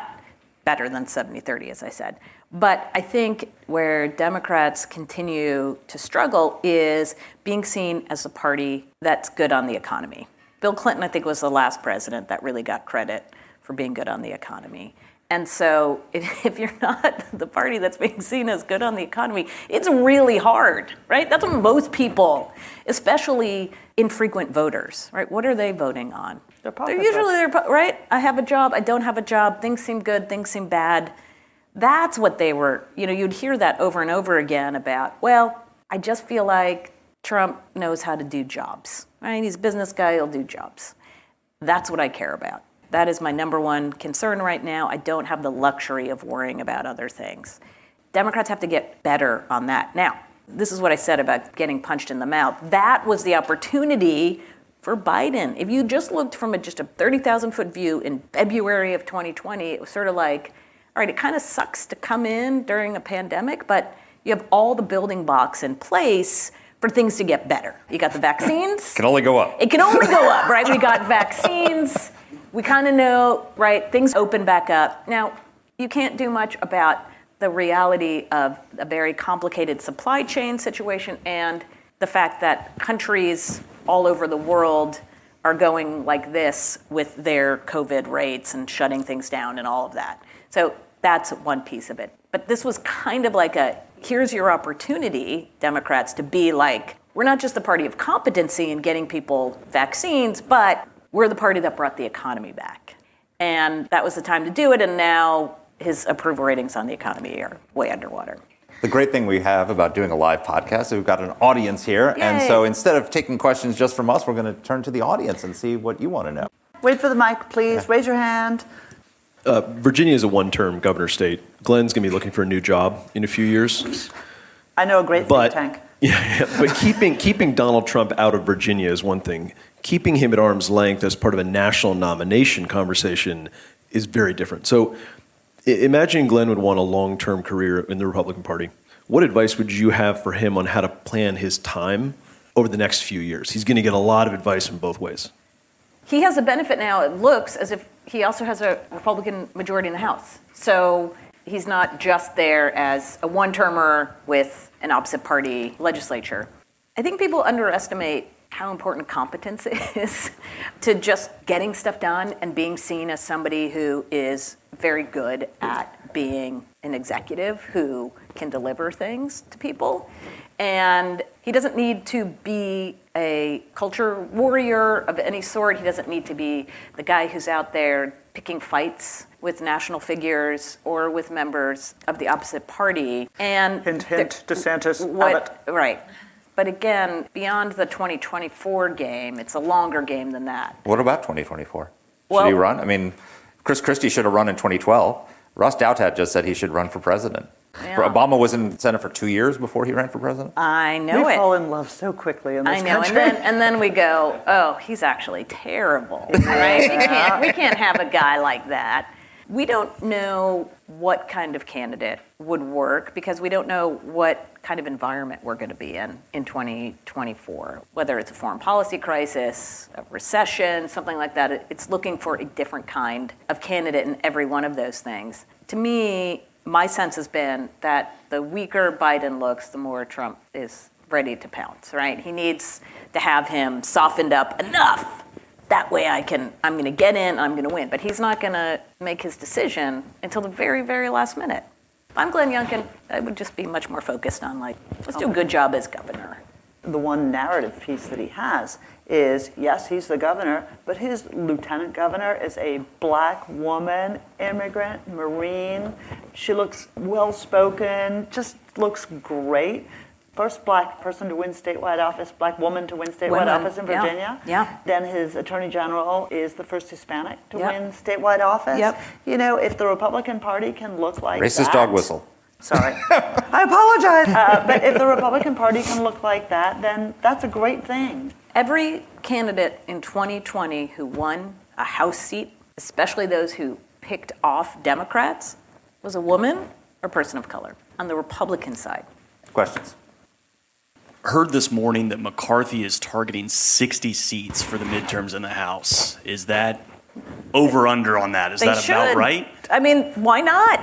better 0.65 0.89
than 0.89 1.05
70-30, 1.05 1.69
as 1.69 1.81
I 1.83 1.89
said. 1.89 2.17
But 2.51 2.89
I 2.95 3.01
think 3.01 3.53
where 3.67 4.07
Democrats 4.09 4.85
continue 4.85 5.77
to 5.87 5.97
struggle 5.97 6.59
is 6.63 7.15
being 7.45 7.63
seen 7.63 8.05
as 8.09 8.25
a 8.25 8.29
party 8.29 8.87
that's 9.01 9.29
good 9.29 9.53
on 9.53 9.65
the 9.67 9.75
economy. 9.75 10.27
Bill 10.59 10.73
Clinton, 10.73 11.03
I 11.03 11.07
think, 11.07 11.23
was 11.23 11.39
the 11.39 11.51
last 11.51 11.81
president 11.81 12.27
that 12.27 12.43
really 12.43 12.63
got 12.63 12.85
credit 12.85 13.23
for 13.69 13.73
being 13.73 13.93
good 13.93 14.07
on 14.07 14.23
the 14.23 14.31
economy. 14.31 14.95
And 15.29 15.47
so, 15.47 16.01
if 16.11 16.43
if 16.45 16.57
you're 16.57 16.73
not 16.81 17.23
the 17.31 17.45
party 17.45 17.77
that's 17.77 17.97
being 17.97 18.19
seen 18.19 18.49
as 18.49 18.63
good 18.63 18.81
on 18.81 18.95
the 18.95 19.03
economy, 19.03 19.45
it's 19.69 19.87
really 19.87 20.39
hard, 20.39 20.91
right? 21.07 21.29
That's 21.29 21.45
what 21.45 21.61
most 21.61 21.91
people, 21.91 22.51
especially 22.87 23.71
infrequent 23.95 24.49
voters, 24.51 25.11
right? 25.13 25.31
What 25.31 25.45
are 25.45 25.53
they 25.53 25.71
voting 25.71 26.13
on? 26.13 26.37
Their 26.63 26.63
They're 26.63 26.71
pocketbooks. 26.71 27.05
usually 27.05 27.35
they're 27.35 27.49
po- 27.49 27.69
right. 27.69 27.99
I 28.09 28.17
have 28.17 28.39
a 28.39 28.41
job. 28.41 28.73
I 28.73 28.79
don't 28.79 29.03
have 29.03 29.19
a 29.19 29.21
job. 29.21 29.61
Things 29.61 29.83
seem 29.83 30.01
good. 30.01 30.27
Things 30.27 30.49
seem 30.49 30.67
bad. 30.67 31.13
That's 31.75 32.17
what 32.17 32.39
they 32.39 32.53
were. 32.53 32.87
You 32.95 33.05
know, 33.05 33.13
you'd 33.13 33.33
hear 33.33 33.55
that 33.55 33.79
over 33.79 34.01
and 34.01 34.09
over 34.09 34.39
again 34.39 34.75
about. 34.75 35.21
Well, 35.21 35.63
I 35.91 35.99
just 35.99 36.25
feel 36.25 36.43
like 36.43 36.91
Trump 37.21 37.61
knows 37.75 38.01
how 38.01 38.15
to 38.15 38.23
do 38.23 38.43
jobs. 38.43 39.05
Right? 39.21 39.43
He's 39.43 39.53
a 39.53 39.59
business 39.59 39.93
guy. 39.93 40.15
He'll 40.15 40.25
do 40.25 40.43
jobs. 40.43 40.95
That's 41.61 41.91
what 41.91 41.99
I 41.99 42.09
care 42.09 42.33
about. 42.33 42.63
That 42.91 43.07
is 43.07 43.21
my 43.21 43.31
number 43.31 43.59
one 43.59 43.93
concern 43.93 44.39
right 44.39 44.63
now. 44.63 44.87
I 44.87 44.97
don't 44.97 45.25
have 45.25 45.43
the 45.43 45.51
luxury 45.51 46.09
of 46.09 46.23
worrying 46.23 46.61
about 46.61 46.85
other 46.85 47.07
things. 47.07 47.59
Democrats 48.13 48.49
have 48.49 48.59
to 48.61 48.67
get 48.67 49.03
better 49.03 49.45
on 49.49 49.67
that. 49.67 49.95
Now, 49.95 50.19
this 50.47 50.71
is 50.71 50.81
what 50.81 50.91
I 50.91 50.95
said 50.95 51.19
about 51.19 51.55
getting 51.55 51.81
punched 51.81 52.09
in 52.09 52.19
the 52.19 52.25
mouth. 52.25 52.57
That 52.71 53.05
was 53.05 53.23
the 53.23 53.35
opportunity 53.35 54.41
for 54.81 54.97
Biden. 54.97 55.55
If 55.57 55.69
you 55.69 55.83
just 55.83 56.11
looked 56.11 56.33
from 56.33 56.53
a, 56.53 56.57
just 56.57 56.79
a 56.79 56.85
30,000 56.85 57.51
foot 57.51 57.73
view 57.73 57.99
in 57.99 58.23
February 58.33 58.93
of 58.93 59.05
2020, 59.05 59.65
it 59.65 59.81
was 59.81 59.89
sort 59.89 60.07
of 60.07 60.15
like, 60.15 60.53
all 60.95 61.01
right, 61.01 61.09
it 61.09 61.17
kind 61.17 61.35
of 61.35 61.41
sucks 61.41 61.85
to 61.87 61.95
come 61.95 62.25
in 62.25 62.63
during 62.63 62.95
a 62.95 62.99
pandemic, 62.99 63.67
but 63.67 63.95
you 64.23 64.33
have 64.33 64.47
all 64.51 64.73
the 64.73 64.81
building 64.81 65.25
blocks 65.25 65.61
in 65.61 65.75
place 65.75 66.51
for 66.81 66.89
things 66.89 67.17
to 67.17 67.23
get 67.23 67.47
better. 67.47 67.79
You 67.91 67.97
got 67.97 68.13
the 68.13 68.19
vaccines. 68.19 68.93
Can 68.93 69.05
only 69.05 69.21
go 69.21 69.37
up. 69.37 69.57
It 69.59 69.69
can 69.69 69.81
only 69.81 70.07
go 70.07 70.29
up, 70.29 70.49
right? 70.49 70.67
We 70.67 70.77
got 70.77 71.07
vaccines. 71.07 72.11
We 72.51 72.63
kind 72.63 72.87
of 72.87 72.95
know, 72.95 73.47
right? 73.57 73.91
Things 73.91 74.15
open 74.15 74.45
back 74.45 74.69
up. 74.69 75.07
Now, 75.07 75.37
you 75.77 75.87
can't 75.87 76.17
do 76.17 76.29
much 76.29 76.57
about 76.61 77.05
the 77.39 77.49
reality 77.49 78.27
of 78.31 78.59
a 78.77 78.85
very 78.85 79.13
complicated 79.13 79.81
supply 79.81 80.23
chain 80.23 80.59
situation 80.59 81.17
and 81.25 81.63
the 81.99 82.07
fact 82.07 82.41
that 82.41 82.77
countries 82.79 83.61
all 83.87 84.07
over 84.07 84.27
the 84.27 84.37
world 84.37 84.99
are 85.45 85.53
going 85.53 86.05
like 86.05 86.33
this 86.33 86.79
with 86.89 87.15
their 87.15 87.59
COVID 87.59 88.07
rates 88.07 88.53
and 88.53 88.69
shutting 88.69 89.03
things 89.03 89.29
down 89.29 89.57
and 89.57 89.67
all 89.67 89.85
of 89.85 89.93
that. 89.93 90.21
So 90.49 90.75
that's 91.01 91.29
one 91.31 91.61
piece 91.61 91.89
of 91.89 91.99
it. 91.99 92.13
But 92.31 92.47
this 92.47 92.65
was 92.65 92.79
kind 92.79 93.25
of 93.25 93.33
like 93.33 93.55
a 93.55 93.77
here's 94.01 94.33
your 94.33 94.51
opportunity, 94.51 95.51
Democrats, 95.59 96.13
to 96.13 96.23
be 96.23 96.51
like, 96.51 96.97
we're 97.13 97.23
not 97.23 97.39
just 97.39 97.55
the 97.55 97.61
party 97.61 97.85
of 97.85 97.97
competency 97.97 98.71
in 98.71 98.79
getting 98.79 99.07
people 99.07 99.61
vaccines, 99.71 100.41
but 100.41 100.87
we're 101.11 101.27
the 101.27 101.35
party 101.35 101.59
that 101.61 101.75
brought 101.75 101.97
the 101.97 102.05
economy 102.05 102.51
back. 102.51 102.95
And 103.39 103.87
that 103.87 104.03
was 104.03 104.15
the 104.15 104.21
time 104.21 104.45
to 104.45 104.51
do 104.51 104.73
it. 104.73 104.81
And 104.81 104.97
now 104.97 105.55
his 105.79 106.05
approval 106.07 106.43
ratings 106.45 106.75
on 106.75 106.87
the 106.87 106.93
economy 106.93 107.41
are 107.41 107.57
way 107.73 107.89
underwater. 107.89 108.37
The 108.81 108.87
great 108.87 109.11
thing 109.11 109.25
we 109.25 109.41
have 109.41 109.69
about 109.69 109.93
doing 109.93 110.11
a 110.11 110.15
live 110.15 110.43
podcast 110.43 110.87
is 110.87 110.91
we've 110.93 111.05
got 111.05 111.21
an 111.21 111.31
audience 111.41 111.83
here. 111.83 112.15
And 112.17 112.41
so 112.41 112.63
instead 112.63 112.95
of 112.95 113.09
taking 113.09 113.37
questions 113.37 113.75
just 113.75 113.95
from 113.95 114.09
us, 114.09 114.25
we're 114.25 114.33
going 114.33 114.53
to 114.53 114.61
turn 114.61 114.83
to 114.83 114.91
the 114.91 115.01
audience 115.01 115.43
and 115.43 115.53
see 115.55 115.75
what 115.75 115.99
you 115.99 116.09
want 116.09 116.27
to 116.27 116.31
know. 116.31 116.47
Wait 116.81 117.01
for 117.01 117.09
the 117.09 117.15
mic, 117.15 117.49
please. 117.49 117.89
Raise 117.89 118.05
your 118.05 118.15
hand. 118.15 118.63
Uh, 119.45 119.61
Virginia 119.61 120.13
is 120.13 120.23
a 120.23 120.27
one-term 120.27 120.79
governor 120.79 121.09
state. 121.09 121.41
Glenn's 121.63 121.91
going 121.91 122.03
to 122.03 122.09
be 122.09 122.13
looking 122.13 122.31
for 122.31 122.43
a 122.43 122.45
new 122.45 122.61
job 122.61 123.09
in 123.13 123.23
a 123.23 123.27
few 123.27 123.45
years. 123.45 124.09
I 124.77 124.85
know 124.85 125.01
a 125.01 125.03
great 125.03 125.27
But 125.27 125.53
think 125.53 125.73
tank. 125.73 125.83
yeah, 126.01 126.39
yeah, 126.39 126.57
but 126.57 126.73
keeping 126.75 127.17
keeping 127.17 127.53
Donald 127.53 127.85
Trump 127.85 128.13
out 128.17 128.33
of 128.33 128.45
Virginia 128.45 128.89
is 128.89 129.03
one 129.03 129.19
thing. 129.19 129.53
Keeping 129.81 130.15
him 130.15 130.33
at 130.33 130.39
arm's 130.39 130.69
length 130.69 131.03
as 131.03 131.15
part 131.15 131.33
of 131.33 131.39
a 131.39 131.43
national 131.43 131.95
nomination 131.95 132.65
conversation 132.67 133.49
is 133.91 134.05
very 134.05 134.33
different. 134.33 134.67
So, 134.67 134.95
imagine 135.65 136.27
Glenn 136.27 136.49
would 136.49 136.59
want 136.59 136.79
a 136.79 136.83
long-term 136.83 137.43
career 137.43 137.79
in 137.79 137.97
the 137.97 138.07
Republican 138.07 138.43
Party. 138.43 138.69
What 139.07 139.23
advice 139.23 139.57
would 139.57 139.71
you 139.71 139.89
have 139.89 140.21
for 140.21 140.33
him 140.33 140.57
on 140.57 140.67
how 140.67 140.81
to 140.81 140.89
plan 140.89 141.37
his 141.37 141.57
time 141.57 142.13
over 142.55 142.67
the 142.67 142.77
next 142.77 143.01
few 143.01 143.19
years? 143.19 143.51
He's 143.51 143.63
going 143.63 143.77
to 143.77 143.81
get 143.81 143.93
a 143.93 143.97
lot 143.97 144.27
of 144.27 144.33
advice 144.33 144.67
from 144.67 144.77
both 144.77 144.99
ways. 144.99 145.31
He 146.05 146.21
has 146.21 146.37
a 146.37 146.41
benefit 146.41 146.79
now, 146.79 147.01
it 147.01 147.17
looks 147.17 147.55
as 147.55 147.71
if 147.71 147.87
he 148.05 148.23
also 148.23 148.43
has 148.43 148.61
a 148.61 148.79
Republican 148.91 149.47
majority 149.53 149.87
in 149.87 149.93
the 149.93 149.99
House. 149.99 150.39
So 150.53 151.15
he's 151.45 151.67
not 151.67 151.99
just 151.99 152.35
there 152.35 152.75
as 152.75 153.19
a 153.21 153.27
one 153.27 153.53
termer 153.53 154.15
with 154.25 154.71
an 154.81 154.91
opposite 154.91 155.23
party 155.23 155.75
legislature. 155.79 156.47
I 156.97 157.01
think 157.01 157.19
people 157.19 157.43
underestimate 157.43 158.31
how 158.49 158.71
important 158.71 159.07
competence 159.07 159.65
is 159.95 160.31
to 160.81 160.93
just 160.93 161.31
getting 161.45 161.73
stuff 161.73 161.99
done 161.99 162.33
and 162.41 162.53
being 162.53 162.77
seen 162.77 163.09
as 163.09 163.19
somebody 163.19 163.69
who 163.69 164.05
is 164.11 164.57
very 164.77 165.03
good 165.03 165.47
at 165.61 166.13
being 166.13 166.65
an 166.83 166.93
executive 166.93 167.61
who 167.61 168.11
can 168.35 168.49
deliver 168.49 168.91
things 168.91 169.43
to 169.49 169.57
people. 169.57 170.09
And 170.57 171.21
he 171.41 171.51
doesn't 171.51 171.75
need 171.75 172.05
to 172.07 172.25
be 172.43 172.97
a 173.15 173.63
culture 173.75 174.21
warrior 174.23 174.99
of 174.99 175.19
any 175.19 175.41
sort. 175.41 175.77
He 175.77 175.83
doesn't 175.83 176.09
need 176.09 176.25
to 176.25 176.33
be 176.33 176.67
the 176.95 177.03
guy 177.03 177.27
who's 177.27 177.47
out 177.47 177.71
there 177.71 178.15
picking 178.33 178.59
fights 178.59 179.27
with 179.41 179.61
national 179.61 179.99
figures 179.99 180.77
or 180.83 181.09
with 181.09 181.31
members 181.31 181.95
of 182.07 182.19
the 182.19 182.27
opposite 182.27 182.67
party. 182.67 183.29
And 183.39 183.83
Hint, 183.83 184.03
hint, 184.03 184.43
DeSantis, 184.47 185.05
what, 185.07 185.63
right. 185.67 186.01
But 186.59 186.67
again, 186.67 187.25
beyond 187.33 187.71
the 187.71 187.85
2024 187.85 188.89
game, 188.89 189.39
it's 189.39 189.53
a 189.53 189.59
longer 189.59 190.01
game 190.01 190.31
than 190.31 190.43
that. 190.43 190.75
What 190.83 190.99
about 190.99 191.21
2024? 191.23 191.85
Should 191.85 191.91
Well- 192.35 192.47
he 192.47 192.51
run? 192.51 192.81
I 192.81 192.83
mean, 192.83 193.13
Chris 193.63 193.79
Christie 193.79 194.09
should 194.09 194.25
have 194.25 194.33
run 194.33 194.49
in 194.49 194.57
2012. 194.57 195.21
Ross 195.55 195.77
Douthat 195.77 196.17
just 196.17 196.33
said 196.33 196.43
he 196.43 196.53
should 196.53 196.71
run 196.71 196.89
for 196.89 196.99
president. 196.99 197.47
Yeah. 197.81 197.95
Obama 197.99 198.37
was 198.37 198.53
in 198.53 198.71
the 198.71 198.77
Senate 198.77 199.01
for 199.01 199.07
two 199.07 199.27
years 199.27 199.57
before 199.57 199.85
he 199.85 199.93
ran 199.93 200.09
for 200.09 200.19
president. 200.19 200.51
I 200.57 200.97
know 200.97 201.23
we 201.27 201.31
it. 201.31 201.37
fall 201.37 201.53
in 201.53 201.69
love 201.69 201.89
so 201.89 202.11
quickly 202.11 202.57
in 202.57 202.65
this 202.65 202.81
I 202.81 202.81
know, 202.81 202.95
country. 203.03 203.21
and 203.21 203.37
then 203.37 203.41
and 203.43 203.61
then 203.61 203.79
we 203.79 203.87
go, 203.87 204.41
oh, 204.45 204.73
he's 204.81 205.01
actually 205.01 205.45
terrible, 205.45 206.29
right? 206.45 206.81
We 206.81 207.05
can't 207.05 207.39
we 207.41 207.53
can't 207.53 207.77
have 207.77 208.01
a 208.01 208.05
guy 208.11 208.39
like 208.39 208.67
that. 208.67 209.13
We 209.47 209.65
don't 209.65 210.03
know 210.03 210.69
what 210.97 211.27
kind 211.27 211.55
of 211.55 211.67
candidate 211.67 212.19
would 212.39 212.63
work 212.63 213.13
because 213.13 213.39
we 213.39 213.47
don't 213.47 213.67
know 213.67 213.99
what 214.03 214.49
kind 214.63 214.79
of 214.79 214.87
environment 214.87 215.39
we're 215.43 215.55
going 215.55 215.69
to 215.69 215.75
be 215.75 215.95
in 215.95 216.17
in 216.33 216.43
2024. 216.43 217.83
Whether 217.93 218.17
it's 218.17 218.31
a 218.31 218.33
foreign 218.33 218.57
policy 218.57 218.97
crisis, 218.97 219.89
a 219.93 220.03
recession, 220.09 220.89
something 220.89 221.15
like 221.15 221.35
that, 221.35 221.67
it's 221.69 221.89
looking 221.89 222.17
for 222.17 222.35
a 222.35 222.45
different 222.45 222.87
kind 222.87 223.31
of 223.49 223.61
candidate 223.61 224.07
in 224.07 224.17
every 224.23 224.47
one 224.47 224.65
of 224.65 224.75
those 224.75 224.99
things. 224.99 225.45
To 225.67 225.75
me, 225.75 226.43
my 226.65 226.87
sense 226.87 227.15
has 227.17 227.27
been 227.27 227.69
that 227.81 228.17
the 228.31 228.41
weaker 228.41 228.91
Biden 228.91 229.39
looks, 229.39 229.69
the 229.69 229.77
more 229.77 230.05
Trump 230.05 230.39
is 230.55 230.89
ready 231.09 231.35
to 231.35 231.47
pounce, 231.47 231.93
right? 231.93 232.19
He 232.19 232.31
needs 232.31 232.81
to 233.13 233.19
have 233.19 233.47
him 233.47 233.83
softened 233.83 234.33
up 234.33 234.59
enough. 234.59 235.18
That 235.69 235.91
way 235.91 236.07
I 236.07 236.21
can, 236.23 236.51
I'm 236.63 236.73
going 236.73 236.85
to 236.85 236.91
get 236.91 237.15
in, 237.15 237.39
I'm 237.39 237.51
going 237.51 237.67
to 237.67 237.73
win. 237.73 237.89
But 237.89 238.01
he's 238.01 238.19
not 238.19 238.41
going 238.41 238.53
to 238.53 238.81
make 238.99 239.21
his 239.21 239.37
decision 239.37 240.03
until 240.23 240.41
the 240.41 240.49
very, 240.49 240.81
very 240.81 241.09
last 241.09 241.37
minute. 241.37 241.63
If 242.09 242.17
I'm 242.17 242.31
Glenn 242.31 242.49
Youngkin, 242.49 242.85
I 243.09 243.19
would 243.19 243.37
just 243.37 243.55
be 243.55 243.65
much 243.65 243.87
more 243.87 244.01
focused 244.01 244.43
on, 244.43 244.59
like, 244.59 244.75
let's 245.05 245.15
do 245.15 245.29
a 245.29 245.33
good 245.33 245.47
job 245.47 245.75
as 245.75 245.85
governor. 245.85 246.41
the 246.81 246.97
one 246.97 247.31
narrative 247.31 247.79
piece 247.81 248.07
that 248.07 248.19
he 248.19 248.27
has 248.27 248.79
is 249.07 249.51
yes, 249.57 249.89
he's 249.89 250.07
the 250.07 250.17
governor, 250.17 250.67
but 250.85 250.97
his 250.97 251.31
lieutenant 251.33 251.93
governor 251.93 252.33
is 252.35 252.57
a 252.57 252.79
black 252.99 253.47
woman, 253.49 254.19
immigrant, 254.39 255.07
Marine. 255.07 255.93
She 256.33 256.53
looks 256.53 256.87
well 256.95 257.33
spoken, 257.33 258.27
just 258.31 258.57
looks 258.77 259.05
great. 259.23 259.87
First 260.39 260.63
black 260.63 261.01
person 261.01 261.27
to 261.27 261.35
win 261.35 261.49
statewide 261.49 261.99
office, 261.99 262.31
black 262.31 262.57
woman 262.59 262.87
to 262.87 262.95
win 262.95 263.09
statewide 263.09 263.31
Women, 263.31 263.49
office 263.49 263.77
in 263.77 263.85
yeah, 263.85 264.01
Virginia. 264.01 264.41
yeah. 264.47 264.77
Then 264.85 265.03
his 265.03 265.35
attorney 265.35 265.67
general 265.67 266.29
is 266.31 266.53
the 266.53 266.63
first 266.63 266.89
Hispanic 266.89 267.37
to 267.49 267.57
Yep. 267.57 267.73
win 267.73 267.91
statewide 267.91 268.39
office. 268.39 268.79
Yep. 268.79 269.01
You 269.25 269.37
know, 269.37 269.57
if 269.57 269.77
the 269.77 269.85
Republican 269.85 270.39
Party 270.39 270.71
can 270.71 270.95
look 270.95 271.21
like 271.21 271.41
Racist 271.41 271.65
that, 271.65 271.73
dog 271.73 271.91
whistle. 271.91 272.25
Sorry. 272.61 272.93
I 273.11 273.63
apologize. 273.63 274.33
Uh, 274.33 274.63
but 274.65 274.81
if 274.81 274.97
the 274.97 275.05
Republican 275.05 275.55
Party 275.55 275.81
can 275.81 276.05
look 276.05 276.23
like 276.23 276.47
that, 276.47 276.81
then 276.81 277.13
that's 277.21 277.43
a 277.43 277.49
great 277.49 277.85
thing. 277.85 278.33
Every 278.55 279.05
candidate 279.23 279.81
in 279.89 279.99
2020 279.99 280.85
who 280.95 281.05
won 281.05 281.53
a 281.77 281.83
House 281.83 282.17
seat, 282.17 282.53
especially 282.77 283.25
those 283.25 283.51
who 283.51 283.77
picked 283.99 284.31
off 284.41 284.81
Democrats, 284.83 285.57
was 286.01 286.15
a 286.15 286.21
woman 286.21 286.69
or 287.03 287.09
person 287.09 287.37
of 287.37 287.49
color 287.49 287.75
on 287.99 288.07
the 288.07 288.15
Republican 288.15 288.73
side. 288.73 289.05
Questions? 289.51 289.95
Heard 291.23 291.49
this 291.49 291.69
morning 291.69 292.09
that 292.09 292.19
McCarthy 292.21 292.85
is 292.85 292.97
targeting 292.97 293.49
60 293.49 294.13
seats 294.13 294.63
for 294.63 294.77
the 294.77 294.85
midterms 294.85 295.35
in 295.35 295.41
the 295.41 295.49
House. 295.49 296.17
Is 296.23 296.45
that 296.45 296.85
over 297.53 297.87
under 297.87 298.17
on 298.17 298.31
that? 298.31 298.53
Is 298.53 298.61
They 298.61 298.67
that 298.67 298.85
about 298.85 299.09
should. 299.09 299.17
right? 299.17 299.47
I 299.69 299.81
mean, 299.81 300.13
why 300.13 300.39
not? 300.39 300.79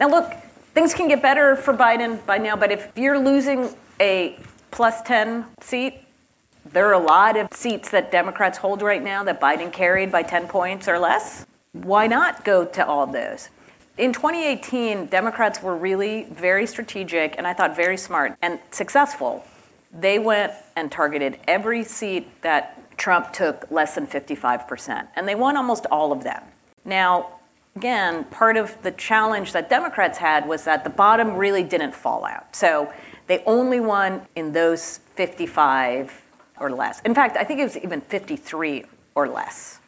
Now, 0.00 0.08
look, 0.08 0.32
things 0.74 0.92
can 0.92 1.06
get 1.06 1.22
better 1.22 1.54
for 1.54 1.72
Biden 1.72 2.24
by 2.26 2.38
now, 2.38 2.56
but 2.56 2.72
if 2.72 2.90
you're 2.96 3.20
losing 3.20 3.70
a 4.00 4.36
plus 4.72 5.00
10 5.02 5.46
seat, 5.60 5.94
there 6.72 6.88
are 6.88 6.94
a 6.94 6.98
lot 6.98 7.36
of 7.36 7.46
seats 7.52 7.88
that 7.90 8.10
Democrats 8.10 8.58
hold 8.58 8.82
right 8.82 9.02
now 9.02 9.22
that 9.22 9.40
Biden 9.40 9.72
carried 9.72 10.10
by 10.10 10.24
10 10.24 10.48
points 10.48 10.88
or 10.88 10.98
less. 10.98 11.46
Why 11.72 12.08
not 12.08 12.44
go 12.44 12.64
to 12.64 12.84
all 12.84 13.06
those? 13.06 13.48
In 13.96 14.12
2018, 14.12 15.06
Democrats 15.06 15.62
were 15.62 15.76
really 15.76 16.24
very 16.24 16.66
strategic 16.66 17.36
and 17.38 17.46
I 17.46 17.52
thought 17.52 17.76
very 17.76 17.96
smart 17.96 18.36
and 18.42 18.58
successful. 18.72 19.44
They 19.92 20.18
went 20.18 20.52
and 20.74 20.90
targeted 20.90 21.38
every 21.46 21.84
seat 21.84 22.42
that 22.42 22.96
Trump 22.96 23.32
took 23.32 23.70
less 23.70 23.94
than 23.94 24.06
55%, 24.06 25.08
and 25.16 25.28
they 25.28 25.34
won 25.34 25.56
almost 25.56 25.86
all 25.90 26.12
of 26.12 26.22
them. 26.22 26.42
Now, 26.84 27.40
again, 27.76 28.24
part 28.24 28.56
of 28.56 28.80
the 28.82 28.92
challenge 28.92 29.52
that 29.52 29.68
Democrats 29.68 30.18
had 30.18 30.48
was 30.48 30.64
that 30.64 30.84
the 30.84 30.90
bottom 30.90 31.34
really 31.34 31.62
didn't 31.62 31.94
fall 31.94 32.24
out. 32.24 32.54
So 32.56 32.92
they 33.26 33.42
only 33.44 33.80
won 33.80 34.26
in 34.34 34.52
those 34.52 34.98
55 35.14 36.22
or 36.58 36.70
less. 36.70 37.00
In 37.00 37.14
fact, 37.14 37.36
I 37.36 37.44
think 37.44 37.60
it 37.60 37.64
was 37.64 37.76
even 37.78 38.00
53 38.00 38.84
or 39.14 39.28
less. 39.28 39.80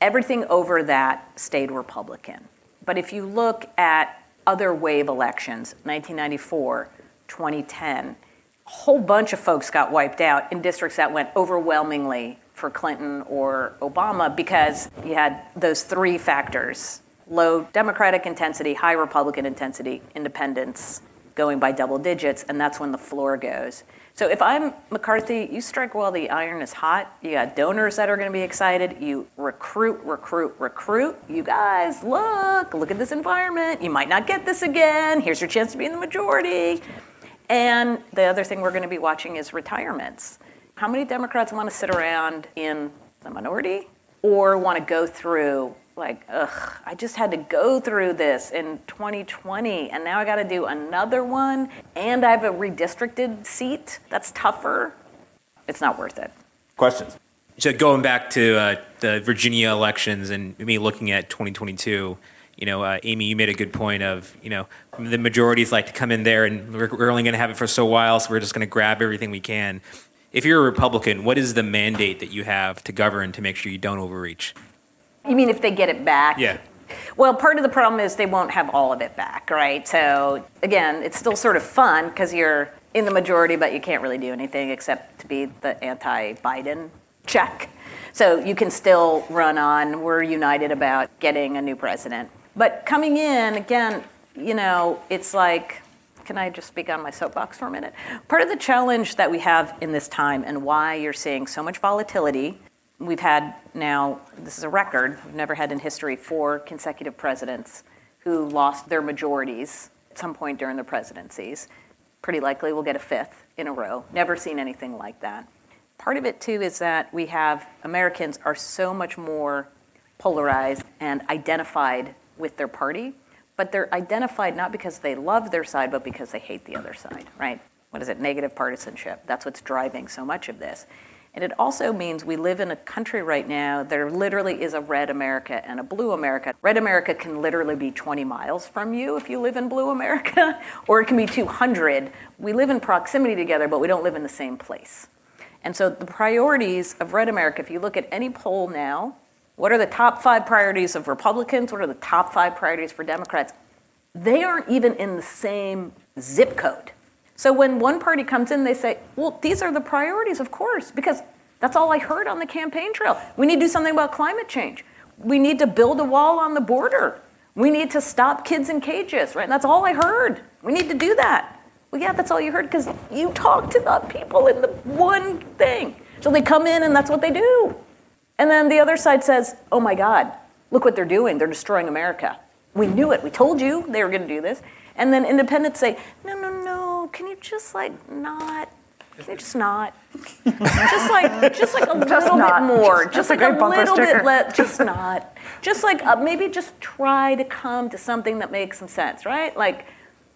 Everything 0.00 0.44
over 0.46 0.82
that 0.82 1.38
stayed 1.38 1.70
Republican. 1.70 2.48
But 2.84 2.98
if 2.98 3.12
you 3.12 3.26
look 3.26 3.70
at 3.78 4.24
other 4.46 4.74
wave 4.74 5.08
elections, 5.08 5.74
1994, 5.84 6.88
2010, 7.28 8.08
a 8.08 8.16
whole 8.64 9.00
bunch 9.00 9.32
of 9.32 9.40
folks 9.40 9.70
got 9.70 9.92
wiped 9.92 10.20
out 10.20 10.50
in 10.52 10.62
districts 10.62 10.96
that 10.96 11.12
went 11.12 11.28
overwhelmingly 11.36 12.38
for 12.54 12.70
Clinton 12.70 13.22
or 13.22 13.74
Obama 13.80 14.34
because 14.34 14.88
you 15.04 15.14
had 15.14 15.42
those 15.56 15.82
three 15.82 16.18
factors 16.18 17.02
low 17.28 17.66
Democratic 17.72 18.26
intensity, 18.26 18.74
high 18.74 18.92
Republican 18.92 19.46
intensity, 19.46 20.02
independents, 20.14 21.00
going 21.34 21.58
by 21.58 21.72
double 21.72 21.98
digits, 21.98 22.44
and 22.48 22.60
that's 22.60 22.78
when 22.78 22.92
the 22.92 22.98
floor 22.98 23.36
goes. 23.36 23.84
So 24.14 24.28
if 24.28 24.42
I'm 24.42 24.74
McCarthy, 24.90 25.48
you 25.50 25.62
strike 25.62 25.94
while 25.94 26.12
the 26.12 26.28
iron 26.28 26.60
is 26.60 26.74
hot. 26.74 27.16
You 27.22 27.30
got 27.30 27.56
donors 27.56 27.96
that 27.96 28.10
are 28.10 28.16
going 28.16 28.28
to 28.28 28.32
be 28.32 28.42
excited. 28.42 28.96
You 29.00 29.26
recruit, 29.38 30.00
recruit, 30.04 30.54
recruit. 30.58 31.16
You 31.30 31.42
guys, 31.42 32.02
look, 32.02 32.74
look 32.74 32.90
at 32.90 32.98
this 32.98 33.12
environment. 33.12 33.80
You 33.80 33.88
might 33.88 34.10
not 34.10 34.26
get 34.26 34.44
this 34.44 34.60
again. 34.60 35.22
Here's 35.22 35.40
your 35.40 35.48
chance 35.48 35.72
to 35.72 35.78
be 35.78 35.86
in 35.86 35.92
the 35.92 35.98
majority. 35.98 36.82
And 37.52 37.98
the 38.14 38.22
other 38.22 38.44
thing 38.44 38.62
we're 38.62 38.70
going 38.70 38.82
to 38.82 38.88
be 38.88 38.96
watching 38.96 39.36
is 39.36 39.52
retirements. 39.52 40.38
How 40.74 40.88
many 40.88 41.04
Democrats 41.04 41.52
want 41.52 41.68
to 41.68 41.76
sit 41.76 41.90
around 41.90 42.48
in 42.56 42.90
the 43.20 43.28
minority 43.28 43.88
or 44.22 44.56
want 44.56 44.78
to 44.78 44.82
go 44.82 45.06
through 45.06 45.74
like, 45.94 46.24
ugh, 46.30 46.72
I 46.86 46.94
just 46.94 47.16
had 47.16 47.30
to 47.32 47.36
go 47.36 47.78
through 47.78 48.14
this 48.14 48.52
in 48.52 48.80
2020 48.86 49.90
and 49.90 50.02
now 50.02 50.18
I 50.18 50.24
got 50.24 50.36
to 50.36 50.48
do 50.48 50.64
another 50.64 51.22
one 51.22 51.68
and 51.94 52.24
I 52.24 52.30
have 52.30 52.44
a 52.44 52.48
redistricted 52.48 53.44
seat 53.44 53.98
that's 54.08 54.30
tougher. 54.30 54.94
It's 55.68 55.82
not 55.82 55.98
worth 55.98 56.18
it. 56.18 56.30
Questions? 56.78 57.18
So 57.58 57.70
going 57.74 58.00
back 58.00 58.30
to 58.30 58.56
uh, 58.56 58.76
the 59.00 59.20
Virginia 59.20 59.68
elections 59.72 60.30
and 60.30 60.58
me 60.58 60.78
looking 60.78 61.10
at 61.10 61.28
2022, 61.28 62.16
you 62.62 62.66
know, 62.66 62.84
uh, 62.84 63.00
Amy, 63.02 63.24
you 63.24 63.34
made 63.34 63.48
a 63.48 63.54
good 63.54 63.72
point 63.72 64.04
of, 64.04 64.36
you 64.40 64.48
know, 64.48 64.68
the 64.96 65.18
majorities 65.18 65.72
like 65.72 65.86
to 65.86 65.92
come 65.92 66.12
in 66.12 66.22
there 66.22 66.44
and 66.44 66.72
we're, 66.72 66.88
we're 66.96 67.10
only 67.10 67.24
going 67.24 67.32
to 67.32 67.38
have 67.38 67.50
it 67.50 67.56
for 67.56 67.66
so 67.66 67.84
while, 67.84 68.20
so 68.20 68.30
we're 68.30 68.38
just 68.38 68.54
going 68.54 68.60
to 68.60 68.70
grab 68.70 69.02
everything 69.02 69.32
we 69.32 69.40
can. 69.40 69.80
If 70.30 70.44
you're 70.44 70.60
a 70.60 70.62
Republican, 70.62 71.24
what 71.24 71.38
is 71.38 71.54
the 71.54 71.64
mandate 71.64 72.20
that 72.20 72.30
you 72.30 72.44
have 72.44 72.84
to 72.84 72.92
govern 72.92 73.32
to 73.32 73.42
make 73.42 73.56
sure 73.56 73.72
you 73.72 73.78
don't 73.78 73.98
overreach? 73.98 74.54
You 75.28 75.34
mean 75.34 75.48
if 75.50 75.60
they 75.60 75.72
get 75.72 75.88
it 75.88 76.04
back? 76.04 76.38
Yeah. 76.38 76.58
Well, 77.16 77.34
part 77.34 77.56
of 77.56 77.64
the 77.64 77.68
problem 77.68 77.98
is 77.98 78.14
they 78.14 78.26
won't 78.26 78.52
have 78.52 78.70
all 78.70 78.92
of 78.92 79.00
it 79.00 79.16
back, 79.16 79.50
right? 79.50 79.88
So 79.88 80.46
again, 80.62 81.02
it's 81.02 81.18
still 81.18 81.34
sort 81.34 81.56
of 81.56 81.64
fun 81.64 82.10
because 82.10 82.32
you're 82.32 82.72
in 82.94 83.06
the 83.06 83.10
majority, 83.10 83.56
but 83.56 83.72
you 83.72 83.80
can't 83.80 84.04
really 84.04 84.18
do 84.18 84.32
anything 84.32 84.70
except 84.70 85.18
to 85.22 85.26
be 85.26 85.46
the 85.46 85.82
anti-Biden 85.82 86.90
check. 87.26 87.70
So 88.12 88.38
you 88.38 88.54
can 88.54 88.70
still 88.70 89.26
run 89.30 89.58
on, 89.58 90.00
we're 90.00 90.22
united 90.22 90.70
about 90.70 91.10
getting 91.18 91.56
a 91.56 91.62
new 91.62 91.74
president. 91.74 92.30
But 92.54 92.84
coming 92.84 93.16
in, 93.16 93.54
again, 93.54 94.04
you 94.36 94.54
know, 94.54 95.00
it's 95.08 95.32
like, 95.32 95.82
can 96.24 96.36
I 96.36 96.50
just 96.50 96.68
speak 96.68 96.90
on 96.90 97.02
my 97.02 97.10
soapbox 97.10 97.58
for 97.58 97.66
a 97.66 97.70
minute? 97.70 97.94
Part 98.28 98.42
of 98.42 98.48
the 98.48 98.56
challenge 98.56 99.16
that 99.16 99.30
we 99.30 99.38
have 99.40 99.76
in 99.80 99.92
this 99.92 100.06
time 100.08 100.44
and 100.46 100.62
why 100.62 100.94
you're 100.94 101.12
seeing 101.12 101.46
so 101.46 101.62
much 101.62 101.78
volatility, 101.78 102.58
we've 102.98 103.20
had 103.20 103.54
now, 103.74 104.20
this 104.38 104.58
is 104.58 104.64
a 104.64 104.68
record, 104.68 105.18
we've 105.24 105.34
never 105.34 105.54
had 105.54 105.72
in 105.72 105.78
history 105.78 106.14
four 106.14 106.58
consecutive 106.60 107.16
presidents 107.16 107.84
who 108.18 108.48
lost 108.48 108.88
their 108.88 109.02
majorities 109.02 109.90
at 110.10 110.18
some 110.18 110.34
point 110.34 110.58
during 110.58 110.76
their 110.76 110.84
presidencies. 110.84 111.68
Pretty 112.20 112.38
likely 112.38 112.72
we'll 112.72 112.82
get 112.82 112.96
a 112.96 113.00
fifth 113.00 113.44
in 113.56 113.66
a 113.66 113.72
row. 113.72 114.04
Never 114.12 114.36
seen 114.36 114.58
anything 114.58 114.96
like 114.96 115.20
that. 115.20 115.48
Part 115.98 116.16
of 116.16 116.24
it 116.24 116.40
too 116.40 116.60
is 116.60 116.78
that 116.78 117.12
we 117.12 117.26
have 117.26 117.66
Americans 117.82 118.38
are 118.44 118.54
so 118.54 118.92
much 118.94 119.16
more 119.16 119.68
polarized 120.18 120.84
and 121.00 121.22
identified 121.28 122.14
with 122.38 122.56
their 122.56 122.68
party, 122.68 123.12
but 123.56 123.72
they're 123.72 123.92
identified 123.94 124.56
not 124.56 124.72
because 124.72 124.98
they 124.98 125.14
love 125.14 125.50
their 125.50 125.64
side, 125.64 125.90
but 125.90 126.04
because 126.04 126.30
they 126.32 126.38
hate 126.38 126.64
the 126.64 126.76
other 126.76 126.94
side, 126.94 127.26
right? 127.38 127.60
What 127.90 128.02
is 128.02 128.08
it? 128.08 128.20
Negative 128.20 128.54
partisanship. 128.54 129.22
That's 129.26 129.44
what's 129.44 129.60
driving 129.60 130.08
so 130.08 130.24
much 130.24 130.48
of 130.48 130.58
this. 130.58 130.86
And 131.34 131.42
it 131.42 131.52
also 131.58 131.94
means 131.94 132.24
we 132.24 132.36
live 132.36 132.60
in 132.60 132.70
a 132.70 132.76
country 132.76 133.22
right 133.22 133.48
now, 133.48 133.82
there 133.82 134.10
literally 134.10 134.62
is 134.62 134.74
a 134.74 134.80
red 134.80 135.08
America 135.08 135.66
and 135.66 135.80
a 135.80 135.82
blue 135.82 136.12
America. 136.12 136.54
Red 136.60 136.76
America 136.76 137.14
can 137.14 137.40
literally 137.40 137.74
be 137.74 137.90
20 137.90 138.22
miles 138.24 138.66
from 138.66 138.92
you 138.92 139.16
if 139.16 139.30
you 139.30 139.40
live 139.40 139.56
in 139.56 139.68
blue 139.68 139.90
America, 139.90 140.60
or 140.88 141.00
it 141.00 141.06
can 141.06 141.16
be 141.16 141.24
200. 141.24 142.12
We 142.38 142.52
live 142.52 142.68
in 142.68 142.80
proximity 142.80 143.34
together, 143.34 143.66
but 143.66 143.80
we 143.80 143.88
don't 143.88 144.04
live 144.04 144.14
in 144.14 144.22
the 144.22 144.28
same 144.28 144.58
place. 144.58 145.08
And 145.64 145.74
so 145.74 145.88
the 145.88 146.04
priorities 146.04 146.96
of 147.00 147.14
red 147.14 147.28
America, 147.28 147.62
if 147.62 147.70
you 147.70 147.80
look 147.80 147.96
at 147.96 148.08
any 148.10 148.28
poll 148.28 148.68
now, 148.68 149.16
what 149.56 149.72
are 149.72 149.78
the 149.78 149.86
top 149.86 150.22
five 150.22 150.46
priorities 150.46 150.96
of 150.96 151.08
Republicans? 151.08 151.72
What 151.72 151.80
are 151.80 151.86
the 151.86 151.94
top 151.94 152.32
five 152.32 152.56
priorities 152.56 152.92
for 152.92 153.04
Democrats? 153.04 153.52
They 154.14 154.42
aren't 154.42 154.68
even 154.68 154.94
in 154.94 155.16
the 155.16 155.22
same 155.22 155.92
zip 156.18 156.56
code. 156.56 156.92
So 157.36 157.52
when 157.52 157.78
one 157.78 157.98
party 157.98 158.24
comes 158.24 158.50
in, 158.50 158.64
they 158.64 158.74
say, 158.74 158.98
well, 159.16 159.38
these 159.42 159.62
are 159.62 159.72
the 159.72 159.80
priorities, 159.80 160.38
of 160.40 160.50
course, 160.50 160.90
because 160.90 161.22
that's 161.60 161.76
all 161.76 161.92
I 161.92 161.98
heard 161.98 162.26
on 162.26 162.38
the 162.38 162.46
campaign 162.46 162.92
trail. 162.92 163.20
We 163.36 163.46
need 163.46 163.56
to 163.56 163.60
do 163.60 163.68
something 163.68 163.92
about 163.92 164.12
climate 164.12 164.48
change. 164.48 164.84
We 165.18 165.38
need 165.38 165.58
to 165.60 165.66
build 165.66 166.00
a 166.00 166.04
wall 166.04 166.38
on 166.38 166.54
the 166.54 166.60
border. 166.60 167.20
We 167.54 167.70
need 167.70 167.90
to 167.92 168.00
stop 168.00 168.44
kids 168.44 168.68
in 168.68 168.80
cages, 168.80 169.34
right? 169.34 169.44
And 169.44 169.52
that's 169.52 169.64
all 169.64 169.84
I 169.84 169.92
heard. 169.92 170.40
We 170.62 170.72
need 170.72 170.88
to 170.88 170.94
do 170.94 171.14
that. 171.16 171.60
Well, 171.90 172.00
yeah, 172.00 172.12
that's 172.12 172.30
all 172.30 172.40
you 172.40 172.52
heard 172.52 172.64
because 172.64 172.88
you 173.10 173.30
talked 173.32 173.72
to 173.72 173.80
the 173.80 173.98
people 174.08 174.46
in 174.46 174.62
the 174.62 174.68
one 174.84 175.40
thing. 175.56 175.96
So 176.20 176.30
they 176.30 176.42
come 176.42 176.66
in 176.66 176.84
and 176.84 176.96
that's 176.96 177.10
what 177.10 177.20
they 177.20 177.30
do. 177.30 177.74
And 178.42 178.50
then 178.50 178.68
the 178.68 178.80
other 178.80 178.96
side 178.96 179.22
says, 179.22 179.54
oh 179.70 179.78
my 179.78 179.94
God, 179.94 180.32
look 180.72 180.84
what 180.84 180.96
they're 180.96 181.04
doing. 181.04 181.38
They're 181.38 181.46
destroying 181.46 181.86
America. 181.86 182.40
We 182.74 182.88
knew 182.88 183.12
it. 183.12 183.22
We 183.22 183.30
told 183.30 183.60
you 183.60 183.84
they 183.88 184.02
were 184.02 184.08
going 184.10 184.22
to 184.22 184.26
do 184.26 184.40
this. 184.40 184.62
And 184.96 185.12
then 185.12 185.24
independents 185.24 185.78
say, 185.78 185.96
no, 186.24 186.34
no, 186.36 186.50
no, 186.64 187.08
can 187.12 187.28
you 187.28 187.36
just 187.40 187.72
like 187.72 187.92
not? 188.10 188.68
Can 189.16 189.30
you 189.30 189.36
just 189.36 189.54
not? 189.54 189.94
just 190.44 191.10
like, 191.12 191.54
just 191.54 191.72
like 191.72 191.88
a 191.88 191.92
little 191.96 192.36
not. 192.36 192.62
bit 192.62 192.66
more. 192.66 193.04
Just- 193.04 193.14
Just, 193.14 193.28
just 193.28 193.30
a 193.30 193.34
like 193.44 193.54
a 193.54 193.58
bumper 193.60 193.76
little 193.76 193.94
sticker. 193.94 194.14
bit 194.14 194.24
less. 194.24 194.56
Just 194.56 194.80
not. 194.80 195.36
Just 195.60 195.84
like 195.84 196.04
uh, 196.04 196.16
maybe 196.16 196.48
just 196.48 196.78
try 196.80 197.36
to 197.36 197.44
come 197.44 197.88
to 197.90 197.96
something 197.96 198.40
that 198.40 198.50
makes 198.50 198.76
some 198.80 198.88
sense, 198.88 199.24
right? 199.24 199.56
Like, 199.56 199.86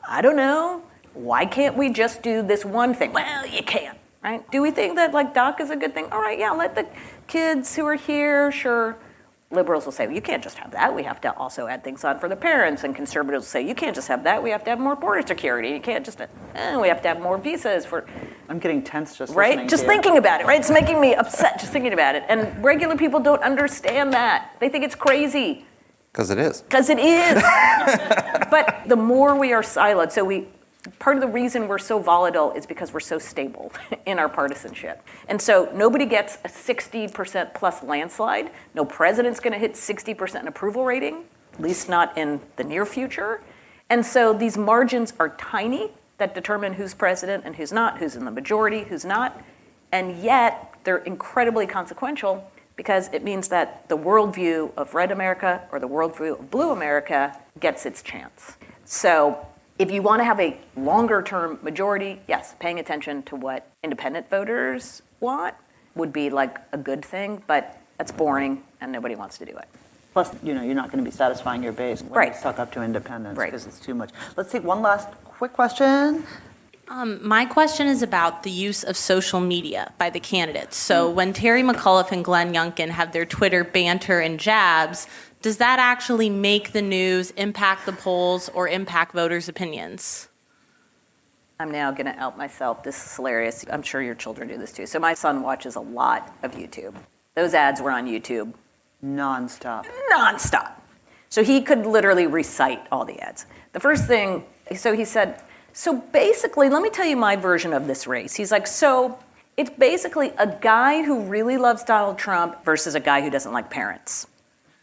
I 0.08 0.22
don't 0.22 0.36
know. 0.36 0.84
Why 1.14 1.44
can't 1.44 1.76
we 1.76 1.90
just 1.90 2.22
do 2.22 2.40
this 2.42 2.64
one 2.64 2.94
thing? 2.94 3.12
Well, 3.12 3.48
you 3.48 3.64
can't, 3.64 3.98
right? 4.22 4.48
Do 4.52 4.62
we 4.62 4.70
think 4.70 4.94
that 4.94 5.12
like 5.12 5.34
DACA 5.34 5.62
is 5.62 5.70
a 5.70 5.76
good 5.76 5.92
thing? 5.92 6.06
All 6.12 6.20
right, 6.20 6.38
yeah, 6.38 6.52
let 6.52 6.76
the 6.76 6.86
kids 7.26 7.74
who 7.76 7.86
are 7.86 7.94
here, 7.94 8.50
sure. 8.52 8.96
Liberals 9.52 9.84
will 9.84 9.92
say, 9.92 10.06
well, 10.06 10.14
you 10.16 10.20
can't 10.20 10.42
just 10.42 10.58
have 10.58 10.72
that. 10.72 10.92
We 10.92 11.04
have 11.04 11.20
to 11.20 11.32
also 11.36 11.68
add 11.68 11.84
things 11.84 12.02
on 12.02 12.18
for 12.18 12.28
the 12.28 12.34
parents. 12.34 12.82
And 12.82 12.96
conservatives 12.96 13.42
will 13.44 13.48
say, 13.48 13.62
you 13.66 13.76
can't 13.76 13.94
just 13.94 14.08
have 14.08 14.24
that. 14.24 14.42
We 14.42 14.50
have 14.50 14.64
to 14.64 14.70
have 14.70 14.80
more 14.80 14.96
border 14.96 15.24
security. 15.24 15.68
You 15.68 15.80
can't 15.80 16.04
just, 16.04 16.20
eh, 16.20 16.76
we 16.76 16.88
have 16.88 17.00
to 17.02 17.08
have 17.08 17.20
more 17.20 17.38
visas 17.38 17.86
for, 17.86 18.06
I'm 18.48 18.58
getting 18.58 18.82
tense 18.82 19.16
just 19.16 19.34
right? 19.34 19.68
Just 19.68 19.84
to 19.84 19.86
you. 19.86 19.92
thinking 19.92 20.18
about 20.18 20.40
it, 20.40 20.46
right? 20.48 20.58
It's 20.58 20.70
making 20.70 21.00
me 21.00 21.14
upset 21.14 21.60
just 21.60 21.72
thinking 21.72 21.92
about 21.92 22.16
it. 22.16 22.24
And 22.28 22.62
regular 22.64 22.96
people 22.96 23.20
don't 23.20 23.42
understand 23.42 24.12
that. 24.14 24.56
They 24.58 24.68
think 24.68 24.84
it's 24.84 24.96
crazy 24.96 25.64
Because 26.12 26.30
it 26.30 26.38
is. 26.38 26.62
because 26.62 26.90
it 26.90 26.98
is. 26.98 27.40
but 28.50 28.82
the 28.88 28.96
more 28.96 29.38
we 29.38 29.52
are 29.52 29.62
siloed, 29.62 30.10
so 30.10 30.24
we, 30.24 30.48
part 30.98 31.16
of 31.16 31.20
the 31.20 31.28
reason 31.28 31.68
we're 31.68 31.78
so 31.78 31.98
volatile 31.98 32.52
is 32.52 32.66
because 32.66 32.92
we're 32.92 33.00
so 33.00 33.18
stable 33.18 33.72
in 34.06 34.18
our 34.18 34.28
partisanship. 34.28 35.02
And 35.28 35.40
so 35.40 35.70
nobody 35.74 36.06
gets 36.06 36.36
a 36.44 36.48
60% 36.48 37.54
plus 37.54 37.82
landslide. 37.82 38.50
No 38.74 38.84
president's 38.84 39.40
going 39.40 39.52
to 39.52 39.58
hit 39.58 39.72
60% 39.72 40.46
approval 40.46 40.84
rating, 40.84 41.24
at 41.52 41.60
least 41.60 41.88
not 41.88 42.16
in 42.16 42.40
the 42.56 42.64
near 42.64 42.86
future. 42.86 43.40
And 43.90 44.04
so 44.04 44.32
these 44.32 44.56
margins 44.58 45.12
are 45.18 45.30
tiny 45.36 45.90
that 46.18 46.34
determine 46.34 46.74
who's 46.74 46.94
president 46.94 47.44
and 47.44 47.56
who's 47.56 47.72
not, 47.72 47.98
who's 47.98 48.16
in 48.16 48.24
the 48.24 48.30
majority, 48.30 48.84
who's 48.84 49.04
not. 49.04 49.42
And 49.92 50.22
yet 50.22 50.74
they're 50.84 50.98
incredibly 50.98 51.66
consequential 51.66 52.50
because 52.76 53.08
it 53.12 53.22
means 53.22 53.48
that 53.48 53.88
the 53.88 53.96
worldview 53.96 54.72
of 54.76 54.94
red 54.94 55.10
America 55.10 55.62
or 55.72 55.78
the 55.78 55.88
worldview 55.88 56.38
of 56.38 56.50
blue 56.50 56.70
America 56.70 57.36
gets 57.60 57.86
its 57.86 58.02
chance. 58.02 58.56
So 58.84 59.46
if 59.78 59.90
you 59.90 60.02
want 60.02 60.20
to 60.20 60.24
have 60.24 60.40
a 60.40 60.56
longer 60.76 61.22
term 61.22 61.58
majority, 61.62 62.20
yes, 62.28 62.54
paying 62.58 62.78
attention 62.78 63.22
to 63.24 63.36
what 63.36 63.70
independent 63.82 64.30
voters 64.30 65.02
want 65.20 65.54
would 65.94 66.12
be 66.12 66.30
like 66.30 66.58
a 66.72 66.78
good 66.78 67.04
thing, 67.04 67.42
but 67.46 67.78
that's 67.98 68.12
boring 68.12 68.62
and 68.80 68.92
nobody 68.92 69.14
wants 69.14 69.38
to 69.38 69.44
do 69.46 69.56
it. 69.56 69.68
Plus, 70.12 70.30
you 70.42 70.54
know, 70.54 70.62
you're 70.62 70.74
not 70.74 70.90
going 70.90 71.02
to 71.04 71.08
be 71.10 71.14
satisfying 71.14 71.62
your 71.62 71.72
base 71.72 72.02
when 72.02 72.12
Right. 72.12 72.32
you 72.34 72.38
suck 72.40 72.58
up 72.58 72.72
to 72.72 72.82
independence 72.82 73.36
Right. 73.38 73.50
because 73.50 73.66
it's 73.66 73.78
too 73.78 73.94
much. 73.94 74.10
Let's 74.36 74.50
take 74.50 74.64
one 74.64 74.80
last 74.80 75.08
quick 75.24 75.52
question. 75.52 76.24
Um, 76.88 77.18
my 77.26 77.44
question 77.44 77.86
is 77.88 78.00
about 78.02 78.44
the 78.44 78.50
use 78.50 78.84
of 78.84 78.96
social 78.96 79.40
media 79.40 79.92
by 79.98 80.08
the 80.08 80.20
candidates. 80.20 80.76
So 80.76 81.10
when 81.10 81.32
Terry 81.32 81.62
McAuliffe 81.62 82.12
and 82.12 82.24
Glenn 82.24 82.54
Youngkin 82.54 82.90
have 82.90 83.12
their 83.12 83.26
Twitter 83.26 83.64
banter 83.64 84.20
and 84.20 84.38
jabs, 84.38 85.06
does 85.46 85.58
that 85.58 85.78
actually 85.78 86.28
make 86.28 86.72
the 86.72 86.82
news, 86.82 87.30
impact 87.36 87.86
the 87.86 87.92
polls, 87.92 88.48
or 88.48 88.66
impact 88.66 89.12
voters' 89.12 89.48
opinions? 89.48 90.26
I'm 91.60 91.70
now 91.70 91.92
going 91.92 92.06
to 92.06 92.18
out 92.18 92.36
myself. 92.36 92.82
This 92.82 92.96
is 92.96 93.14
hilarious. 93.14 93.64
I'm 93.70 93.82
sure 93.82 94.02
your 94.02 94.16
children 94.16 94.48
do 94.48 94.58
this 94.58 94.72
too. 94.72 94.86
So 94.86 94.98
my 94.98 95.14
son 95.14 95.44
watches 95.44 95.76
a 95.76 95.80
lot 95.80 96.36
of 96.42 96.50
YouTube. 96.56 96.96
Those 97.36 97.54
ads 97.54 97.80
were 97.80 97.92
on 97.92 98.08
YouTube 98.08 98.54
Nonstop. 99.04 99.86
nonstop. 100.12 100.72
So 101.28 101.44
he 101.44 101.60
could 101.60 101.86
literally 101.86 102.26
recite 102.26 102.84
all 102.90 103.04
the 103.04 103.20
ads. 103.20 103.46
The 103.72 103.78
first 103.78 104.08
thing, 104.08 104.42
so 104.74 104.94
he 104.94 105.04
said, 105.04 105.40
so 105.72 105.94
basically, 105.96 106.68
let 106.68 106.82
me 106.82 106.90
tell 106.90 107.06
you 107.06 107.16
my 107.16 107.36
version 107.36 107.72
of 107.72 107.86
this 107.86 108.08
race. 108.08 108.34
He's 108.34 108.50
like, 108.50 108.66
so 108.66 109.16
it's 109.56 109.70
basically 109.70 110.32
a 110.38 110.48
guy 110.60 111.04
who 111.04 111.20
really 111.20 111.56
loves 111.56 111.84
Donald 111.84 112.18
Trump 112.18 112.64
versus 112.64 112.96
a 112.96 113.00
guy 113.00 113.20
who 113.20 113.30
doesn't 113.30 113.52
like 113.52 113.70
parents. 113.70 114.26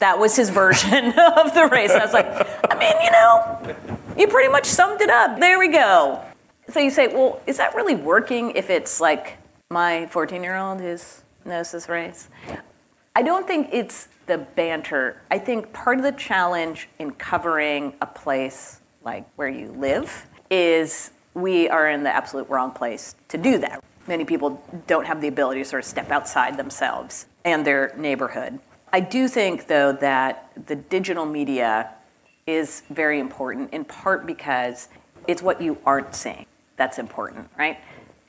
That 0.03 0.19
was 0.19 0.35
his 0.35 0.49
version 0.49 1.05
of 1.17 1.53
the 1.53 1.69
race. 1.71 1.91
I 1.91 2.03
was 2.03 2.11
like, 2.11 2.25
I 2.69 2.77
mean, 2.77 2.93
you 3.05 3.11
know, 3.11 3.97
You 4.17 4.27
pretty 4.27 4.51
much 4.51 4.65
summed 4.65 4.99
it 4.99 5.09
up. 5.09 5.39
There 5.39 5.57
we 5.57 5.69
go. 5.69 6.21
So 6.67 6.81
you 6.81 6.89
say, 6.89 7.07
well, 7.07 7.41
is 7.47 7.55
that 7.55 7.73
really 7.73 7.95
working 7.95 8.51
if 8.51 8.69
it's 8.69 8.99
like 8.99 9.37
my 9.69 10.07
14 10.07 10.43
year 10.43 10.57
old 10.57 10.81
who 10.81 10.97
knows 11.45 11.71
this 11.71 11.87
race? 11.87 12.27
I 13.15 13.21
don't 13.21 13.47
think 13.47 13.69
it's 13.71 14.09
the 14.25 14.39
banter. 14.39 15.21
I 15.31 15.39
think 15.39 15.71
part 15.71 15.99
of 15.99 16.03
the 16.03 16.11
challenge 16.11 16.89
in 16.99 17.11
covering 17.11 17.93
a 18.01 18.05
place 18.05 18.81
like 19.05 19.25
where 19.37 19.47
you 19.47 19.71
live 19.71 20.27
is 20.49 21.11
we 21.33 21.69
are 21.69 21.87
in 21.89 22.03
the 22.03 22.13
absolute 22.13 22.49
wrong 22.49 22.71
place 22.71 23.15
to 23.29 23.37
do 23.37 23.57
that. 23.59 23.81
Many 24.05 24.25
people 24.25 24.61
don't 24.85 25.07
have 25.07 25.21
the 25.21 25.29
ability 25.29 25.61
to 25.61 25.65
sort 25.65 25.83
of 25.83 25.87
step 25.87 26.11
outside 26.11 26.57
themselves 26.57 27.27
and 27.45 27.65
their 27.65 27.93
neighborhood. 27.95 28.59
I 28.93 28.99
do 28.99 29.27
think, 29.27 29.65
though, 29.65 29.91
that 29.91 30.51
the 30.67 30.75
digital 30.75 31.25
media 31.25 31.95
is 32.45 32.83
very 32.91 33.19
important, 33.19 33.73
in 33.73 33.83
part 33.85 34.27
because 34.27 34.87
it's 35.27 35.41
what 35.41 35.59
you 35.61 35.79
aren't 35.85 36.13
seeing 36.13 36.45
that's 36.77 36.99
important, 36.99 37.49
right? 37.57 37.79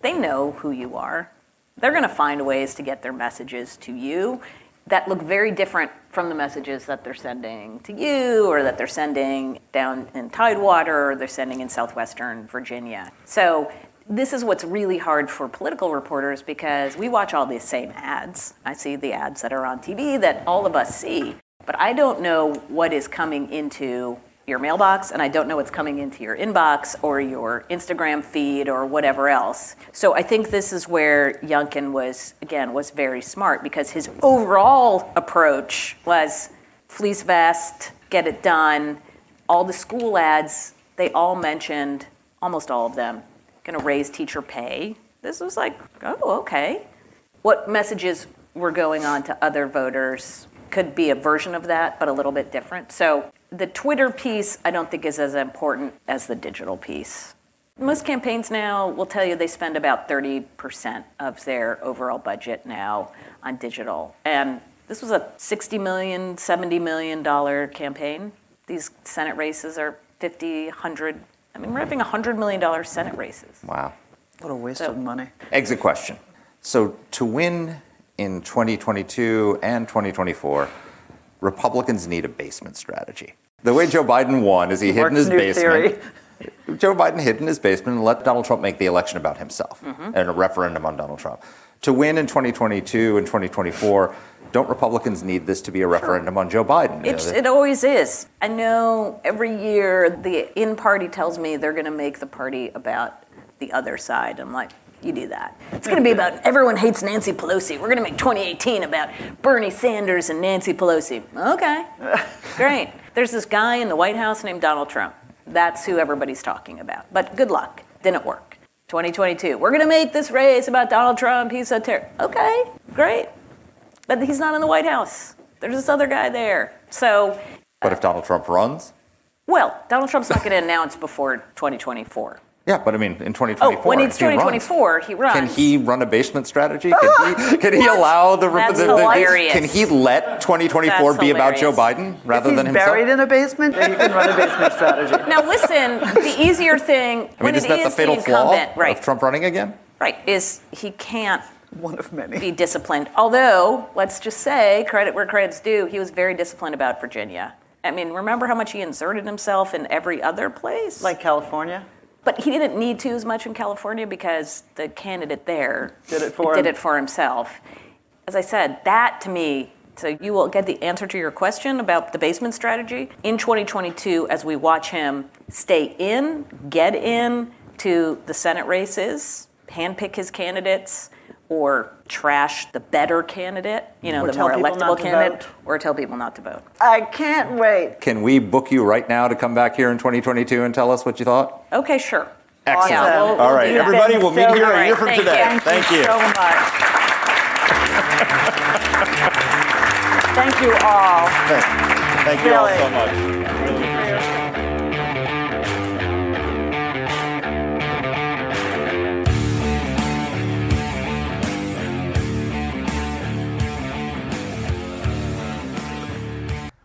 They 0.01 0.13
know 0.13 0.53
who 0.53 0.71
you 0.71 0.97
are. 0.97 1.31
They're 1.77 1.91
going 1.91 2.03
to 2.03 2.09
find 2.09 2.45
ways 2.47 2.75
to 2.77 2.83
get 2.83 3.03
their 3.03 3.13
messages 3.13 3.77
to 3.79 3.93
you 3.93 4.41
that 4.87 5.09
look 5.09 5.23
very 5.23 5.51
different 5.51 5.91
from 6.11 6.29
the 6.29 6.35
messages 6.35 6.85
that 6.87 7.05
they're 7.05 7.15
sending 7.15 7.81
to 7.81 7.93
you 7.93 8.47
or 8.47 8.63
that 8.63 8.77
they're 8.79 8.87
sending 8.87 9.59
down 9.73 10.09
in 10.15 10.31
Tidewater 10.31 11.11
or 11.11 11.17
they're 11.17 11.27
sending 11.27 11.61
in 11.61 11.69
southwestern 11.69 12.47
Virginia. 12.47 13.11
So 13.25 13.73
this 14.09 14.33
is 14.33 14.45
what's 14.45 14.65
really 14.65 14.99
hard 14.99 15.31
for 15.31 15.49
political 15.49 15.93
reporters 15.93 16.43
because 16.43 16.97
we 16.97 17.09
watch 17.09 17.33
all 17.33 17.47
these 17.47 17.65
same 17.65 17.91
ads. 17.95 18.55
I 18.65 18.75
see 18.75 18.97
the 18.97 19.13
ads 19.13 19.41
that 19.43 19.53
are 19.53 19.65
on 19.65 19.79
TV 19.79 20.21
that 20.21 20.43
all 20.47 20.67
of 20.67 20.77
us 20.77 20.99
see, 20.99 21.37
but 21.65 21.79
I 21.79 21.95
don't 21.95 22.21
know 22.21 22.55
what 22.69 22.93
is 22.93 23.09
coming 23.09 23.51
into 23.51 24.19
your 24.47 24.59
mailbox 24.59 25.11
and 25.11 25.23
I 25.23 25.29
don't 25.29 25.49
know 25.49 25.57
what's 25.57 25.71
coming 25.71 26.01
into 26.01 26.23
your 26.23 26.37
inbox 26.37 26.97
or 27.03 27.19
your 27.19 27.65
Instagram 27.71 28.23
feed 28.23 28.69
or 28.69 28.85
whatever 28.85 29.31
else. 29.31 29.75
So 29.93 30.15
I 30.15 30.23
think 30.23 30.51
this 30.51 30.71
is 30.71 30.87
where 30.87 31.39
Youngkin 31.43 31.93
was 31.93 32.35
again 32.43 32.75
was 32.75 32.91
very 32.91 33.23
smart 33.23 33.63
because 33.63 33.91
his 33.91 34.11
overall 34.23 35.11
approach 35.17 35.97
was 36.05 36.51
fleece 36.89 37.23
vest, 37.23 37.93
get 38.11 38.27
it 38.27 38.43
done. 38.43 38.99
All 39.49 39.65
the 39.65 39.73
school 39.73 40.19
ads, 40.19 40.75
they 40.97 41.11
all 41.13 41.35
mentioned 41.35 42.07
almost 42.43 42.71
all 42.71 42.85
of 42.85 42.97
them 42.97 43.23
going 43.65 43.79
to 43.79 43.85
raise 43.85 44.11
teacher 44.11 44.43
pay. 44.43 44.97
This 45.23 45.41
was 45.41 45.57
like, 45.57 45.79
oh, 46.03 46.41
okay. 46.41 46.87
What 47.43 47.69
messages 47.69 48.27
were 48.55 48.71
going 48.71 49.05
on 49.05 49.23
to 49.25 49.45
other 49.45 49.67
voters 49.67 50.47
could 50.71 50.95
be 50.95 51.11
a 51.11 51.15
version 51.15 51.55
of 51.55 51.65
that, 51.65 51.99
but 51.99 52.09
a 52.09 52.13
little 52.13 52.33
bit 52.33 52.53
different. 52.53 52.93
So 52.93 53.31
the 53.51 53.67
Twitter 53.67 54.11
piece, 54.11 54.59
I 54.65 54.71
don't 54.71 54.91
think 54.91 55.05
is 55.05 55.19
as 55.19 55.35
important 55.35 55.95
as 56.09 56.27
the 56.27 56.35
digital 56.35 56.77
piece. 56.77 57.35
Most 57.79 58.05
campaigns 58.05 58.51
now 58.51 58.89
will 58.89 59.07
tell 59.07 59.25
you 59.25 59.35
they 59.35 59.49
spend 59.49 59.77
about 59.77 60.09
30% 60.09 61.05
of 61.19 61.45
their 61.45 61.83
overall 61.85 62.19
budget 62.19 62.65
now 62.65 63.11
on 63.43 63.57
digital. 63.57 64.15
And 64.25 64.61
this 64.87 65.03
was 65.03 65.11
a 65.11 65.33
60 65.39 65.79
million, 65.79 66.39
70 66.39 66.79
million 66.79 67.23
dollar 67.23 67.67
campaign. 67.67 68.33
These 68.67 68.91
Senate 69.03 69.37
races 69.37 69.77
are 69.79 69.97
50, 70.21 70.67
100. 70.67 71.21
I 71.55 71.59
mean, 71.59 71.73
we're 71.73 71.81
having 71.81 71.99
100 71.99 72.39
million 72.39 72.61
dollar 72.61 72.85
Senate 72.85 73.17
races. 73.17 73.61
Wow. 73.65 73.93
What 74.41 74.51
a 74.51 74.55
waste 74.55 74.79
So- 74.79 74.91
of 74.91 74.99
money. 74.99 75.29
Exit 75.53 75.81
question. 75.81 76.17
So 76.61 76.97
to 77.13 77.25
win 77.25 77.77
in 78.19 78.41
2022 78.43 79.59
and 79.63 79.87
2024, 79.87 80.69
Republicans 81.41 82.07
need 82.07 82.25
a 82.25 82.29
basement 82.29 82.77
strategy. 82.77 83.35
The 83.63 83.75
way 83.75 83.87
Joe 83.87 84.05
Biden 84.05 84.43
won 84.43 84.71
is 84.71 84.81
he 84.81 84.89
hid 84.89 84.97
in 84.97 85.03
Marc's 85.03 85.17
his 85.17 85.29
new 85.29 85.37
basement. 85.39 85.97
theory. 85.97 86.77
Joe 86.79 86.95
Biden 86.95 87.21
hid 87.21 87.37
in 87.39 87.47
his 87.47 87.59
basement 87.59 87.97
and 87.97 88.05
let 88.05 88.25
Donald 88.25 88.45
Trump 88.45 88.61
make 88.63 88.79
the 88.79 88.87
election 88.87 89.17
about 89.19 89.39
himself 89.39 89.81
Mm-hmm. 89.83 90.13
and 90.15 90.29
a 90.29 90.33
referendum 90.33 90.85
on 90.85 90.97
Donald 90.97 91.19
Trump. 91.19 91.43
To 91.83 91.93
win 91.93 92.17
in 92.19 92.27
2022 92.27 93.19
and 93.19 93.27
2024, 93.27 94.15
don't 94.55 94.69
Republicans 94.69 95.25
need 95.25 95.49
this 95.49 95.61
to 95.63 95.73
be 95.73 95.83
a 95.83 95.87
referendum 95.87 96.39
on 96.39 96.49
Joe 96.49 96.65
Biden? 96.65 97.05
It's, 97.05 97.27
it 97.27 97.45
always 97.45 97.83
is. 97.83 98.29
I 98.41 98.47
know 98.47 99.21
every 99.25 99.51
year 99.51 100.09
the 100.09 100.57
in 100.57 100.77
party 100.77 101.09
tells 101.09 101.41
me 101.41 101.57
they're 101.57 101.73
going 101.73 101.87
to 101.87 101.91
make 101.91 102.21
the 102.21 102.27
party 102.29 102.69
about 102.69 103.25
the 103.59 103.73
other 103.73 103.99
side. 103.99 104.39
I'm 104.39 104.53
like, 104.53 104.71
you 105.03 105.13
do 105.13 105.27
that. 105.27 105.61
It's 105.73 105.89
going 105.89 105.99
to 105.99 106.05
be 106.05 106.13
about 106.13 106.35
everyone 106.45 106.77
hates 106.77 107.03
Nancy 107.03 107.33
Pelosi. 107.33 107.81
We're 107.81 107.93
going 107.93 107.97
to 107.97 108.05
make 108.05 108.17
2018 108.17 108.85
about 108.85 109.09
Bernie 109.43 109.71
Sanders 109.71 110.31
and 110.31 110.41
Nancy 110.41 110.73
Pelosi. 110.73 111.25
Okay, 111.37 111.85
great. 112.57 112.93
There's 113.15 113.33
this 113.33 113.47
guy 113.47 113.77
in 113.77 113.89
the 113.89 113.97
White 113.97 114.17
House 114.17 114.45
named 114.45 114.61
Donald 114.61 114.89
Trump. 114.89 115.17
That's 115.49 115.85
who 115.85 115.99
everybody's 115.99 116.45
talking 116.45 116.79
about. 116.79 117.13
But 117.13 117.35
good 117.35 117.51
luck. 117.51 117.83
Didn't 118.05 118.25
work. 118.25 118.57
2022. 118.87 119.59
We're 119.59 119.71
going 119.71 119.81
to 119.81 119.89
make 119.89 120.13
this 120.13 120.31
race 120.31 120.69
about 120.69 120.91
Donald 120.91 121.19
Trump. 121.19 121.51
He's 121.51 121.67
so 121.67 121.81
terrible. 121.81 122.09
Okay, 122.21 122.65
great. 122.93 123.27
But 124.07 124.23
he's 124.23 124.39
not 124.39 124.55
in 124.55 124.61
the 124.61 124.67
White 124.67 124.85
House. 124.87 125.35
There's 125.61 125.75
this 125.77 125.89
other 125.89 126.07
guy 126.07 126.29
there. 126.29 126.79
So, 126.91 127.39
but 127.81 127.93
if 127.93 128.01
Donald 128.01 128.25
Trump 128.25 128.49
runs, 128.49 128.93
well, 129.47 129.83
Donald 129.89 130.11
Trump's 130.11 130.31
not 130.31 130.39
going 130.41 130.51
to 130.51 130.63
announce 130.63 130.97
before 130.97 131.39
2024. 131.57 132.41
yeah, 132.67 132.79
but 132.79 132.95
I 132.95 132.99
mean, 132.99 133.13
in 133.13 133.33
2024, 133.33 133.67
Oh, 133.79 133.89
when 133.89 134.01
it's 134.01 134.17
if 134.17 134.21
he 134.21 134.27
runs, 134.27 134.41
2024, 134.67 135.01
he 135.01 135.15
runs. 135.15 135.35
Can 135.35 135.47
he 135.49 135.77
run 135.79 136.03
a 136.03 136.07
basement 136.07 136.47
strategy? 136.47 136.91
Can 137.01 137.51
he, 137.51 137.57
can 137.59 137.73
he 137.75 137.87
allow 137.87 138.37
the, 138.37 138.49
That's 138.51 138.79
the, 138.79 138.87
the- 138.87 138.97
hilarious. 138.97 139.53
Can 139.53 139.65
he 139.65 139.85
let 139.87 140.41
2024 140.43 141.13
That's 141.13 141.21
be 141.21 141.31
about 141.31 141.57
Joe. 141.57 141.73
Biden 141.73 142.17
rather 142.25 142.51
if 142.51 142.57
than 142.57 142.67
he's 142.67 142.75
himself? 142.75 142.87
buried 142.95 143.09
in 143.09 143.21
a 143.21 143.27
basement, 143.27 143.75
then 143.75 143.91
you 143.93 143.97
can 143.97 144.13
run 144.13 144.29
a 144.31 144.37
basement 144.37 144.73
strategy. 144.75 145.29
Now, 145.29 145.47
listen, 145.47 146.01
the 146.15 146.35
easier 146.39 146.79
thing 146.79 147.19
I 147.19 147.23
mean, 147.23 147.31
when 147.41 147.55
isn't 147.55 147.71
it 147.71 147.77
that 147.77 147.83
the 147.85 147.89
is 147.89 147.95
fatal 147.95 148.17
flaw 148.21 148.67
right, 148.77 148.97
of 148.99 149.03
Trump 149.05 149.23
running 149.23 149.45
again? 149.47 149.75
right, 150.01 150.17
is 150.27 150.61
he 150.73 150.91
can't 150.93 151.43
One 151.81 151.99
of 151.99 152.13
many. 152.13 152.39
be 152.39 152.51
disciplined. 152.51 153.09
Although, 153.17 153.89
let's 153.95 154.21
just 154.21 154.39
say, 154.39 154.87
credit 154.89 155.15
where 155.15 155.27
credit's 155.27 155.61
due, 155.61 155.87
he 155.87 155.99
was 155.99 156.11
very 156.11 156.35
disciplined 156.35 156.75
about 156.75 157.01
Virginia. 157.01 157.55
I 157.83 157.91
mean, 157.91 158.11
remember 158.11 158.47
how 158.47 158.55
much 158.55 158.73
he 158.73 158.81
inserted 158.81 159.27
himself 159.27 159.75
in 159.75 159.87
every 159.91 160.23
other 160.23 160.49
place? 160.49 161.03
Like 161.03 161.21
California? 161.21 161.85
But 162.25 162.41
he 162.41 162.51
didn't 162.51 162.79
need 162.79 162.99
to 163.01 163.11
as 163.11 163.25
much 163.27 163.45
in 163.45 163.53
California 163.53 164.07
because 164.07 164.65
the 164.77 164.89
candidate 164.89 165.45
there 165.45 165.97
Did 166.09 166.23
it 166.23 166.33
for 166.33 166.55
did 166.55 166.65
him. 166.65 166.75
it 166.75 166.79
for 166.79 166.97
himself. 166.97 167.61
As 168.27 168.35
I 168.35 168.41
said, 168.41 168.79
that 168.87 169.21
to 169.23 169.29
me, 169.29 169.75
so 169.97 170.17
you 170.21 170.33
will 170.33 170.49
get 170.49 170.65
the 170.65 170.83
answer 170.83 171.07
to 171.07 171.19
your 171.19 171.31
question 171.31 171.79
about 171.81 172.13
the 172.13 172.19
basement 172.19 172.55
strategy 172.55 173.11
in 173.23 173.37
2022 173.37 174.27
as 174.29 174.45
we 174.45 174.57
watch 174.57 174.89
him 174.91 175.29
stay 175.51 175.95
in, 175.99 176.47
get 176.71 176.95
in 176.95 177.53
to 177.79 178.19
the 178.25 178.33
Senate 178.35 178.67
races, 178.67 179.49
handpick 179.69 180.17
his 180.17 180.31
candidates, 180.31 181.11
or 181.49 181.93
trash 182.09 182.71
the 182.73 182.81
better 182.81 183.23
candidate, 183.23 183.85
you 184.03 184.13
know, 184.13 184.25
Or 184.25 184.33
the 184.33 184.39
more 184.39 184.53
electable 184.53 184.99
candidate, 184.99 185.43
vote. 185.45 185.53
or 185.67 185.79
tell 185.79 185.95
people 185.95 186.17
not 186.17 186.35
to 186.37 186.43
vote. 186.43 186.63
I 186.81 187.03
can't 187.03 187.53
wait. 187.53 188.01
Can 188.01 188.23
we 188.23 188.39
book 188.39 188.71
you 188.71 188.85
right 188.85 189.09
now 189.09 189.29
to 189.29 189.35
come 189.35 189.55
back 189.55 189.77
here 189.77 189.91
in 189.91 189.99
2022 189.99 190.63
and 190.65 190.75
tell 190.75 190.91
us 190.91 191.05
what 191.05 191.19
you 191.19 191.25
thought? 191.25 191.63
Okay, 191.73 191.99
sure. 191.99 192.27
Excellent. 192.67 192.91
Yeah, 192.91 193.23
we'll- 193.23 193.41
All 193.41 193.49
we'll 193.49 193.57
right, 193.57 193.75
everybody, 193.77 194.17
we'll 194.17 194.31
meet 194.31 194.49
So 194.49 194.55
here 194.55 194.65
a 194.65 194.73
great. 194.73 194.87
year 194.87 194.97
from 194.97 195.09
Thank 195.09 195.19
today. 195.21 195.53
you. 195.55 195.61
Thank 195.61 195.91
you. 195.91 196.05
so 196.05 196.19
much. 196.19 196.35
Thank 200.35 200.61
you 200.63 200.73
all. 200.83 201.29
Thank 202.25 202.45
you 202.45 202.55
all 202.55 202.67
Really. 202.67 202.79
so 202.79 202.91
much. 202.91 203.44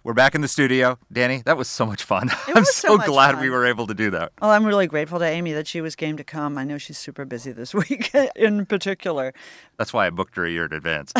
We're 0.10 0.16
back 0.16 0.34
in 0.34 0.42
the 0.42 0.48
studio. 0.48 0.98
Dany, 1.14 1.44
that 1.44 1.56
was 1.56 1.68
so 1.68 1.86
much 1.86 2.02
fun. 2.02 2.32
I'm 2.48 2.66
so, 2.66 2.98
so 2.98 2.98
glad 2.98 3.34
fun. 3.34 3.42
we 3.44 3.52
were 3.52 3.64
able 3.64 3.86
to 3.86 3.94
do 3.94 4.10
that. 4.10 4.32
Well, 4.42 4.50
I'm 4.50 4.66
really 4.66 4.88
grateful 4.88 5.20
to 5.20 5.26
Amy 5.26 5.54
that 5.54 5.68
she 5.68 5.82
was 5.82 5.96
game 5.96 6.18
to 6.18 6.24
come. 6.24 6.58
I 6.58 6.64
know 6.64 6.80
she's 6.80 6.98
super 6.98 7.26
busy 7.26 7.52
this 7.52 7.76
week 7.76 8.10
in 8.36 8.66
particular. 8.66 9.36
That's 9.78 9.94
why 9.94 10.08
I 10.08 10.10
booked 10.10 10.36
her 10.38 10.48
a 10.48 10.50
year 10.50 10.66
in 10.66 10.74
advance. 10.74 11.14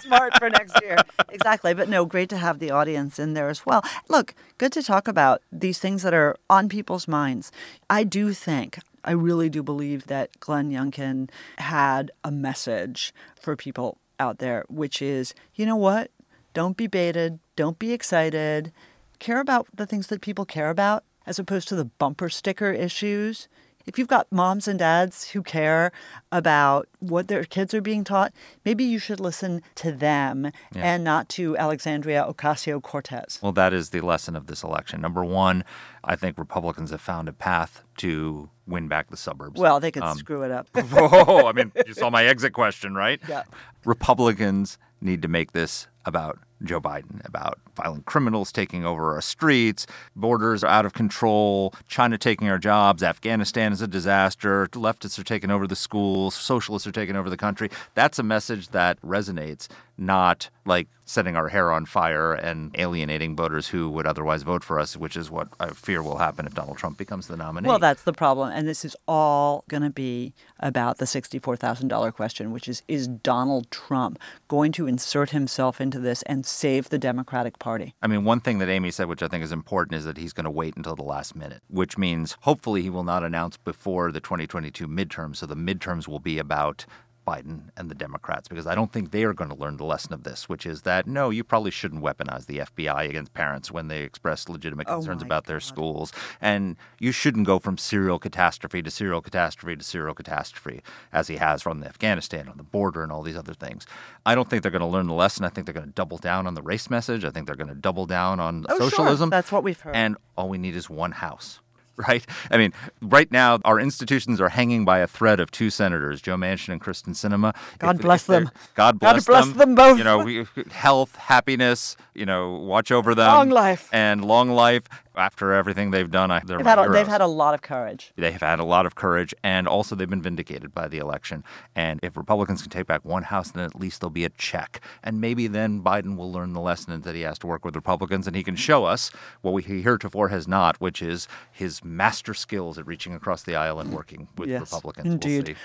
Smart 0.00 0.36
for 0.36 0.50
next 0.50 0.82
year. 0.82 0.96
exactly. 1.28 1.74
But 1.74 1.88
no, 1.88 2.04
great 2.04 2.28
to 2.30 2.38
have 2.38 2.58
the 2.58 2.72
audience 2.72 3.20
in 3.20 3.34
there 3.34 3.48
as 3.48 3.64
well. 3.64 3.84
Look, 4.08 4.34
good 4.58 4.72
to 4.72 4.82
talk 4.82 5.06
about 5.06 5.40
these 5.52 5.78
things 5.78 6.02
that 6.02 6.12
are 6.12 6.34
on 6.50 6.68
people's 6.68 7.06
minds. 7.06 7.52
I 7.88 8.02
do 8.02 8.32
think, 8.32 8.80
I 9.04 9.12
really 9.12 9.48
do 9.48 9.62
believe 9.62 10.08
that 10.08 10.40
Glenn 10.40 10.72
Youngkin 10.72 11.30
had 11.58 12.10
a 12.24 12.32
message 12.32 13.14
for 13.40 13.54
people 13.54 13.98
out 14.18 14.38
there, 14.38 14.64
which 14.68 15.00
is, 15.00 15.34
you 15.54 15.64
know 15.66 15.76
what? 15.76 16.10
Don't 16.54 16.76
be 16.76 16.86
baited. 16.86 17.38
Don't 17.56 17.78
be 17.78 17.92
excited. 17.92 18.72
Care 19.18 19.40
about 19.40 19.66
the 19.74 19.86
things 19.86 20.08
that 20.08 20.20
people 20.20 20.44
care 20.44 20.70
about 20.70 21.04
as 21.26 21.38
opposed 21.38 21.68
to 21.68 21.76
the 21.76 21.84
bumper 21.84 22.28
sticker 22.28 22.72
issues. 22.72 23.48
If 23.84 23.98
you've 23.98 24.06
got 24.08 24.30
moms 24.30 24.68
and 24.68 24.78
dads 24.78 25.30
who 25.30 25.42
care 25.42 25.90
about 26.30 26.88
what 27.00 27.26
their 27.26 27.42
kids 27.42 27.74
are 27.74 27.80
being 27.80 28.04
taught, 28.04 28.32
maybe 28.64 28.84
you 28.84 29.00
should 29.00 29.18
listen 29.18 29.60
to 29.76 29.90
them 29.90 30.44
Yeah. 30.72 30.82
and 30.94 31.02
not 31.02 31.28
to 31.30 31.56
Alexandria 31.56 32.24
Ocasio 32.28 32.80
Cortez. 32.80 33.40
Well, 33.42 33.50
that 33.52 33.72
is 33.72 33.90
the 33.90 34.00
lesson 34.00 34.36
of 34.36 34.46
this 34.46 34.62
election. 34.62 35.00
Number 35.00 35.24
one, 35.24 35.64
I 36.04 36.14
think 36.14 36.38
Republicans 36.38 36.90
have 36.92 37.00
found 37.00 37.28
a 37.28 37.32
path 37.32 37.82
to 37.98 38.50
win 38.68 38.86
back 38.86 39.10
the 39.10 39.16
suburbs. 39.16 39.60
Well, 39.60 39.80
they 39.80 39.90
could 39.90 40.04
Um, 40.04 40.16
screw 40.16 40.42
it 40.42 40.52
up. 40.52 40.68
Whoa, 40.76 41.46
I 41.48 41.52
mean, 41.52 41.72
you 41.86 41.94
saw 41.94 42.08
my 42.08 42.24
exit 42.24 42.52
question, 42.52 42.94
right? 42.94 43.20
Yeah. 43.28 43.42
Republicans 43.84 44.78
need 45.00 45.22
to 45.22 45.28
make 45.28 45.50
this 45.52 45.88
about 46.04 46.38
Joe 46.64 46.80
Biden, 46.80 47.24
about 47.26 47.58
violent 47.76 48.04
criminals 48.06 48.52
taking 48.52 48.84
over 48.84 49.14
our 49.14 49.20
streets, 49.20 49.86
borders 50.14 50.62
are 50.62 50.68
out 50.68 50.86
of 50.86 50.92
control, 50.92 51.74
China 51.88 52.18
taking 52.18 52.48
our 52.48 52.58
jobs, 52.58 53.02
Afghanistan 53.02 53.72
is 53.72 53.82
a 53.82 53.86
disaster, 53.86 54.66
leftists 54.68 55.18
are 55.18 55.24
taking 55.24 55.50
over 55.50 55.66
the 55.66 55.76
schools, 55.76 56.34
socialists 56.34 56.86
are 56.86 56.92
taking 56.92 57.16
over 57.16 57.30
the 57.30 57.36
country. 57.36 57.70
That's 57.94 58.18
a 58.18 58.22
message 58.22 58.68
that 58.68 59.00
resonates, 59.02 59.68
not 59.98 60.50
like 60.64 60.88
setting 61.04 61.36
our 61.36 61.48
hair 61.48 61.70
on 61.70 61.84
fire 61.84 62.32
and 62.32 62.74
alienating 62.78 63.36
voters 63.36 63.68
who 63.68 63.90
would 63.90 64.06
otherwise 64.06 64.42
vote 64.42 64.64
for 64.64 64.78
us, 64.78 64.96
which 64.96 65.16
is 65.16 65.30
what 65.30 65.48
I 65.60 65.68
fear 65.70 66.02
will 66.02 66.18
happen 66.18 66.46
if 66.46 66.54
Donald 66.54 66.78
Trump 66.78 66.96
becomes 66.96 67.26
the 67.26 67.36
nominee. 67.36 67.68
Well, 67.68 67.78
that's 67.78 68.04
the 68.04 68.12
problem. 68.12 68.50
And 68.52 68.66
this 68.66 68.84
is 68.84 68.96
all 69.06 69.64
going 69.68 69.82
to 69.82 69.90
be 69.90 70.32
about 70.60 70.98
the 70.98 71.04
$64,000 71.04 72.12
question, 72.14 72.52
which 72.52 72.68
is 72.68 72.82
Is 72.88 73.08
Donald 73.08 73.70
Trump 73.70 74.18
going 74.48 74.72
to 74.72 74.86
insert 74.86 75.30
himself 75.30 75.80
into 75.80 75.98
this 75.98 76.22
and 76.22 76.46
save 76.52 76.88
the 76.88 76.98
Democratic 76.98 77.58
Party? 77.58 77.94
I 78.02 78.06
mean, 78.06 78.24
one 78.24 78.40
thing 78.40 78.58
that 78.58 78.68
Amy 78.68 78.90
said, 78.90 79.08
which 79.08 79.22
I 79.22 79.28
think 79.28 79.42
is 79.42 79.52
important, 79.52 79.96
is 79.96 80.04
that 80.04 80.18
he's 80.18 80.32
going 80.32 80.44
to 80.44 80.50
wait 80.50 80.76
until 80.76 80.94
the 80.94 81.02
last 81.02 81.34
minute, 81.34 81.62
which 81.68 81.98
means 81.98 82.36
hopefully 82.42 82.82
he 82.82 82.90
will 82.90 83.04
not 83.04 83.24
announce 83.24 83.56
before 83.56 84.12
the 84.12 84.20
2022 84.20 84.86
midterms. 84.86 85.36
So 85.36 85.46
the 85.46 85.56
midterms 85.56 86.06
will 86.06 86.20
be 86.20 86.38
about 86.38 86.86
Biden 87.26 87.70
and 87.76 87.90
the 87.90 87.94
Democrats, 87.94 88.48
because 88.48 88.66
I 88.66 88.74
don't 88.74 88.92
think 88.92 89.10
they 89.10 89.24
are 89.24 89.32
going 89.32 89.50
to 89.50 89.56
learn 89.56 89.76
the 89.76 89.84
lesson 89.84 90.12
of 90.12 90.24
this, 90.24 90.48
which 90.48 90.66
is 90.66 90.82
that 90.82 91.06
no, 91.06 91.30
you 91.30 91.44
probably 91.44 91.70
shouldn't 91.70 92.02
weaponize 92.02 92.46
the 92.46 92.58
FBI 92.58 93.08
against 93.08 93.32
parents 93.34 93.70
when 93.70 93.88
they 93.88 94.02
express 94.02 94.48
legitimate 94.48 94.88
Oh 94.88 94.94
concerns 94.96 95.22
my 95.22 95.26
about 95.26 95.46
their 95.46 95.60
schools. 95.60 96.12
And 96.40 96.76
you 96.98 97.12
shouldn't 97.12 97.46
go 97.46 97.58
from 97.58 97.78
serial 97.78 98.18
catastrophe 98.18 98.82
to 98.82 98.90
serial 98.90 99.20
catastrophe 99.20 99.76
to 99.76 99.84
serial 99.84 100.14
catastrophe, 100.14 100.82
as 101.12 101.28
he 101.28 101.36
has 101.36 101.62
from 101.62 101.82
Afghanistan 101.82 102.48
on 102.48 102.56
the 102.56 102.62
border 102.62 103.02
and 103.02 103.10
all 103.12 103.22
these 103.22 103.36
other 103.36 103.54
things. 103.54 103.86
I 104.26 104.34
don't 104.34 104.48
think 104.50 104.62
they're 104.62 104.70
going 104.70 104.80
to 104.80 104.86
learn 104.86 105.06
the 105.06 105.14
lesson. 105.14 105.44
I 105.44 105.48
think 105.48 105.66
they're 105.66 105.74
going 105.74 105.86
to 105.86 105.92
double 105.92 106.18
down 106.18 106.46
on 106.46 106.54
the 106.54 106.62
race 106.62 106.90
message. 106.90 107.24
I 107.24 107.30
think 107.30 107.46
they're 107.46 107.56
going 107.56 107.68
to 107.68 107.74
double 107.74 108.06
down 108.06 108.38
on 108.40 108.66
Oh, 108.68 108.78
sure. 108.78 108.90
socialism. 108.90 109.30
That's 109.30 109.50
what 109.50 109.62
we've 109.64 109.80
heard. 109.80 109.96
And 109.96 110.16
all 110.36 110.48
we 110.48 110.58
need 110.58 110.76
is 110.76 110.90
one 110.90 111.12
house. 111.12 111.60
Right? 112.08 112.26
I 112.50 112.56
mean, 112.56 112.72
right 113.00 113.30
now, 113.30 113.60
our 113.64 113.78
institutions 113.78 114.40
are 114.40 114.48
hanging 114.48 114.84
by 114.84 114.98
a 114.98 115.06
thread 115.06 115.40
of 115.40 115.50
two 115.50 115.70
senators, 115.70 116.20
Joe 116.20 116.36
Manchin 116.36 116.70
and 116.70 116.80
Kyrsten 116.80 117.10
Sinema. 117.10 117.54
God 117.78 118.00
bless 118.00 118.24
they're- 118.24 118.40
them. 118.40 118.50
God 118.74 118.98
God 118.98 119.12
bless, 119.12 119.26
bless 119.26 119.48
them 119.52 119.74
both. 119.74 119.98
You 119.98 120.04
know, 120.04 120.24
we, 120.24 120.46
health, 120.70 121.14
happiness, 121.16 121.96
you 122.14 122.26
know, 122.26 122.52
watch 122.52 122.90
over 122.90 123.14
them. 123.14 123.28
Long 123.28 123.50
life. 123.50 123.88
And 123.92 124.24
long 124.24 124.50
life. 124.50 124.84
After 125.14 125.52
everything 125.52 125.90
they've 125.90 126.10
done, 126.10 126.30
I, 126.30 126.40
they're 126.44 126.58
They've 126.58 126.66
had, 126.66 126.78
a, 126.78 126.88
they've 126.88 127.06
had 127.06 127.20
a 127.20 127.26
lot 127.26 127.54
of 127.54 127.62
courage. 127.62 128.12
They 128.16 128.32
have 128.32 128.40
had 128.40 128.60
a 128.60 128.64
lot 128.64 128.86
of 128.86 128.94
courage, 128.94 129.34
and 129.42 129.68
also 129.68 129.94
they've 129.94 130.08
been 130.08 130.22
vindicated 130.22 130.74
by 130.74 130.88
the 130.88 130.98
election. 130.98 131.44
And 131.74 132.00
if 132.02 132.16
Republicans 132.16 132.62
can 132.62 132.70
take 132.70 132.86
back 132.86 133.04
one 133.04 133.24
house, 133.24 133.50
then 133.50 133.64
at 133.64 133.78
least 133.78 134.00
there'll 134.00 134.10
be 134.10 134.24
a 134.24 134.30
check. 134.30 134.80
And 135.02 135.20
maybe 135.20 135.46
then 135.46 135.82
Biden 135.82 136.16
will 136.16 136.32
learn 136.32 136.52
the 136.52 136.60
lesson 136.60 137.00
that 137.02 137.14
he 137.14 137.22
has 137.22 137.38
to 137.40 137.46
work 137.46 137.64
with 137.64 137.76
Republicans, 137.76 138.26
and 138.26 138.34
he 138.34 138.42
can 138.42 138.56
show 138.56 138.84
us 138.84 139.10
what 139.42 139.52
we 139.52 139.62
he 139.62 139.82
heretofore 139.82 140.28
has 140.28 140.48
not, 140.48 140.80
which 140.80 141.02
is 141.02 141.28
his 141.50 141.84
master 141.84 142.34
skills 142.34 142.78
at 142.78 142.86
reaching 142.86 143.14
across 143.14 143.42
the 143.42 143.54
aisle 143.54 143.80
and 143.80 143.92
working 143.92 144.28
with 144.36 144.48
yes, 144.48 144.60
Republicans. 144.60 145.04
We'll 145.04 145.12
indeed. 145.14 145.46
see. 145.48 145.56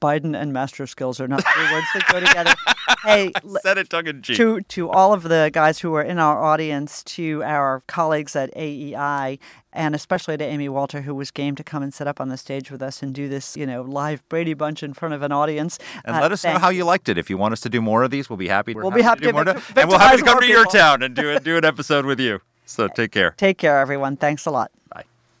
Biden 0.00 0.34
and 0.40 0.52
master 0.52 0.86
skills 0.86 1.20
are 1.20 1.28
not 1.28 1.42
three 1.44 1.72
words 1.72 1.86
that 1.94 2.06
go 2.10 2.20
together. 2.20 2.54
Hey, 3.02 3.32
Said 3.62 3.78
it 3.78 3.90
tongue 3.90 4.06
in 4.06 4.22
cheek. 4.22 4.36
to 4.36 4.60
to 4.60 4.90
all 4.90 5.12
of 5.12 5.22
the 5.24 5.50
guys 5.52 5.78
who 5.80 5.94
are 5.94 6.02
in 6.02 6.18
our 6.18 6.42
audience, 6.42 7.02
to 7.04 7.42
our 7.44 7.82
colleagues 7.86 8.34
at 8.36 8.50
AEI, 8.56 9.38
and 9.72 9.94
especially 9.94 10.36
to 10.36 10.44
Amy 10.44 10.68
Walter, 10.68 11.02
who 11.02 11.14
was 11.14 11.30
game 11.30 11.54
to 11.56 11.64
come 11.64 11.82
and 11.82 11.92
sit 11.92 12.06
up 12.06 12.20
on 12.20 12.28
the 12.28 12.36
stage 12.36 12.70
with 12.70 12.82
us 12.82 13.02
and 13.02 13.14
do 13.14 13.28
this, 13.28 13.56
you 13.56 13.66
know, 13.66 13.82
live 13.82 14.26
Brady 14.28 14.54
Bunch 14.54 14.82
in 14.82 14.94
front 14.94 15.14
of 15.14 15.22
an 15.22 15.32
audience. 15.32 15.78
And 16.04 16.16
Uh, 16.16 16.20
let 16.20 16.32
us 16.32 16.44
know 16.44 16.58
how 16.58 16.68
you 16.70 16.84
liked 16.84 17.08
it. 17.08 17.18
If 17.18 17.28
you 17.28 17.36
want 17.36 17.52
us 17.52 17.60
to 17.60 17.68
do 17.68 17.80
more 17.82 18.02
of 18.02 18.10
these, 18.10 18.30
we'll 18.30 18.36
be 18.36 18.48
happy. 18.48 18.74
We'll 18.74 18.90
be 18.90 19.02
happy 19.02 19.20
to, 19.20 19.32
do 19.32 19.38
to 19.38 19.44
more, 19.44 19.54
vict- 19.54 19.78
and 19.78 19.88
we'll 19.88 19.98
have 19.98 20.18
to 20.18 20.24
come 20.24 20.40
to 20.40 20.46
your 20.46 20.64
town 20.66 21.02
and 21.02 21.14
do 21.14 21.30
it, 21.30 21.44
do 21.44 21.56
an 21.56 21.64
episode 21.64 22.06
with 22.06 22.20
you. 22.20 22.40
So 22.66 22.88
take 22.88 23.12
care. 23.12 23.34
Take 23.36 23.58
care, 23.58 23.78
everyone. 23.78 24.16
Thanks 24.16 24.46
a 24.46 24.50
lot. 24.50 24.70
Bye. 24.88 25.04